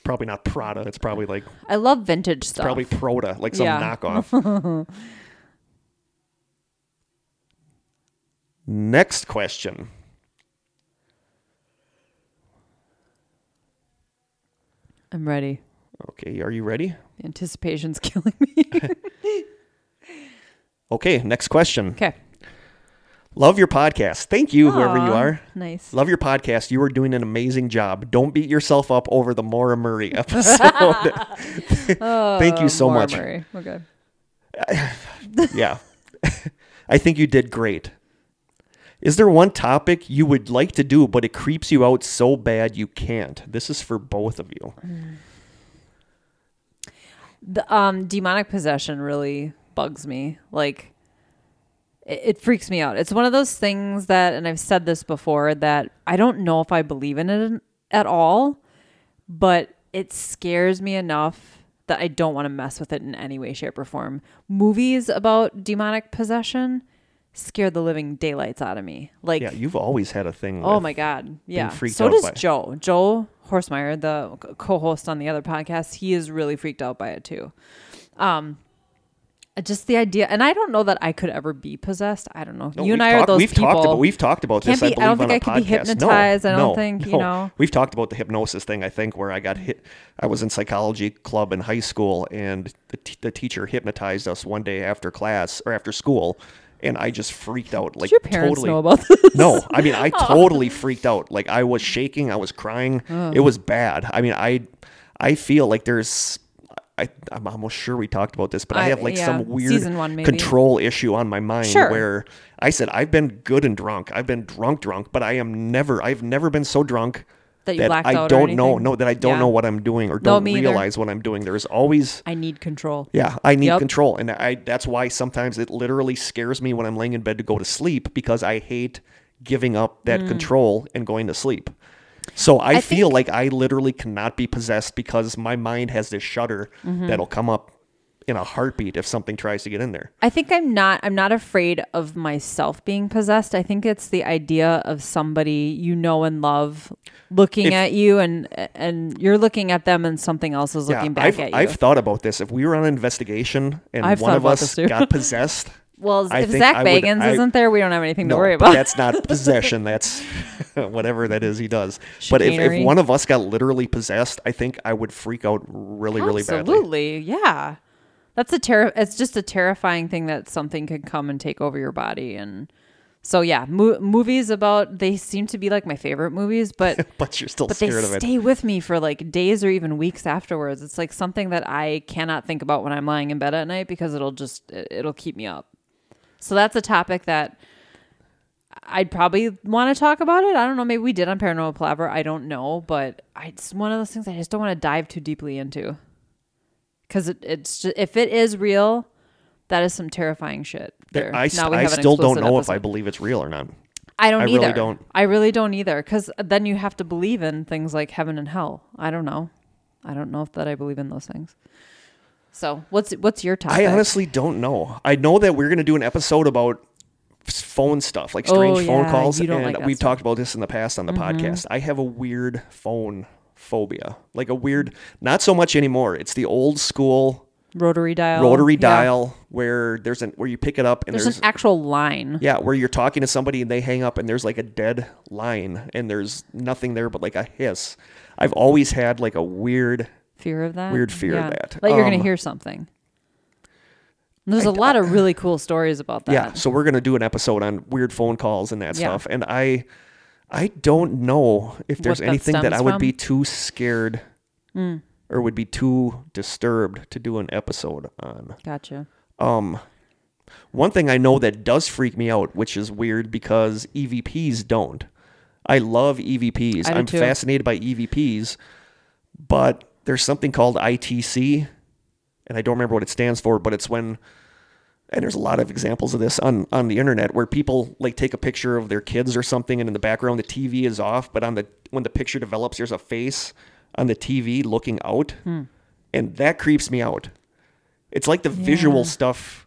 [0.03, 0.81] Probably not Prada.
[0.81, 2.63] It's probably like I love vintage stuff.
[2.63, 3.95] probably Proda, like some Yeah.
[3.97, 4.87] knockoff.
[8.67, 9.89] Next question.
[15.11, 15.59] I'm ready.
[16.09, 16.95] Okay, are you ready?
[17.19, 18.55] The anticipation's killing me.
[20.91, 21.87] Okay, next question.
[21.93, 22.13] okay.
[23.35, 24.25] Love your podcast.
[24.25, 25.41] Thank you, whoever you are.
[25.55, 25.91] Nice.
[25.93, 26.69] Love your podcast.
[26.69, 28.11] You are doing an amazing job.
[28.11, 30.59] Don't beat yourself up over the Maura Murray episode.
[31.39, 33.15] Thank you so Maura much.
[33.15, 33.45] Murray.
[33.55, 33.79] Okay.
[35.55, 35.79] yeah.
[36.89, 37.89] I think you did great.
[39.01, 42.37] Is there one topic you would like to do, but it creeps you out so
[42.37, 43.41] bad you can't?
[43.51, 44.73] This is for both of you.
[47.45, 50.37] The um demonic possession really bugs me.
[50.51, 50.92] Like
[52.05, 52.97] it, it freaks me out.
[52.97, 56.61] It's one of those things that and I've said this before that I don't know
[56.61, 57.61] if I believe in it
[57.91, 58.59] at all,
[59.27, 63.37] but it scares me enough that I don't want to mess with it in any
[63.37, 64.21] way shape or form.
[64.47, 66.83] Movies about demonic possession
[67.33, 69.11] scare the living daylights out of me.
[69.21, 70.63] Like Yeah, you've always had a thing.
[70.63, 71.69] Oh my god, yeah.
[71.69, 72.75] So out does by- Joe.
[72.79, 77.23] Joe Horsemeyer, the co-host on the other podcast, he is really freaked out by it
[77.23, 77.51] too.
[78.17, 78.57] Um,
[79.63, 82.27] just the idea, and I don't know that I could ever be possessed.
[82.33, 82.71] I don't know.
[82.75, 83.65] No, you and I talked- are those we've people.
[83.71, 84.79] Talked about, we've talked about this.
[84.79, 86.45] be- I I don't think on I could be hypnotized.
[86.45, 87.51] I No, don't no, think, you know.
[87.59, 88.83] We've talked about the hypnosis thing.
[88.83, 89.85] I think where I got hit.
[90.19, 94.43] I was in psychology club in high school, and the, t- the teacher hypnotized us
[94.43, 96.39] one day after class or after school,
[96.81, 97.95] and I just freaked out.
[97.95, 98.69] Like Did your parents totally.
[98.71, 99.35] know about this?
[99.35, 100.25] No, I mean I oh.
[100.27, 101.31] totally freaked out.
[101.31, 103.03] Like I was shaking, I was crying.
[103.07, 104.09] It was bad.
[104.11, 104.61] I mean I
[105.19, 106.39] I feel like there's
[106.97, 109.47] I, I'm almost sure we talked about this, but I, I- have like yeah, some
[109.47, 111.89] weird one, control issue on my mind Sure.
[111.89, 112.25] where
[112.59, 114.11] I said I've been good and drunk.
[114.13, 117.25] I've been drunk drunk, but I am never I've never been so drunk
[117.65, 119.39] That you blacked I don't know no that I don't Yeah.
[119.39, 120.59] know what I'm doing or don't either.
[120.59, 121.45] realize what I'm doing.
[121.45, 123.09] There's always I need control.
[123.11, 123.79] yeah, I need Yep.
[123.79, 127.39] control, and I that's why sometimes it literally scares me when I'm laying in bed
[127.39, 128.99] to go to sleep because I hate
[129.43, 130.27] giving up that hmm.
[130.27, 131.71] control and going to sleep.
[132.35, 132.73] So I.
[132.73, 136.69] I feel think- like I literally cannot be possessed because my mind has this shutter
[136.83, 137.07] Mm-hmm.
[137.07, 137.71] that'll come up
[138.25, 140.11] in a heartbeat if something tries to get in there.
[140.21, 143.53] I think I'm not I'm not afraid of myself being possessed.
[143.53, 146.93] I think it's the idea of somebody you know and love
[147.29, 151.13] looking If- at you and and you're looking at them and something else is looking
[151.13, 151.55] back I've, at you.
[151.57, 152.39] I've thought about this.
[152.39, 155.67] If we were on an investigation and I've one of us got possessed,
[156.03, 158.35] well, I if Zach I would- Bagans I- isn't there, we don't have anything no,
[158.35, 158.73] to worry about.
[158.73, 159.83] that's not possession.
[159.83, 160.21] That's
[160.75, 161.99] whatever that is he does.
[162.29, 165.63] But if, if one of us got literally possessed, I think I would freak out
[165.67, 166.59] really, really badly.
[166.59, 167.75] Absolutely, yeah.
[168.35, 168.91] That's a terror.
[168.95, 172.71] It's just a terrifying thing that something could come and take over your body, and
[173.21, 177.39] so yeah, mo- movies about they seem to be like my favorite movies, but But
[177.39, 178.21] you're still but they scared of it.
[178.21, 180.81] stay with me for like days or even weeks afterwards.
[180.81, 183.87] It's like something that I cannot think about when I'm lying in bed at night
[183.87, 185.67] because it'll just it'll keep me up.
[186.43, 187.57] So that's a topic that
[188.83, 190.55] I'd probably want to talk about it.
[190.55, 190.83] I don't know.
[190.83, 192.09] Maybe we did on Paranormal Palaver.
[192.09, 194.79] I don't know, but I, it's one of those things I just don't want to
[194.79, 195.97] dive too deeply into.
[197.07, 199.07] Because it, it's just, if it is real,
[199.69, 200.93] that is some terrifying shit.
[201.13, 201.33] There.
[201.33, 203.67] I, Now we I still don't know if I believe it's real or not.
[204.19, 204.59] I don't I either.
[204.59, 205.05] really don't.
[205.15, 206.03] I really don't either.
[206.03, 208.83] Because then you have to believe in things like heaven and hell.
[208.97, 209.49] I don't know.
[210.03, 211.55] I don't know if that I believe in those things.
[212.53, 213.77] So what's what's your topic?
[213.79, 214.99] I honestly don't know.
[215.03, 216.81] I know that we're going to do an episode about
[217.45, 219.83] phone stuff, like strange Oh, phone yeah, calls, and like we've stuff.
[219.83, 219.93] Mm-hmm.
[219.97, 221.65] talked about this in the past on the podcast.
[221.69, 223.25] I have a weird phone
[223.55, 226.15] phobia, like a weird, not so much anymore.
[226.15, 228.43] It's the old school Rotary dial.
[228.43, 228.79] rotary Yeah.
[228.79, 232.37] dial where there's an where you pick it up and There's, there's, an actual line.
[232.39, 235.07] yeah where you're talking to somebody and they hang up and there's like a dead
[235.31, 237.97] line and there's nothing there but like a hiss.
[238.37, 240.07] I've always had like a weird
[240.43, 240.91] Fear of that.
[240.93, 241.79] Weird fear of that.
[241.81, 242.87] Like you're gonna Um, hear something.
[244.45, 246.33] There's a lot of really cool stories about that.
[246.33, 249.07] Yeah, so we're gonna do an episode on weird phone calls and that Yeah.
[249.09, 249.27] stuff.
[249.29, 249.85] And I,
[250.51, 253.17] I don't know if there's anything that I would be from?
[253.17, 254.21] Too scared
[254.75, 258.55] or would be too disturbed to do an episode on.
[258.65, 259.07] Gotcha.
[259.39, 259.79] Um,
[260.71, 265.05] one thing I know that does freak me out, which is weird because EVPs don't.
[265.65, 266.87] I love EVPs.
[266.93, 267.17] I too.
[267.17, 268.57] fascinated by EVPs,
[269.47, 271.67] but there's something called ITC,
[272.47, 274.17] and I don't remember what it stands for, but it's when
[275.09, 278.15] and there's a lot of examples of this on on the internet where people like
[278.15, 280.99] take a picture of their kids or something and in the background the TV is
[280.99, 283.53] off, but on the when the picture develops there's a face
[283.95, 285.35] on the TV looking out.
[285.43, 285.63] Hmm.
[286.15, 287.29] And that creeps me out.
[288.11, 289.65] It's like the visual stuff.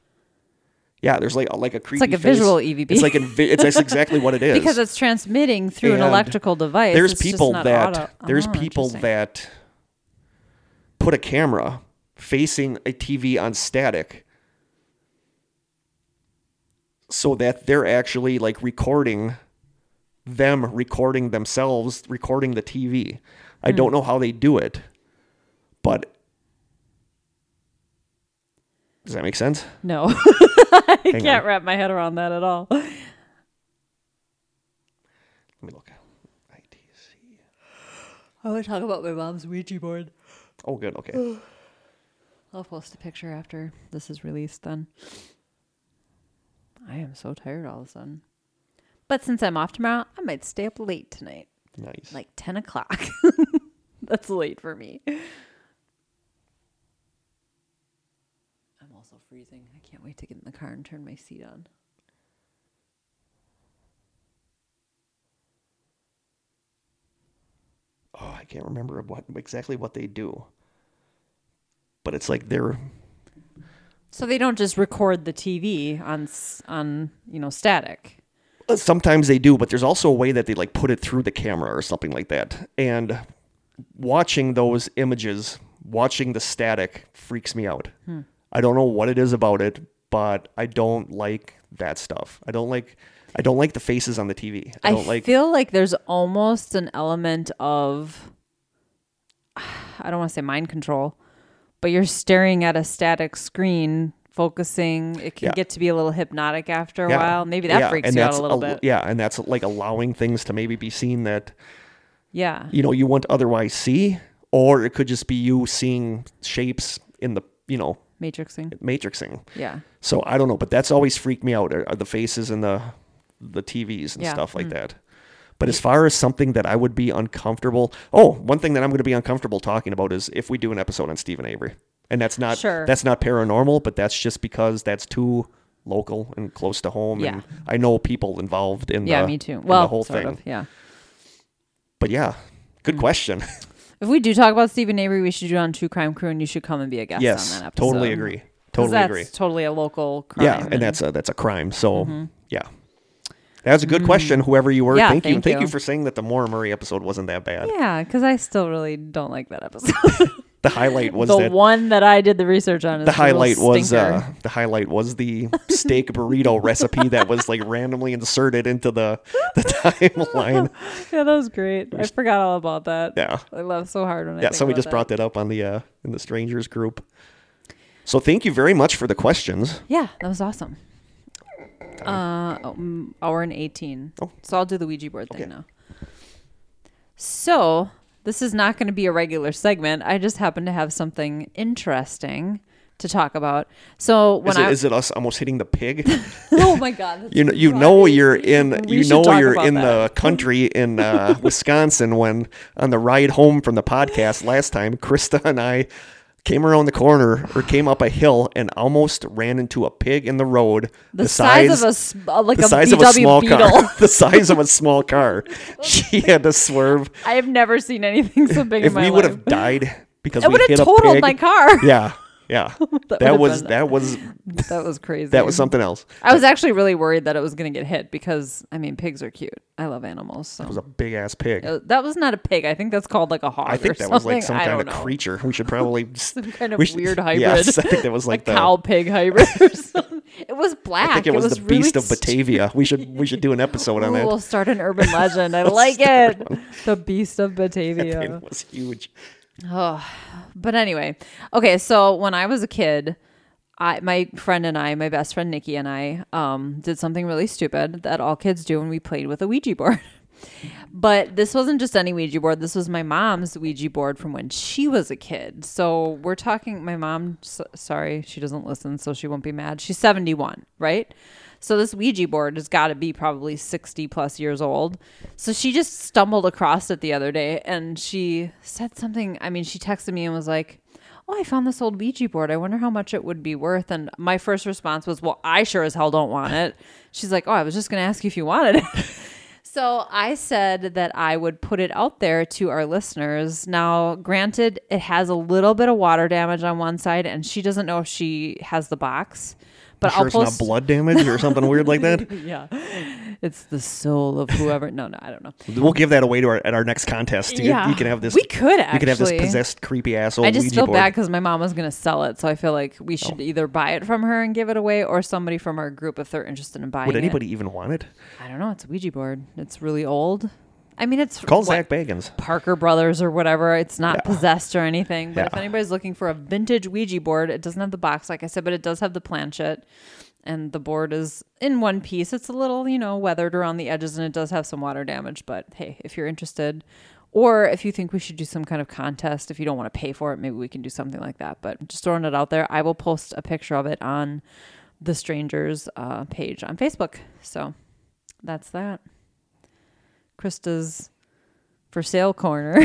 [1.03, 2.39] Yeah, there's like like a creepy It's like a face.
[2.39, 2.91] visual EVP.
[2.91, 4.59] It's like a, vi- it's that's exactly what it is.
[4.59, 6.95] because it's transmitting through an electrical device.
[6.95, 9.49] there's It's people that auto- there's Oh, people that
[10.99, 11.81] put a camera
[12.15, 14.25] facing a TV on static
[17.11, 19.37] so that they're actually like recording
[20.25, 23.21] them recording themselves recording the TV.
[23.63, 23.77] I Hmm.
[23.77, 24.81] don't know how they do it,
[25.83, 26.13] but
[29.05, 29.65] does that make sense?
[29.85, 30.07] No,
[30.73, 31.45] I Hang can't on.
[31.47, 32.67] wrap my head around that at all.
[32.71, 32.83] Let
[35.63, 35.91] me look.
[35.91, 37.39] At ITC.
[38.43, 40.11] I want to talk about my mom's Ouija board.
[40.67, 40.97] Oh, good.
[40.97, 41.39] Okay.
[42.53, 44.87] I'll post a picture after this is released then.
[46.89, 48.23] I am so tired all of a sudden.
[49.09, 52.13] But since I'm off tomorrow, I might stay up late tonight, Nice.
[52.13, 53.05] like 10 o'clock.
[54.03, 55.01] That's late for me.
[55.07, 55.19] I'm
[58.95, 59.67] also freezing.
[59.75, 61.67] I can't wait to get in the car and turn my seat on.
[68.21, 70.45] oh, I can't remember what exactly what they do.
[72.07, 72.79] But it's like they're
[74.13, 76.29] So they don't just record the TV on
[76.69, 78.19] on you know static.
[78.69, 81.25] uh, sometimes they do, but there's also a way that they like put it through
[81.25, 82.71] the camera or something like that.
[82.79, 83.19] And
[83.97, 87.89] watching those images, watching the static freaks me out.
[88.05, 88.21] Hmm.
[88.53, 89.81] I don't know what it is about it,
[90.11, 92.41] but I don't like that stuff.
[92.47, 92.97] I don't like
[93.35, 94.73] I don't like the faces on the TV.
[94.85, 98.31] I I, don't like feel like there's almost an element of
[99.57, 101.17] I don't want to say mind control,
[101.81, 105.19] but you're staring at a static screen, focusing.
[105.21, 105.53] It can Yeah.
[105.53, 107.17] get to be a little hypnotic after a Yeah.
[107.17, 107.45] while.
[107.47, 108.81] Maybe that Yeah, freaks and you out a little bit.
[108.83, 111.53] Yeah, and that's like allowing things to maybe be seen that
[112.33, 112.67] Yeah.
[112.71, 114.19] you know you wouldn't otherwise see,
[114.53, 118.79] or it could just be you seeing shapes in the you know Matrixing.
[118.81, 119.41] matrixing.
[119.55, 119.81] Yeah.
[120.01, 122.63] So I don't know, but that's always freaked me out are, are the faces and
[122.63, 122.83] the
[123.41, 124.71] the TVs and stuff like mm.
[124.71, 124.95] that.
[125.59, 128.91] But as far as something that I would be uncomfortable, oh, one thing that I'm
[128.91, 131.75] going to be uncomfortable talking about is if we do an episode on Steven Avery,
[132.11, 132.87] and that's not Sure.
[132.87, 135.47] that's not paranormal, but that's just because that's too
[135.85, 139.61] local and close to home, and I know people involved in Yeah, the me too.
[139.61, 140.27] Well, the whole thing.
[140.27, 140.43] of.
[140.45, 140.67] Yeah.
[142.01, 142.35] But yeah,
[142.83, 143.01] good hmm.
[143.01, 143.45] question.
[143.99, 146.29] If we do talk about Steven Avery, we should do it on True Crime Crew,
[146.29, 147.87] and you should come and be a guest yes, on that episode.
[147.87, 148.43] totally agree.
[148.73, 149.25] Totally that's agree.
[149.25, 150.45] totally a local crime.
[150.45, 151.73] Yeah, and that's a that's a crime.
[151.73, 152.25] So mm-hmm.
[152.51, 152.69] yeah,
[153.67, 154.39] that was a good question.
[154.39, 154.97] Whoever you were.
[154.97, 155.71] Yeah, thank you, and thank thank you you.
[155.71, 157.69] for saying that the Maura Murray episode wasn't that bad.
[157.69, 160.31] yeah, because I still really don't like that episode.
[160.63, 163.01] The highlight was the that one that I did the research on.
[163.01, 167.63] Is the highlight was uh, the highlight was the steak burrito recipe that was like
[167.65, 169.21] randomly inserted into the
[169.55, 170.69] the timeline.
[171.13, 171.95] yeah, that was great.
[171.95, 173.13] I forgot all about that.
[173.17, 174.51] Yeah, I laughed so hard when I yeah.
[174.51, 177.05] So we just brought that up on the uh, in the strangers group.
[178.05, 179.83] So thank you very much for the questions.
[179.87, 180.79] Yeah, that was awesome.
[182.05, 184.13] Uh, um, hour and eighteen.
[184.21, 184.31] Oh.
[184.43, 185.51] So I'll do the Ouija board thing Okay.
[185.51, 185.65] now.
[187.17, 187.91] So
[188.25, 190.03] this is not going to be a regular segment.
[190.05, 192.61] I just happen to have something interesting
[192.99, 193.69] to talk about.
[193.99, 196.09] So when Is it, I is it us almost hitting the pig?
[196.53, 199.41] oh my god, that's You know, you know you're in We you should know talk
[199.41, 203.83] you're about in the country in uh, Wisconsin when on the ride home from the
[203.83, 205.87] podcast last time, Krista and I
[206.47, 210.27] came around the corner or came up a hill and almost ran into a pig
[210.27, 211.91] in the road the, size, of
[212.27, 213.59] a uh, like the a size VW of a small Beetle.
[213.59, 215.45] car, the size of a small car.
[215.83, 217.11] She had to swerve.
[217.27, 219.15] I have never seen anything so big If in my we life.
[219.15, 221.85] would have died because it would have totaled pig, my car.
[221.85, 222.13] yeah,
[222.49, 222.75] Yeah,
[223.09, 224.17] That that, was been- that was
[224.69, 225.31] That was crazy.
[225.31, 226.07] that was something else.
[226.23, 228.97] I was actually really worried that it was going to get hit because I mean
[228.97, 229.53] pigs are cute.
[229.79, 230.49] I love animals.
[230.49, 231.67] So It was a big ass pig.
[231.67, 232.65] Uh, that was not a pig.
[232.65, 233.67] I think that's called like a hog.
[233.69, 234.93] I think that was like some I kind of know.
[235.03, 235.41] creature.
[235.45, 237.41] We should probably Some kind of we should- weird hybrid.
[237.41, 239.47] Yes, I think that was like a the cow pig hybrid.
[239.61, 240.23] or something.
[240.49, 241.11] It was black.
[241.11, 242.71] I think it was, the really beast of Batavia.
[242.75, 244.27] We should we should do an episode on Ooh, that.
[244.27, 245.57] We'll start an urban legend.
[245.57, 246.47] I like it.
[246.85, 248.21] The beast of Batavia.
[248.23, 249.11] It was huge.
[249.65, 250.05] Oh,
[250.55, 251.17] but anyway,
[251.53, 251.79] okay.
[251.79, 253.17] So when I was a kid,
[253.79, 257.47] I my friend and I, my best friend Nikki and I, um, did something really
[257.47, 260.01] stupid that all kids do when we played with a Ouija board.
[260.93, 262.61] But this wasn't just any Ouija board.
[262.61, 265.65] This was my mom's Ouija board from when she was a kid.
[265.65, 266.85] So we're talking.
[266.85, 269.81] My mom, s- sorry, she doesn't listen, so she won't be mad.
[269.81, 271.13] She's seventy one, right?
[271.61, 274.99] So this Ouija board has got to be probably 60 plus years old.
[275.37, 279.39] So she just stumbled across it the other day and she said something.
[279.41, 280.81] I mean, she texted me and was like,
[281.29, 282.53] Oh, I found this old Ouija board.
[282.53, 283.91] I wonder how much it would be worth.
[283.91, 286.77] And my first response was, Well, I sure as hell don't want it.
[287.11, 288.85] She's like, Oh, I was just going to ask you if you wanted it.
[289.77, 293.69] So I said that I would put it out there to our listeners.
[293.69, 297.61] Now, granted, it has a little bit of water damage on one side, and she
[297.61, 299.55] doesn't know if she has the box.
[300.07, 300.61] But sure I'll it's post.
[300.61, 302.31] not blood damage or something weird like that.
[302.45, 302.67] yeah,
[303.43, 304.91] it's the soul of whoever.
[304.91, 305.53] No, no, I don't know.
[305.77, 307.59] We'll give that away to our at our next contest.
[307.59, 307.89] You, Yeah.
[307.89, 308.35] you can have this.
[308.35, 308.93] We could actually.
[308.95, 310.97] You can have this possessed creepy ass old I just Ouija feel board.
[310.97, 313.17] bad because my mom was going to sell it, so I feel like we Oh.
[313.17, 316.19] should either buy it from her and give it away, or somebody from our group
[316.19, 317.09] if they're interested in buying it.
[317.09, 317.19] Would it.
[317.19, 318.05] anybody even want it?
[318.43, 318.71] I don't know.
[318.71, 319.45] It's a Ouija board.
[319.57, 320.51] It's really old.
[320.99, 322.35] I mean, it's Call what- Zach Bagans.
[322.37, 323.77] Parker Brothers or whatever.
[323.77, 324.21] It's not Yeah.
[324.23, 325.33] possessed or anything.
[325.35, 328.43] But if anybody's looking for a vintage Ouija board, it doesn't have the box, like
[328.43, 329.85] I said, but it does have the planchette,
[330.49, 332.33] And the board is in one piece.
[332.33, 335.05] It's a little, you know, weathered around the edges and it does have some water
[335.05, 335.45] damage.
[335.45, 336.85] But hey, if you're interested,
[337.33, 339.93] or if you think we should do some kind of contest, if you don't want
[339.93, 341.59] to pay for it, maybe we can do something like that.
[341.63, 344.41] But just throwing it out there, I will post a picture of it on
[345.01, 347.17] the Strangers uh, page on Facebook.
[347.43, 347.75] So
[348.43, 349.01] that's that.
[350.39, 351.11] Krista's
[351.91, 352.85] for sale corner.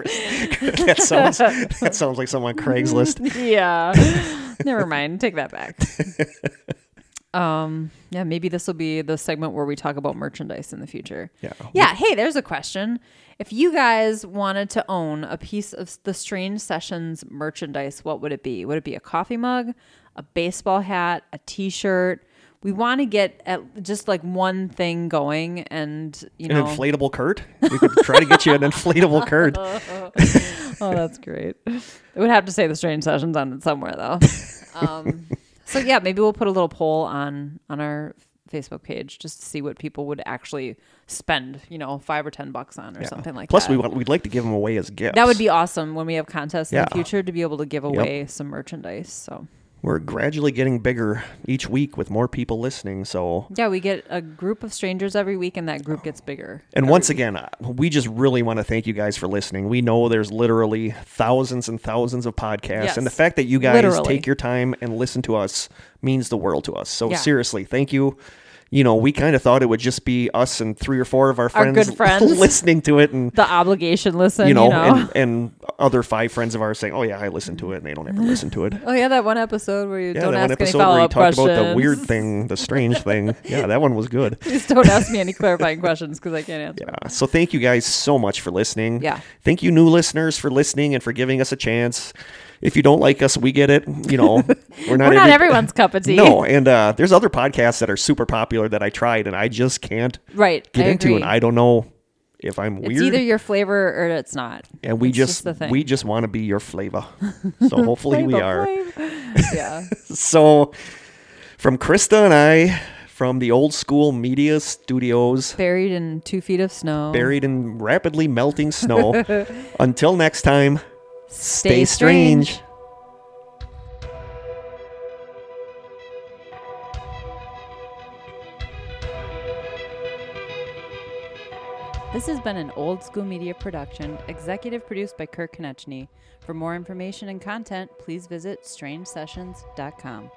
[0.00, 3.20] that sounds that sounds like someone on Craigslist.
[3.34, 3.92] yeah.
[4.64, 5.20] Never mind.
[5.20, 5.78] Take that back.
[7.34, 10.86] Um, yeah, maybe this will be the segment where we talk about merchandise in the
[10.86, 11.30] future.
[11.40, 11.52] Yeah.
[11.72, 11.94] Yeah.
[11.94, 13.00] Hey, there's a question.
[13.38, 18.32] If you guys wanted to own a piece of the Strange Sessions merchandise, what would
[18.32, 18.64] it be?
[18.64, 19.72] Would it be a coffee mug,
[20.16, 22.24] a baseball hat, a t-shirt?
[22.62, 27.10] We want to get at just like one thing going and, you An know, inflatable
[27.12, 27.42] Kurt.
[27.60, 29.56] We could try to get you an inflatable Kurt.
[30.80, 31.56] oh, that's great.
[31.66, 31.82] It
[32.16, 34.18] would have to say the strange sessions on it somewhere though.
[34.74, 35.26] Um,
[35.66, 38.14] so yeah, maybe we'll put a little poll on on our
[38.50, 40.76] Facebook page just to see what people would actually
[41.06, 43.08] spend, you know, five or ten bucks on or Yeah.
[43.08, 43.52] something like that.
[43.52, 45.16] Plus, we want we'd like to give them away as gifts.
[45.16, 47.66] that would be awesome when we have contests in the future to be able to
[47.66, 49.12] give away some merchandise.
[49.12, 49.46] So
[49.82, 53.04] We're gradually getting bigger each week with more people listening.
[53.04, 56.62] So, yeah, we get a group of strangers every week, and that group gets bigger.
[56.72, 57.16] and once week.
[57.16, 59.68] again, uh, we just really want to thank you guys for listening.
[59.68, 62.96] We know there's literally thousands and thousands of podcasts, Yes.
[62.96, 64.06] and the fact that you guys Literally.
[64.06, 65.68] take your time and listen to us
[66.00, 66.88] means the world to us.
[66.88, 67.16] So Yeah.
[67.16, 68.16] seriously, thank you.
[68.74, 71.28] You know, we kind of thought it would just be us and three or four
[71.28, 72.38] of our Our friends, good friends.
[72.38, 74.84] listening to it, and the obligation listen, you know, you know.
[74.84, 77.84] And, and other five friends of ours saying, "Oh yeah, I listened to it," and
[77.86, 78.72] they don't ever listen to it.
[78.86, 81.48] oh yeah, that one episode where you Yeah, don't ask any follow up talked about
[81.70, 83.36] the weird thing, the strange thing.
[83.44, 84.40] Yeah, that one was good.
[84.40, 86.86] Please don't ask me any clarifying questions because I can't answer.
[86.88, 87.08] Yeah.
[87.08, 89.02] So thank you guys so much for listening.
[89.02, 89.20] Yeah.
[89.42, 92.14] Thank you, new listeners, for listening and for giving us a chance.
[92.62, 93.84] If you don't like us, we get it.
[94.08, 94.34] You know,
[94.88, 96.16] we're not, We're not every- everyone's cup of tea.
[96.16, 99.48] No, and uh, there's other podcasts that are super popular that I tried and I
[99.48, 100.70] just can't right.
[100.72, 101.16] get I into, agree.
[101.16, 101.86] and I don't know
[102.38, 102.92] if I'm weird.
[102.92, 104.64] it's either your flavor or it's not.
[104.82, 105.70] and we It's just, thing.
[105.70, 107.04] we just want to be your flavor.
[107.68, 108.66] So hopefully we are.
[109.54, 109.82] Yeah.
[110.04, 110.72] So
[111.58, 116.70] from Krista and I, from the old school media studios, Buried in two feet of
[116.72, 117.12] snow.
[117.12, 119.24] buried in rapidly melting snow.
[119.80, 120.80] Until next time,
[121.32, 122.60] Stay stay strange.
[132.12, 136.08] This has been an old school media production, executive produced by Kirk Konechny.
[136.40, 140.30] For more information and content, please visit strangesessions.com.